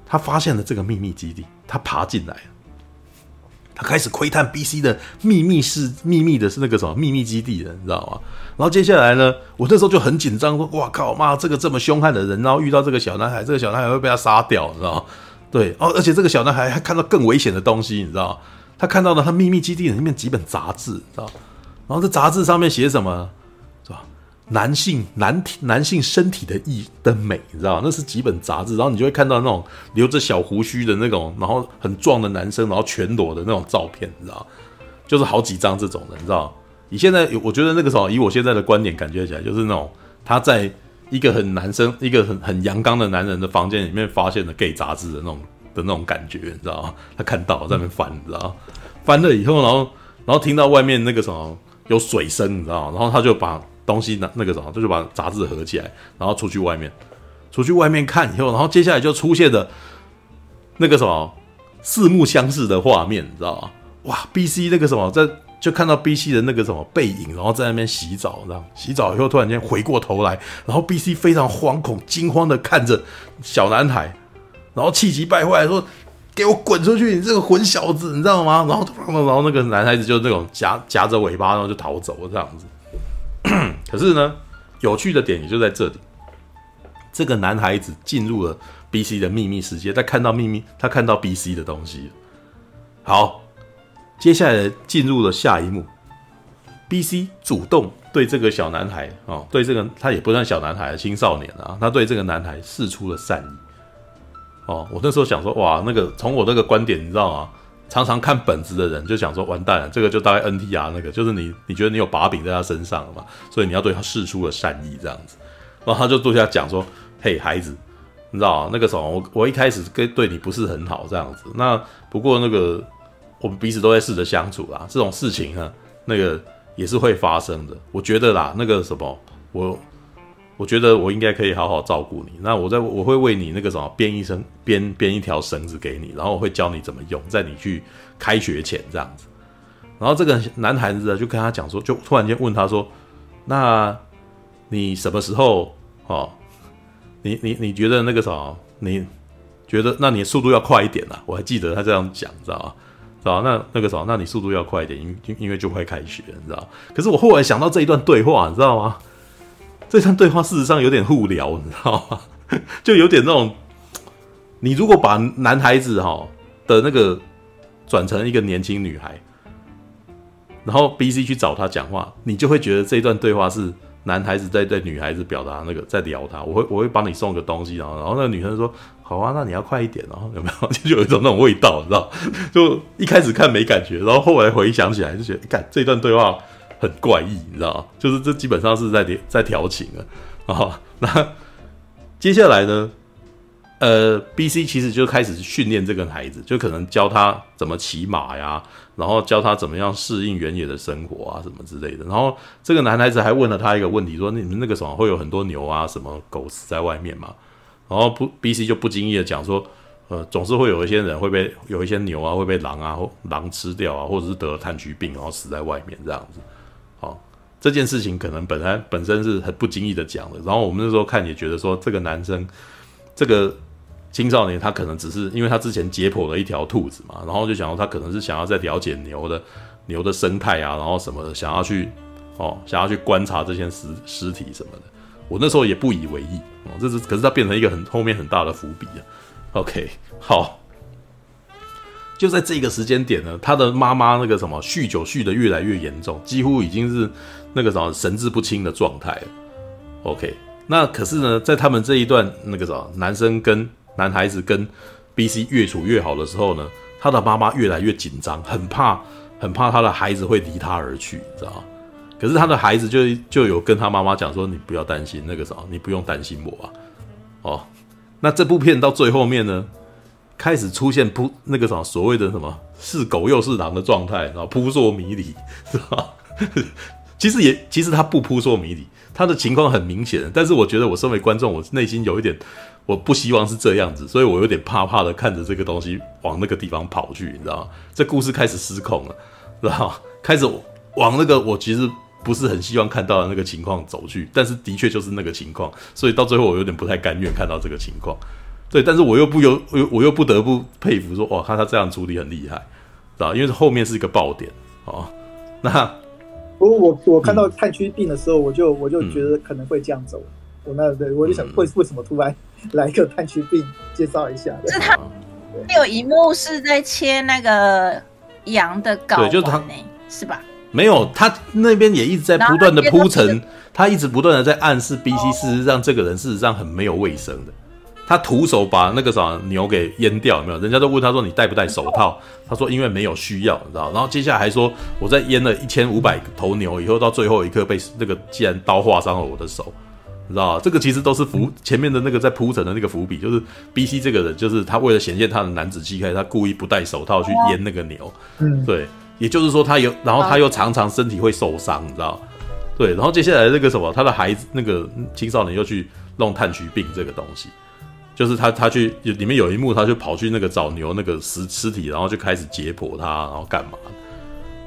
[0.06, 2.36] 他发现了这个秘密基地，他爬进来，
[3.74, 8.20] 他开始窥探 BC 的秘密是秘密的是那个什么秘密基地的，你知道吗？
[8.58, 15.04] 然后接下来呢，我那时候就很紧张，说：“哇靠妈，这个这么凶悍的人，然后遇到这个小男孩，这个小男孩会被他杀掉，你知道吗？”
[15.54, 18.42] 对哦，而且这个小男孩还看到更危险的东西，你知道？
[18.76, 21.30] 他看到了他秘密基地里面几本杂志，知道？
[21.88, 23.30] 然后这杂志上面写什么？
[23.84, 24.04] 是吧？
[24.48, 27.82] 男性男体男性身体的意的美，你知道？
[27.84, 29.64] 那是几本杂志，然后你就会看到那种
[29.94, 34.44] 留着小胡须的那种，然后很壮的男生，然后全裸的那种照片，你知道？
[35.08, 36.52] 就是好几张这种的，你知道？
[36.90, 39.88] 以现在我觉得那个时候，以我现在的观点感觉起来，就是那种
[40.26, 40.74] 他在。
[41.14, 45.40] 一个很男生，一个很很阳刚的男人的房间里面发现了 gay 杂志的那种
[45.76, 46.94] 的那种感觉，你知道吗？
[47.16, 48.56] 他看到在那边翻，你知道吗？
[49.04, 49.90] 翻了以后，然后
[50.26, 51.56] 然后听到外面那个什么
[51.88, 52.98] 有水声，你知道吗？
[52.98, 56.92] 然后他就把东西拿那个什么，他就把杂志合起来，然后出去外面，
[57.52, 59.70] 出去外面看以后，然后接下来就出现了
[60.78, 61.32] 那个什么
[61.84, 63.70] 四目相视的画面，你知道吗？
[64.06, 65.30] 哇，BC 那个什么在。
[65.64, 73.02] 就看到 B C 的那个什么背影，然后在那边洗澡，这样洗澡以后突然间回过头来，然后 B C 非常惶恐、惊慌的看着
[73.42, 74.14] 小男孩，
[74.74, 75.82] 然后气急败坏说
[76.36, 82.66] ：“给我滚出去，你这个混小子，你知道吗？”然后，然后那个男孩子就那种夹夹着尾巴，然后就逃走了这样子。
[83.90, 84.36] 可是呢，
[84.82, 85.94] 有趣的点也就在这里，
[87.14, 88.58] 这个男孩子进入了
[88.92, 92.12] B C 的秘密世界，他看到秘密，他看到 B C 的东西。
[93.04, 93.43] 好。
[94.24, 95.86] 接下来进入了下一幕
[96.90, 103.48] ，BC 主动对这个小男孩哦，对这个他也不算小男孩，青少年啊，他对这个男孩释出了善意。
[104.66, 107.50] 哦，我那时候想说，哇，那个从我这个观点，你知道吗？
[107.90, 115.36] 常常看本子的人就想说，完蛋了，这个就大概 NTR 那个，就是你你觉得你有把柄在他身上了嘛，所以你要对他释出了善意这样子。
[115.84, 116.86] 然后他就坐下讲说，
[117.22, 117.76] 嘿，孩子，
[118.32, 118.70] 你知道吗？
[118.72, 121.78] 那个时候我我一开始跟对你不是很好这样子，那
[122.10, 122.82] 不过那个。
[123.44, 125.74] 我们彼此都在试着相处啦，这种事情呢，
[126.06, 126.42] 那个
[126.78, 127.76] 也是会发生的。
[127.92, 129.20] 我觉得啦，那个什么，
[129.52, 129.78] 我
[130.56, 132.32] 我觉得我应该可以好好照顾你。
[132.40, 137.84] 那我在我会为你那个什么编一绳编编一条绳子给你，然后我会教你怎么用，在你去
[138.18, 139.28] 开学前这样子。
[140.00, 142.88] 然后这个男孩子呢，就跟他讲说，就突然间问他说
[143.44, 143.94] ：“那
[144.70, 145.76] 你什么时候
[146.08, 146.32] 哦？
[147.22, 148.58] 你你你觉得那个什么？
[148.80, 149.06] 你
[149.68, 152.74] 觉得那你的速度要快一点啊？”我还记得他这样讲，知道吗？
[153.24, 153.42] 是吧？
[153.42, 156.68] 那那个什么，那你速度要快一点，因因因为就快开学，你知道？
[156.94, 158.98] 可是我后来想到这一段对话，你知道吗？
[159.88, 162.20] 这段对话事实上有点互聊，你知道吗？
[162.84, 163.56] 就有点那种，
[164.60, 166.28] 你如果把男孩子哈
[166.68, 167.18] 的那个
[167.88, 169.18] 转成一个年轻女孩，
[170.66, 173.74] 然后 B C 去找他讲话，你就会觉得这一段对话是。
[174.06, 178.70] 男孩子在对女孩子表达那个在聊他，我会我会帮你送个东西，然后然后那个女生说
[179.14, 182.10] 好啊，那你要快一点，哦有没有 就有一种那种味道，你知道？
[182.52, 186.38] 就一开始看没感觉，然后后来回想起来就觉得，看这段对话
[186.80, 187.88] 很怪异，你知道？
[188.00, 190.54] 就是这基本上是在在调情啊。
[190.54, 191.30] 啊， 那
[192.20, 192.90] 接下来呢？
[193.80, 198.64] 呃，B C 其实就开始训练这个孩子，就可能教他怎么骑马呀，
[198.96, 202.06] 然后教他怎么样适应原野的生活啊，什么之类的。
[202.06, 207.34] 然后这个男孩子还问了他一个问题，说：“你们那个什么会有很多牛啊，什么狗死在外面吗？”
[207.94, 209.66] 然后不，B C 就不经意的讲说
[210.10, 212.98] ：“呃，总是会有一些人会被有一些牛啊会被狼啊
[213.30, 216.40] 狼吃掉啊，或者是得了炭疽病然后死在外面这样子。”
[217.00, 217.24] 好，
[217.62, 220.40] 这件事情可能本来本身是很不经意的讲的。
[220.40, 222.48] 然后我们那时候看也觉得说，这个男生
[223.16, 223.56] 这个。
[224.14, 229.42] 青少年他可能只是因为他之前解剖了一条兔子嘛，然后就想说他可能是想要再了解牛的
[229.88, 231.90] 牛的生态啊，然后什么的，想要去
[232.38, 234.84] 哦，想要去观察这些尸尸体什么的。
[235.28, 239.02] 我那时候也不以为意哦，这是可是他变成一个很后面很大的伏笔啊。
[239.54, 239.90] OK，
[240.20, 240.60] 好，
[242.18, 247.10] 就在这个时间点呢，他的妈妈那个什么酗酒酗的越来越严重，几乎已经是
[247.54, 249.28] 那个什么神志不清的状态了。
[250.04, 250.36] OK，
[250.68, 254.68] 那可是呢，在他们这一段那个什么男生跟男孩子跟
[255.16, 256.68] BC 越处越好的时候呢，
[257.00, 259.00] 他的妈妈越来越紧张，很怕，
[259.40, 261.64] 很怕他的孩子会离他而去，你知道吗？
[262.24, 266.72] 可是他的孩子就就有跟他妈妈讲说：“你不要担心，那个什么，你不用担心我啊。”
[267.44, 267.68] 哦，
[268.22, 269.66] 那这部片到最后面呢，
[270.38, 275.36] 开始出现扑那个什么所谓的什么是狗又是狼的状态，然后扑朔迷离，
[275.70, 276.14] 是吧？
[277.20, 282.38] 其实也其实他不扑朔迷离，他的情况很明显，但是我觉得我身为观众，我内心有一点。
[282.86, 287.68] 我不希望是这样子，所以我有点怕怕的看着这个东西往那个地方跑去，你知道吗？
[287.94, 289.16] 这故事开始失控了，
[289.62, 289.96] 知道吗？
[290.22, 290.46] 开始
[290.98, 291.90] 往那个我其实
[292.24, 298.18] 不是很希望看到的那个情况走去，但是的确就是那个情况，所以到最后我有点不太甘愿看到这个情况。
[298.70, 302.56] 对，但是我又不由我又我又不得不佩服说，哇，看他这样处理很厉害，
[303.18, 303.36] 知道？
[303.36, 304.50] 因为后面是一个爆点
[304.86, 305.06] 哦。
[305.62, 305.72] 那
[306.58, 310.22] 不过我我看到炭疽病的时候，我就我就觉得可能会这样走。
[310.64, 312.36] 我那对我就想，为为什么突然？
[312.72, 313.62] 来一个炭疽病，
[313.94, 314.58] 介绍一下。
[314.66, 314.98] 是他
[315.76, 318.02] 有一幕是在切那个
[318.46, 319.62] 羊的睾丸，对，就是他，
[320.08, 320.42] 是吧？
[320.74, 323.42] 没有，他那边也一直在不断的铺陈，
[323.72, 327.54] 他一直不断的在暗示 BC，事实上这个人事实上很没有卫生的。
[328.06, 330.60] 他徒手把那个啥牛给阉掉，有没有？
[330.60, 332.18] 人家都问他说，你戴不戴手套？
[332.50, 333.92] 他说因为没有需要，你知道？
[333.94, 339.72] 然后接下来还说我在阉了一千五百头牛以后，到最后一刻被那个既然刀划伤了我的手。
[340.28, 343.42] 你知道这个其实都是伏前面的那个在铺陈的那个伏笔，就是
[343.74, 348.12] B C 这个人，就是他为了显现他的男子气概，他故意不戴手套去阉那个牛。
[348.40, 348.88] 嗯，对，
[349.20, 352.20] 也就是说他有，然后他又常常身体会受伤，你知道？
[352.78, 355.88] 对，然后接下来那个什么，他的孩子那个青少年又去
[356.18, 357.50] 弄炭疽病这个东西，
[358.16, 363.78] 就是他他去里面有一幕，他就跑去那个找牛那个尸尸体，然后就开始解剖他，然后干嘛？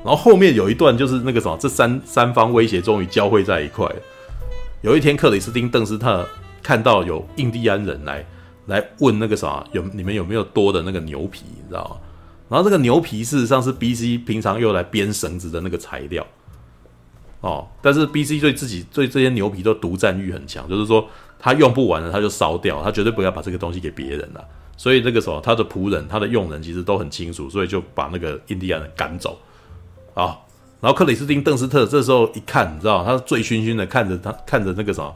[0.04, 3.84] 然后后面有一段就是那个什么，这三三方威胁终于交汇在一块。
[4.82, 6.24] 有一天，克里斯汀·邓斯特
[6.62, 8.24] 看到有印第安人来
[8.66, 11.96] 来问那个啥，有你们有没有多的那个牛皮，你知道吗？
[12.48, 16.26] 然后这个牛皮事实上是 BC 平常用来编绳子的那个材料。
[17.40, 21.06] 哦，但是 BC 对自己对这些牛皮都独占欲很强，就是说
[21.38, 24.44] 他用不完了他就烧掉，他绝对不要把这个东西给别人了。
[24.76, 29.38] 所以那个时候他的仆人、他的佣人其实都很清楚，所以就把那个印第安人赶走。
[30.14, 30.38] 啊，
[30.80, 35.14] 然后克里斯汀·邓斯特这时候一看，你知道，他醉醺醺的看着他，看着那个什么，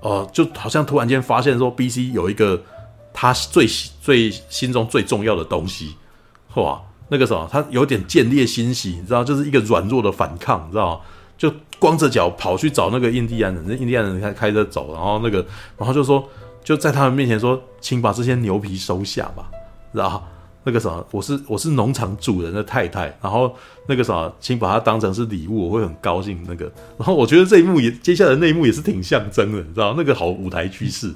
[0.00, 2.62] 哦、呃，就好像突然间发现说，BC 有一个
[3.12, 3.66] 他最
[4.00, 5.96] 最心中最重要的东西，
[6.56, 11.00] 哇，那个什么，他有点见猎心喜，你知道，就是一个软弱的反抗，你知道，
[11.38, 15.44] 就光着脚跑去找那个印第安人，那印第安人开开着走，然后那个，
[15.78, 16.28] 然后就说，
[16.62, 19.48] 就在他们面前说，请把这些牛皮收下吧，
[19.92, 20.22] 知道。
[20.68, 23.54] 那个什么，我是我是农场主人的太太，然后
[23.86, 26.42] 那个什么，请把它当成是礼物，我会很高兴。
[26.48, 26.64] 那个，
[26.98, 29.94] 然后我觉得这一幕也接下来那一幕也是挺象征的，你知道？
[29.96, 31.14] 那个好舞台趋势，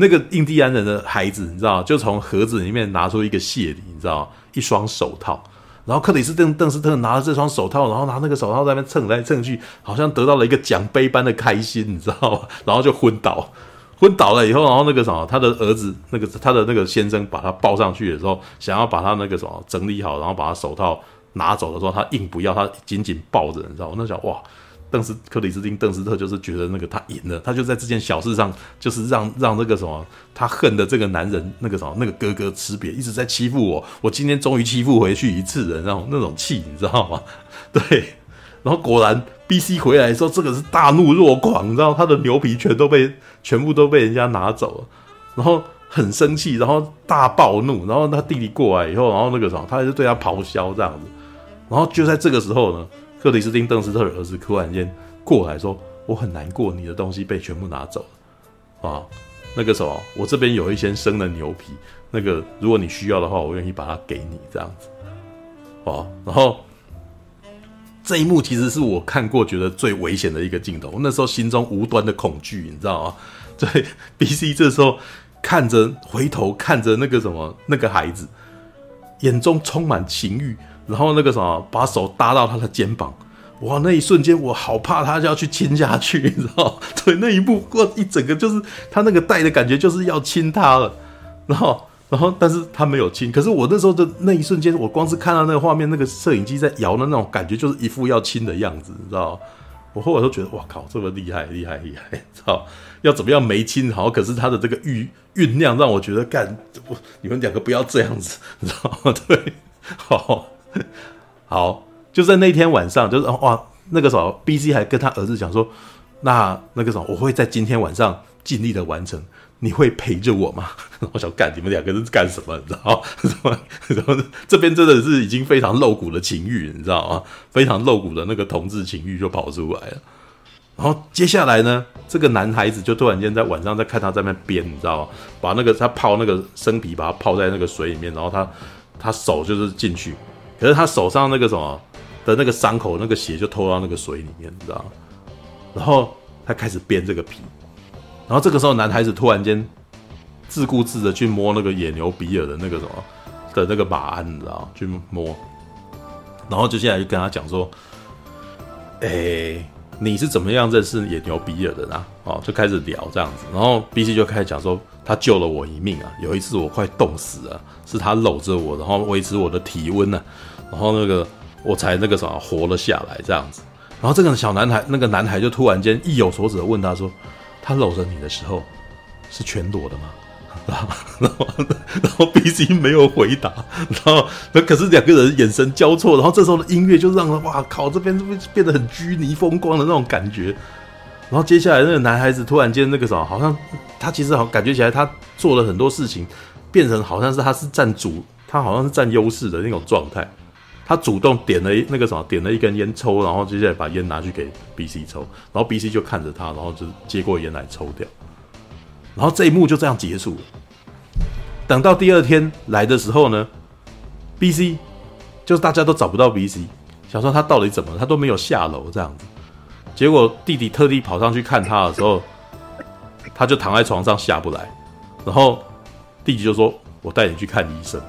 [0.00, 5.42] 那个印第安人的孩子，你知道，就从盒子里面拿出一个谢礼，你知道，一双手套。
[5.84, 12.40] 然后克里斯邓邓斯特拿着这双手套，然后拿那个手套在那边蹭来蹭去，好像得到了一个奖杯般的开心，你知道吗？
[12.64, 13.48] 然后就昏倒。
[13.98, 20.98] 昏倒了以后，然后那个什么，他的儿子，那个他的那个先生把他抱上去的时候，想要把他那个什么整理好，然后把他手套
[21.34, 23.94] 拿走的时候，他硬不要，他紧紧抱着，你知道吗？
[23.94, 24.40] 我那想哇，
[24.90, 30.04] 邓斯克里斯汀邓斯特就是觉得那个他赢了，他就在这件小事上，就是让让那个什么，
[30.34, 37.22] 他恨的这个男人那个什么那个哥哥吃瘪，一直在欺负我，我今天终于欺负回去一次了，那种那种气，你知道吗？
[37.72, 38.04] 对。
[38.62, 43.10] 然后果然，BC 回来的时候，这个是大怒若狂，你知道他的牛皮全都被
[43.42, 44.84] 全部都被人家拿走了，
[45.34, 51.08] 然后很生气，然后大暴怒，然后他弟弟过来以后，然后那个什么，他还是对他咆哮这样子，
[51.70, 52.86] 然后就在这个时候呢，
[53.22, 54.92] 克里斯汀·邓斯特的儿子突然间
[55.22, 58.04] 过来说：“我很难过，你的东西被全部拿走
[58.82, 59.02] 了啊，
[59.54, 61.72] 那个什么，我这边有一些生的牛皮，
[62.10, 64.88] 那个如果你需要的话，我愿意把它给你这样子，
[65.84, 66.56] 哦，然后。”
[68.02, 73.16] 这一幕其实是我看过觉得最危险的一个镜头，那时候心中无端的恐惧，你知道吗？
[73.56, 73.84] 对
[74.18, 74.98] ，BC 这时候
[75.40, 78.26] 看着回头看着那个什么那个孩子，
[79.20, 80.56] 眼中充满情欲，
[80.90, 83.14] 然后那个什么把手搭到他的肩膀，
[83.60, 86.78] 哇，那一瞬间我好怕他就要去亲下去， 你知道？
[87.04, 88.60] 对，那一幕过一整个就是
[88.90, 90.92] 他那个带的感觉就是要亲他了，
[91.46, 91.80] 然后。
[92.10, 93.30] 然后，但是他没有亲。
[93.30, 99.38] 可是我那时候的那一瞬间，我光是看到那个画面，那个摄影机在摇的那种感觉，就是一副要亲的样子，你知道？
[99.92, 102.20] 我后来都觉得，哇靠，这么厉害，厉害，厉害！
[102.34, 102.66] 操，
[103.02, 104.10] 要怎么样没亲好？
[104.10, 105.06] 可是他的这个酝
[105.36, 109.14] 酝酿让我觉得，干，不，你们两个不要这样子，你知道吗？
[109.28, 109.52] 对，
[109.96, 110.48] 好，
[111.46, 113.60] 好，就在那天晚上，就是哇，
[113.90, 115.68] 那个时候，BC 还跟他儿子讲说，
[116.20, 119.22] 那那个时候，我会在今天晚上尽力的完成。
[119.62, 120.70] 你会陪着我吗？
[121.12, 122.56] 我想干，你们两个人是干什么？
[122.56, 123.04] 你知道
[123.44, 123.58] 吗？
[123.88, 124.16] 然后
[124.48, 127.22] 这边真的是已经非常露骨的情欲，你知道吗？
[127.50, 129.98] 非常露骨的那个同志情欲就跑出来了。
[130.78, 135.08] 然后接下来呢，这个男孩子就突然间在晚上在看他在那边编，你知道吗？
[135.42, 138.50] 把那个他泡那个生皮，把它泡在那个水里面，然后他
[138.98, 140.14] 他手就是进去，
[140.60, 141.80] 可是他手上那个什么
[142.26, 144.84] 的那个伤口，那个血就透到那个水里面，你知道？
[145.74, 146.14] 然后
[146.44, 147.40] 他开始编这个皮。
[148.28, 149.66] 然后这个时候，男孩子突然间
[150.48, 152.90] 自顾自的去摸那个野牛比尔的那个什么
[153.54, 154.70] 的那个马鞍，你知道？
[154.74, 155.34] 去摸，
[156.48, 157.68] 然后接下来就跟他讲说
[159.00, 159.64] ：“哎，
[159.98, 163.46] 你是怎么样认识野牛比尔的呢？”哦，就开始聊这样子。
[163.52, 166.12] 然后 BC 就开始讲说：“他救了我一命啊！
[166.22, 170.22] 有一次我快冻死了，是他搂着我，然后维持我的体温呢，
[170.70, 171.26] 然后那个
[171.62, 173.62] 我才那个什么活了下来这样子。”
[174.00, 177.10] 然后这个小男孩，那个男孩就突然间意有所指的问他说。
[177.62, 178.62] 他搂着你的时候
[179.30, 180.04] 是全裸的吗？
[180.66, 180.88] 然后，
[181.18, 181.46] 然后，
[182.02, 183.52] 然后 BC 没有回答。
[184.04, 186.16] 然后，那可是两个人眼神交错。
[186.16, 188.16] 然后这时候的音乐就让人哇靠，这边
[188.54, 190.46] 变得很拘泥风光的那种感觉。
[191.28, 193.54] 然后接下来那个男孩子突然间那个什么，好像
[194.00, 196.26] 他其实好感觉起来他做了很多事情，
[196.72, 200.26] 变成好像是他是占主，他好像是占优势的那种状态。
[200.90, 205.20] 他主动点了那个什么，点了一根烟抽，然后接下来把烟拿去给 BC 抽，
[205.52, 208.04] 然后 BC 就看着他，然后就接过烟来抽掉，
[209.14, 210.40] 然后这一幕就这样结束了。
[211.68, 213.46] 等到第二天来的时候呢
[214.40, 214.78] ，BC
[215.46, 216.64] 就是大家都找不到 BC，
[217.08, 219.24] 想说他到底怎么，他都没有下楼这样子。
[219.94, 222.20] 结果弟弟特地跑上去看他的时候，
[223.32, 224.68] 他就躺在床上下不来，
[225.24, 225.62] 然后
[226.24, 228.02] 弟弟就说：“我带你去看医生。”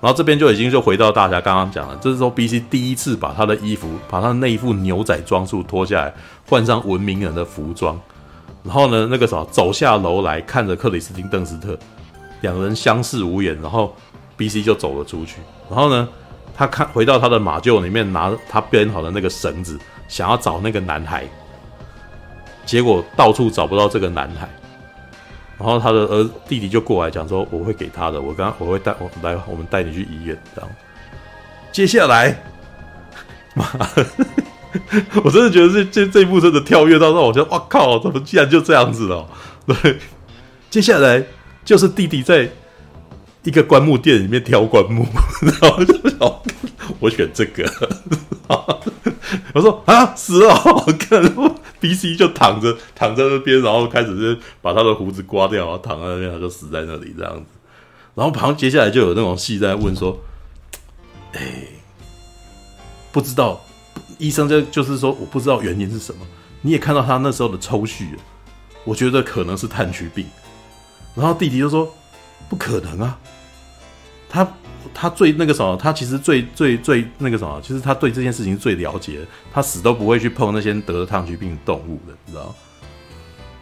[0.00, 6.14] 然后这边就已经就回到大家刚刚讲了，这是说 BC 第一次把他的衣服，把他那一副牛仔装束脱下来，
[6.48, 8.00] 换上文明人的服装，
[8.64, 11.78] 然后呢，那个啥走下楼来看着克里斯汀邓斯特，
[12.40, 13.94] 两人相视无言，然后
[14.38, 15.36] BC 就走了出去，
[15.68, 16.08] 然后呢，
[16.56, 19.78] 他看回到他的马厩里面，拿他编好的那个绳子，
[20.08, 21.28] 想要找那个男孩，
[22.64, 24.48] 结果到处找不到这个男孩。
[25.60, 30.70] 然后他的儿弟弟就过来讲说：“我会给他的，我刚我会带我来，我们带你去医院。”这样，
[31.70, 32.42] 接下来，
[33.54, 33.66] 妈，
[35.22, 39.28] 我真的觉得这这这一部真的跳跃到让我觉得哇靠，怎么竟然就这样子了？
[39.68, 39.98] 对，
[40.70, 41.22] 接下来
[41.62, 42.48] 就是弟弟在
[43.42, 45.04] 一个棺木店里面挑棺木，
[45.44, 46.40] 然后就想
[47.00, 47.70] 我选这个，
[49.52, 51.22] 我说啊死了，我看。
[51.80, 57.44] B C 就躺着躺在那边，然后开始就把他的胡子刮掉，然后躺在那边，他就死在那里这样子。
[58.14, 60.20] 然后旁接下来就有那种戏在问说
[61.32, 61.66] ：“哎，
[63.10, 63.60] 不知道
[64.18, 66.26] 医生就就是说我不知道原因是什么。
[66.62, 68.04] 你也看到他那时候的抽血，
[68.84, 70.26] 我觉得可能是炭疽病。”
[71.16, 71.92] 然后弟弟就说
[72.48, 73.18] ：“不可能啊，
[74.28, 74.46] 他。”
[74.92, 79.20] 他最那个什么，他其实最最最那个什么，其实他对这件事情最了解，
[79.52, 82.54] 他死都不会去碰那些得了炭疽病的动物的，你知道？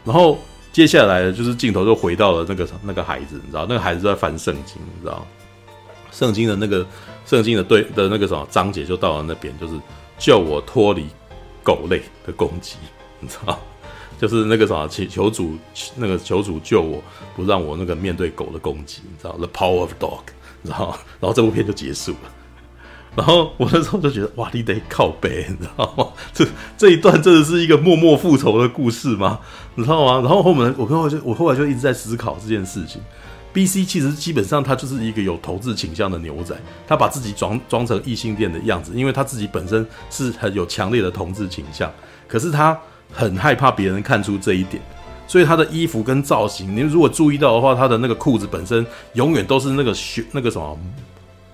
[0.05, 0.39] 然后
[0.73, 3.67] 接下来就是镜头就回到了那个那个孩子，你知道？
[3.69, 5.27] 那个孩子在翻圣经，你知道？
[6.11, 6.87] 圣经的那个
[7.27, 9.75] 圣经的对的那个什么章节就到了那边，就是
[10.19, 11.07] 救我脱离
[11.63, 12.77] 狗类的攻击，
[13.21, 13.59] 你知道？
[14.21, 15.57] 就是那个什么，求求主
[15.95, 17.01] 那个求主救我，
[17.37, 20.23] 不让我那个面对狗的攻击，你知道？The power of dog。
[20.63, 22.19] 然后，然后这部片就结束了。
[23.17, 26.07] 然后我那时候就觉得，哇，你得靠北，你知道吗？
[26.33, 29.41] 这这一段真的是一个默默复仇的故事吗？
[29.75, 30.21] 你知道吗？
[30.21, 33.01] 然后后面我后来就我后来就一直在思考这件事情。
[33.55, 36.55] BC 其实基本上他就是一个有同志倾向的牛仔，
[36.87, 41.91] 他把自己装装成异性恋的样子，因为他自己本身是很有强烈的同志倾向，
[42.29, 42.79] 可是他
[43.11, 44.81] 很害怕别人看出这一点。
[45.29, 50.77] 所以他的衣服跟造型，你如果注意到的话，他的那个裤子本身永远都是那个学那个什么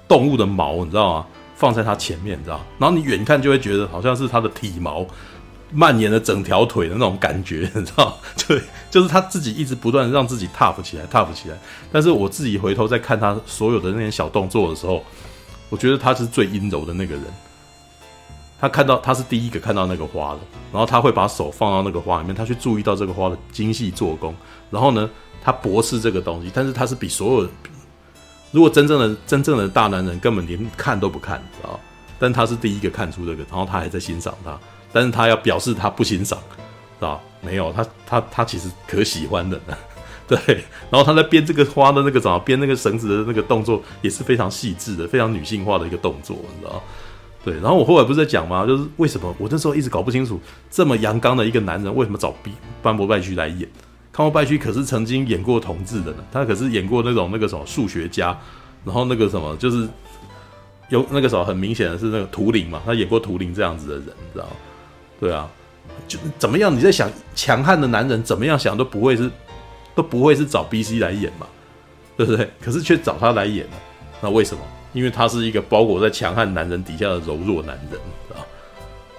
[0.09, 1.27] 动物的毛，你知道吗？
[1.57, 2.61] 放在他前面，你知道？
[2.79, 5.07] 然后你远看就会觉得好像是他的体毛
[5.73, 8.17] 蔓延了整条腿的那种感觉，你知道？
[8.47, 8.61] 对，
[8.91, 11.59] 就是他自己一直不断让自己 tough 起来，tough 起来。
[11.91, 15.03] 但是我自己回头再看他所有的那些小动作的时候，
[15.69, 17.25] 我觉得他是最阴柔的那个人。
[18.65, 20.41] 他看到他是第一个看到那个花的，
[20.73, 24.35] 然后他会把手放到那个花里面，他去注意到这个花的精细做工，
[24.71, 25.11] 然后呢，
[25.43, 27.51] 他博士这个东西，但是他是比所有人，
[28.53, 31.79] 如果真正的真正的大男人根本连看都不看，知道？
[32.19, 34.59] 但他是第一个看出这个，然后他还在欣赏他，
[34.95, 37.21] 但是他要表示他不欣赏，知道？
[37.43, 39.77] 没有，他他他其实可喜欢的呢，
[40.27, 40.39] 对。
[40.89, 46.83] 然后他在编这个花的那个怎么编那个绳子的那个动作也是非常细致的，非常女性化的一个动作，你知道？
[47.45, 48.65] 对，然后我后来不是在讲吗？
[48.67, 50.41] 就是为什么我那时候一直搞不清楚，
[50.71, 52.35] 这么阳刚的一个男人为什么找
[52.83, 53.69] 班伯拜区来演？
[54.11, 58.35] 康伯拜区可是曾经演过同志的呢，他可是演过那种那个什么数学家，
[58.85, 59.87] 然后那个什么就是
[60.89, 64.47] 有那个时候很明显的是那个图灵嘛，他演过图灵这样子的人，你知道？
[65.21, 65.51] 对啊，
[66.09, 66.75] 就怎么样？
[66.75, 69.31] 你在想强悍的男人怎么样想都不会是
[69.95, 71.47] 都不会是找 BC 来演嘛，
[72.17, 72.49] 对不对？
[72.61, 73.73] 可是却找他来演了，
[74.23, 74.63] 那为什么？
[74.95, 78.01] 因为他是一个包裹在强悍男人底下的柔弱男人
[78.31, 78.41] 啊，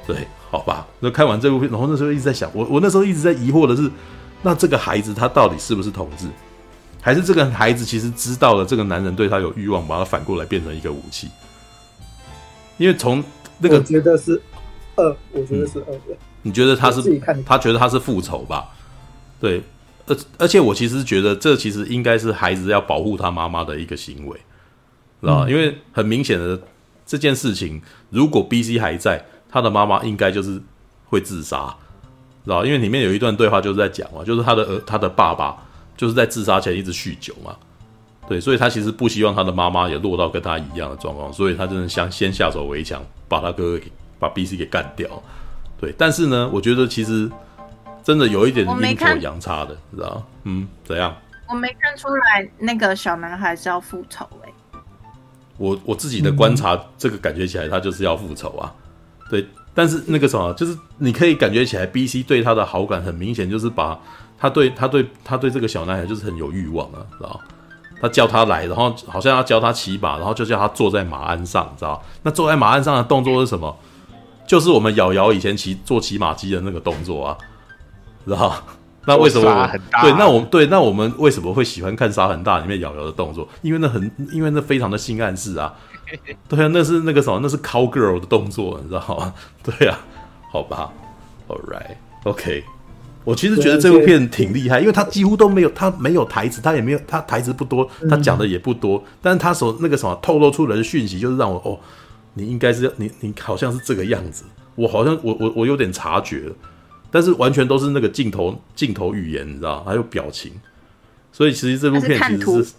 [0.08, 0.88] 对，好吧。
[1.00, 3.92] 那看完这部片，然后那时候一直在想，我我那时候一直在疑惑的是，
[4.42, 6.28] 那这个孩子他到底是不是同志，
[7.02, 11.28] 还是这个孩子其实知道了这个男人对他有欲望，把他反过来变成一个武器？
[12.78, 13.24] 因为从
[13.60, 14.42] 那个，我觉得是
[14.96, 15.94] 二，我觉得是二。
[16.08, 18.70] 嗯，你觉得他是他觉得他是复仇吧？
[19.42, 19.62] 对，
[20.08, 24.40] 而而且我其实觉得这其实应该是孩子要保护他妈妈的一个行为。
[25.26, 26.60] 知道，因为很明显的
[27.06, 30.62] 这件事情，如果 BC 还在，他的妈妈应该就是
[31.08, 31.76] 会自杀，
[32.44, 32.64] 知道？
[32.66, 35.58] 因为里面有一段对话就是在讲嘛，就是他的儿，他的爸爸
[35.98, 37.56] 就是在自杀前一直酗酒嘛，
[38.28, 45.10] 对，所以他其实不希望他的妈妈也落到跟他一样的状况，所以他真的想先下手为强，把他哥哥给把 BC 给干掉，
[45.80, 45.94] 对。
[45.98, 47.30] 但是呢，我觉得其实
[48.04, 50.24] 真的有一点阴错阳差的，知道？
[50.44, 51.16] 嗯，怎样？
[51.48, 54.54] 我没看出来那个小男孩是要复仇哎、欸。
[55.58, 58.74] 我我自己的观察，这个感觉起来他就是要复仇啊，
[59.30, 59.46] 对。
[59.78, 64.00] 但是那个什么，就是你可以感觉起来，BC 对他的好感很明显，就是把
[64.38, 67.42] 他对他对他对这个小男孩就是很有欲望啊，知道？
[68.02, 72.02] 他叫他来，然后好像要教他骑马，然后就叫他坐在马鞍上，知道？
[72.24, 73.76] 那坐在马鞍上的动作是什么？
[74.48, 77.38] 就是我们瑶瑶以前骑坐骑马机的那个动作啊，
[78.26, 78.56] 知道？
[79.08, 80.02] 那为什么沙很大？
[80.02, 83.48] 对，那我们对，那我们为什么会喜欢看沙很大里面瑶瑶的动作？
[83.62, 85.74] 因为那很，因为那非常的性暗示啊。
[86.48, 89.34] 对啊，那是那个什么，那是 cowgirl 的动作，你知道吗？
[89.64, 90.00] 对啊，
[90.52, 90.92] 好吧
[91.48, 92.64] ，All right，OK。
[93.24, 101.80] 我其实觉得这部片挺厉害，因为他几乎都没有，他没有台词，他也没有，他台词不多，他讲的也不多，但是他所那个什么透露出来的讯息，就是让我哦，
[102.36, 104.46] 你应该是你你好像是这个样子，
[104.76, 106.56] 我好像我我我有点察觉了，
[107.16, 110.52] 但是完全都是那个镜头镜头语言，你知道，还有表情，
[111.32, 112.74] 所以其实这部片其实是，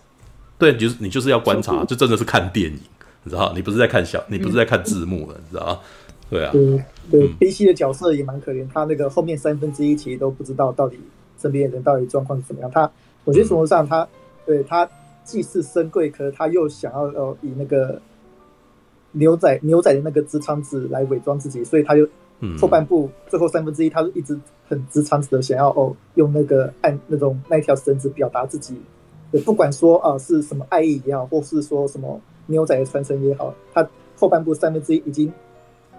[0.59, 2.79] 对，就是你就是要观察，就真的是看电影，
[3.23, 5.81] 你知道，你不是在看小，你不是在看字幕了，你知道。
[6.29, 11.01] 对啊，对对，B C 的角色也蛮可怜，他那个后面三分之一其实都不知道到底
[11.41, 12.71] 身边的人到底状况是怎么样。
[12.71, 12.93] 他，
[13.25, 14.07] 我觉得从头上他，
[14.45, 14.87] 对他
[15.25, 17.99] 既是深贵，可是他又想要呃以那个
[19.13, 22.07] 牛仔牛仔的那个直肠子来伪装自己，所以他就
[22.59, 24.39] 后半部最后三分之一，他是一直
[24.69, 28.77] 很直肠子的想要哦用那个按那种那条绳子表达自己，
[29.31, 35.33] 对，不管说啊是什么爱意也好，或是说什么牛仔的传承也好，他后半部三分之一已经。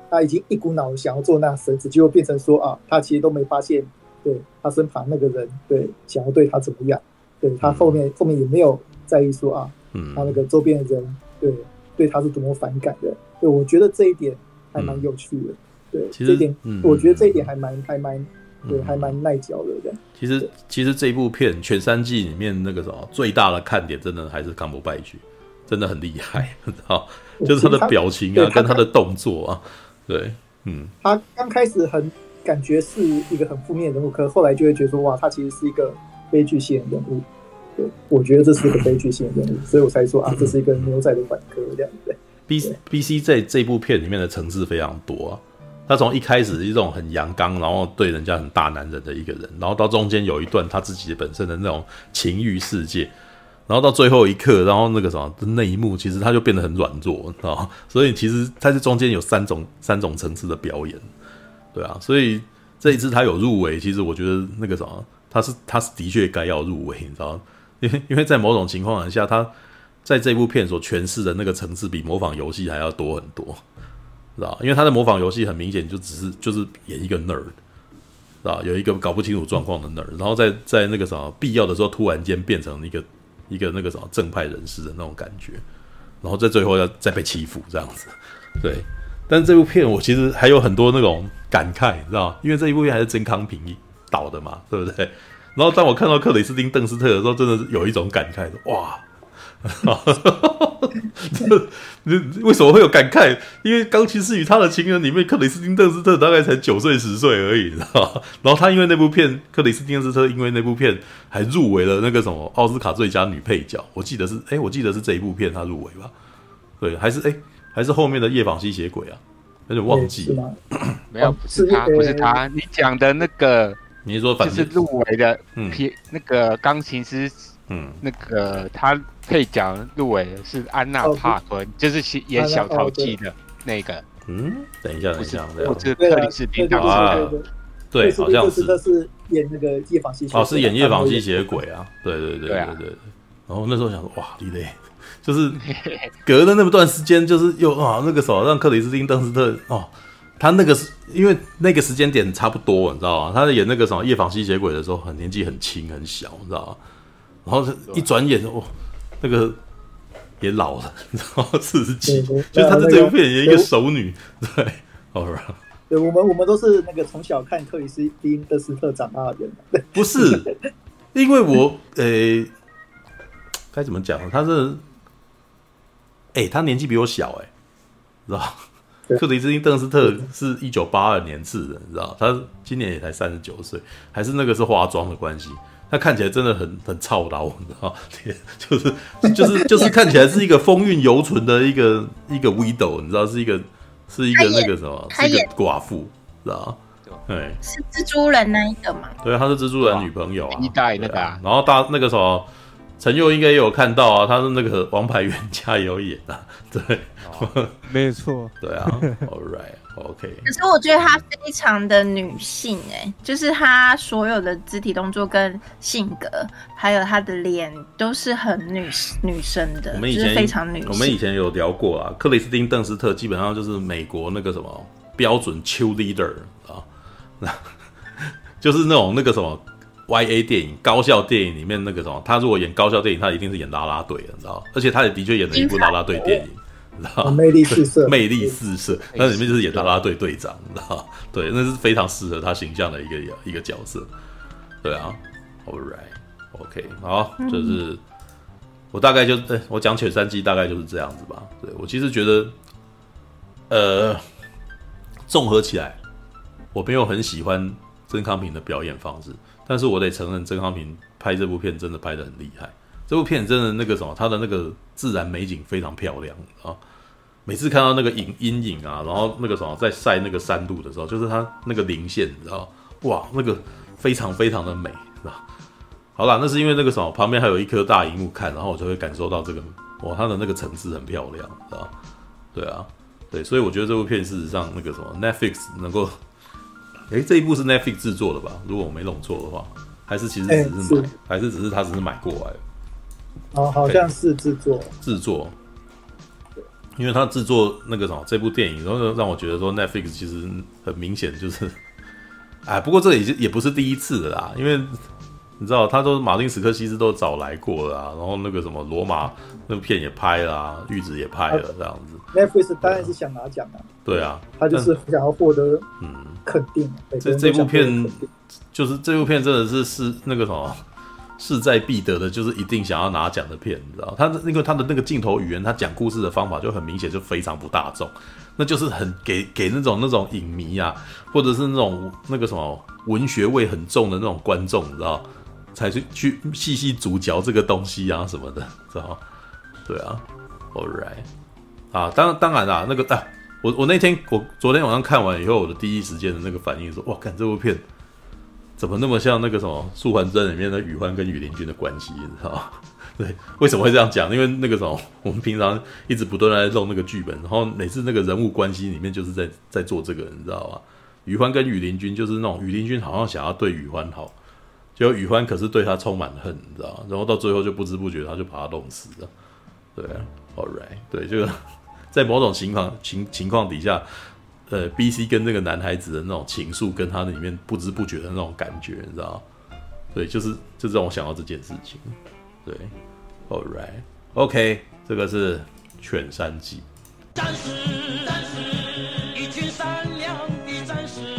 [0.09, 3.85] 他已经一股脑想要做那绳子，结果变成说啊，他其实都没发现，
[4.23, 6.97] 对他身旁那个人，对想要对他怎么样，
[7.41, 9.69] 对他后面后面也没有在意说啊，
[10.15, 11.53] 他那个周边的人，对
[11.97, 14.33] 对他是多么反感的，对我觉得这一点
[14.71, 15.53] 还蛮有趣的，
[15.91, 18.25] 对，其实点我觉得这一点还蛮还蛮
[18.67, 19.97] 对还蛮耐嚼的这样。
[20.19, 25.17] 其实其实这一部片全三季里面那个什么最大的看点，真的还是康伯拜区，
[25.65, 26.49] 真的很厉害，
[26.85, 27.07] 好，
[27.45, 29.61] 就是他的表情啊，跟他的动作啊。
[30.07, 30.31] 对，
[30.65, 32.11] 嗯，他刚开始很
[32.43, 35.93] 感觉是一个很负面的人物，可是后来就会觉得说，哇，他其实是一个
[36.31, 37.21] 悲剧性的人物。
[37.75, 42.15] 对，我觉得这是一个悲剧性的人物， 所以我才说啊，这是一个牛仔的反歌这样子。
[42.47, 42.59] B
[42.89, 45.39] B C 在这部片里面的层次非常多啊，
[45.87, 53.09] 他从一开始是一种很阳刚，然后对人家很大男人的一个人，然后到中间有一段他自己本身的那种情欲世界。
[53.67, 57.69] 然后到最后一刻，然后那个什么那一幕，其实他就变得很软弱啊。
[57.89, 60.97] 所以其实他是中间有三种三种层次的表演，
[61.73, 61.97] 对啊。
[61.99, 62.39] 所以
[62.79, 67.37] 这一次他有入围，其实我觉得那个什么，他是他是的确该要入围，你知道？
[67.81, 69.45] 因为因为在某种情况下，他
[70.01, 73.53] 在这部片所诠释的那个层次比模仿游戏还要多很多，
[74.37, 74.57] 知道？
[74.61, 78.63] 因为他的模仿游戏很明显就只是就是演一个 nerd，知道？
[78.63, 83.03] 有一个搞不清楚状况的 nerd，然后在在那个什么必要的时候突然间变成一个。
[83.49, 85.53] 一个那个什么正派人士的那种感觉，
[86.21, 88.09] 然后在最后要再被欺负这样子，
[88.61, 88.75] 对。
[89.25, 92.37] 但是这部片我其实还有很多那种感慨，你知道？
[92.43, 93.73] 因为这一部片还是曾康平
[94.11, 95.09] 导的嘛，对不对？
[95.55, 98.99] 然后当我看到克里斯汀·邓斯特的时候，真的是有一种感慨，哇！
[102.05, 103.37] 这为什么会有感慨？
[103.63, 108.21] 因为《钢琴师与他的情人》里面，克里斯汀·邓斯特大概才九岁十岁而已，你知道吗？
[108.41, 110.97] 然后他因为那部片，克里斯汀·邓斯特因为那部片
[111.29, 113.83] 还入围了那个什么奥斯卡最佳女配角。
[113.93, 116.09] 我记得是，哎、欸，我记得是这一部片他入围吧？
[116.79, 117.39] 对，还是哎、欸，
[117.73, 119.17] 还是后面的《夜访吸血鬼》啊？
[119.69, 120.53] 有点忘记了。
[121.11, 122.47] 没有，不是他，不是他。
[122.47, 123.75] 你讲的那个，
[124.05, 125.37] 你是说反就是入围的
[125.69, 127.29] 片，那个钢琴师，
[127.69, 128.99] 嗯，那个他。
[129.29, 133.33] 配角入围的是安娜帕昆，哦、就是演小淘气的
[133.65, 134.01] 那个。
[134.27, 137.43] 嗯，等一下，等一下，不是克里斯汀当时
[137.91, 142.95] 对，好像是他是演那个夜访吸血，哦，是演夜访吸血鬼啊，对对对对对，对。
[143.49, 144.65] 然后那时候想说，哇，李雷，
[145.21, 145.51] 就是
[146.25, 149.83] 隔了那么段时间，就是又啊那个时候让克里斯汀邓斯特哦，
[150.39, 153.33] 他那个是因为那个时间点差不多，你知道吗？
[153.35, 156.77] 他在演那个什么夜访吸血鬼的时候，很年纪很轻很小，你知道吗？
[157.47, 157.65] 然后
[157.95, 158.61] 一转眼哦。
[159.19, 159.51] 那个
[160.41, 162.21] 也老了， 然后四十几，
[162.51, 164.13] 就是他在这部片演一个熟女，
[164.55, 164.71] 对，
[165.11, 165.55] 好吧。
[165.89, 169.37] 对，我们我们都是那个从小看克里斯汀·邓斯特长大的
[169.71, 170.39] 人，不是，
[171.13, 172.45] 因为我 诶，
[173.71, 174.29] 该怎么讲？
[174.29, 174.77] 他是，
[176.35, 177.49] 哎、欸，他年纪比我小、欸，哎，
[178.27, 179.17] 知道？
[179.17, 182.15] 克里斯汀·邓斯特是一九八二年次的，你知道？
[182.19, 185.49] 他今年也才三十九岁，还是那个是化妆的关系。
[185.89, 187.95] 他看起来真的很很操劳，你知道，
[188.57, 188.93] 就是
[189.33, 193.59] 就是就是看起来是一个风韵犹存的一个一个 widow，你知道，是一个
[194.09, 196.07] 是一个那个什么， 是一个寡妇，
[196.43, 196.77] 知道？
[197.25, 199.09] 对，是蜘蛛人那一个嘛？
[199.23, 202.45] 对，他是蜘蛛人女朋友啊，一代那个、啊，然后大那个什么，
[202.99, 206.39] 陈佑应该也有看到啊，他是那个王牌冤家也有演啊，
[206.71, 206.99] 对，
[207.39, 208.85] 哦、没错， 对啊
[209.27, 209.75] ，All right。
[209.97, 216.29] OK，可是我觉得她非常的女性哎、欸，就是她所有的肢体动作跟性格，
[216.77, 218.87] 还有她的脸都是很女
[219.23, 219.93] 女生的。
[219.95, 220.89] 我们以前、就是、非常女性。
[220.91, 226.31] 我们以前有聊过啊，克里斯汀·邓斯特基本上就是美国那个什么标准 cheerleader
[226.67, 226.77] 啊，
[227.39, 227.51] 那
[228.61, 229.59] 就是那种那个什么
[230.07, 234.63] Y A 电影高校电影里面那个什么，他如果演高校电影，他一定是演啦啦队的，你知道？
[234.73, 236.49] 而且他也的确演了一部啦啦队电影，
[236.97, 237.29] 你知道？
[237.29, 241.05] 魅力四射， 魅力四射，那里面就是演啦啦队队长，你知道？
[241.33, 244.07] 对，那是非常适合他形象的一个一个角色。
[244.81, 245.13] 对啊
[245.65, 247.97] ，All right，OK，好，就是
[248.91, 251.43] 我大概就对我讲犬山记大概就是这样子吧。
[251.61, 252.47] 对我其实觉得，
[253.67, 254.15] 呃，
[255.27, 255.97] 综合起来，
[256.71, 257.69] 我没有很喜欢。
[258.09, 259.31] 曾康平的表演方式，
[259.67, 262.71] 但是我得承认，曾康平拍这部片真的拍得很厉害。
[263.05, 266.75] 这部片真的那个什么，他的那个自然美景非常漂亮啊！
[267.45, 272.69] 每次看到那个影阴影啊，然后那个什么在晒那个山路的时候，就是他那个零线，你知道
[273.03, 273.57] 哇，那个
[273.97, 274.89] 非常非常的美，
[275.21, 275.45] 是吧？
[276.13, 279.63] 好啦，那是因为那个什么旁边还有一颗大荧幕看，然后我就会感受到这个
[280.03, 281.89] 哇，它的那个层次很漂亮，是吧？
[282.53, 282.85] 对啊，
[283.31, 286.09] 对，所以我觉得这部片事实上那个什么 Netflix 能够。
[287.11, 288.51] 哎，这一部是 Netflix 制作的吧？
[288.67, 289.65] 如果我没弄错的话，
[290.05, 292.53] 还是其实只是买，是还是只是他只是买过来？
[293.53, 294.79] 哦，好像是制作。
[295.01, 295.49] 制作。
[296.97, 300.49] 因为他制作那个什么这部电影，然后让我觉得说 Netflix 其实
[300.83, 301.69] 很明显就是，
[302.65, 304.81] 哎， 不过这也也不是第一次的啦，因为
[305.59, 309.31] 你知道，他都马丁·史克西斯都找来过了啊，然后那个什么罗马
[309.67, 312.17] 那部片也拍了啊，玉子也拍了这样子。
[312.33, 313.77] Netflix 当然是想拿奖啊。
[314.03, 316.25] 对啊，他就是想要获得嗯。
[316.45, 316.89] 肯定，
[317.19, 318.09] 这这部片
[318.71, 320.73] 就是这部片真的是是那个什么
[321.37, 324.15] 势在必得的，就是一定想要拿奖的片，你知道？
[324.17, 328.09] 他的那个他的那个镜头语言，他讲故事的方法就很明显，就非常不大众，
[328.55, 330.95] 那就是很给给那种那种影迷啊，
[331.33, 335.21] 或者是那种那个什么文学味很重的那种观众，你知道？
[335.73, 339.19] 才去去细细咀嚼这个东西啊什么的，知道？
[339.87, 340.21] 对啊
[340.73, 341.23] ，All right，
[341.91, 343.23] 啊，当当然啦，那个啊。
[343.63, 347.75] 我我那天我昨天晚上看完以后，我的第一时间的那个反应说：哇，看这部片
[348.75, 352.63] 怎么那么像那个什么《素还真》里面的宇欢跟羽林君的关系，你知道吗？
[353.17, 354.31] 对，为什么会这样讲？
[354.31, 360.79] 因为那个什么，我们平常一直不断在弄那个剧本，然后每次那个人物关系里面就是在在做这个，你知道吗？
[361.25, 364.31] 宇欢跟羽林君就是那种羽林君好像想要对宇欢好，
[364.93, 367.05] 结果宇欢可是对他充满恨，你知道吗？
[367.09, 369.27] 然后到最后就不知不觉他就把他弄死了。
[369.97, 370.21] 对啊
[370.55, 371.51] ，All right，对这个。
[372.09, 374.01] 在某种情况情情况底下，
[374.69, 379.43] 呃，B C 跟那个男孩子的那种情愫，跟他那里面不知不觉的那种感觉，你知道？
[380.15, 381.99] 对，就是就让我想到这件事情。
[382.65, 382.73] 对
[383.49, 385.57] ，All right，OK，这个是
[386.01, 386.77] 《犬山记》。
[387.35, 387.69] 战士，
[388.25, 391.36] 战士，一群善良的战士，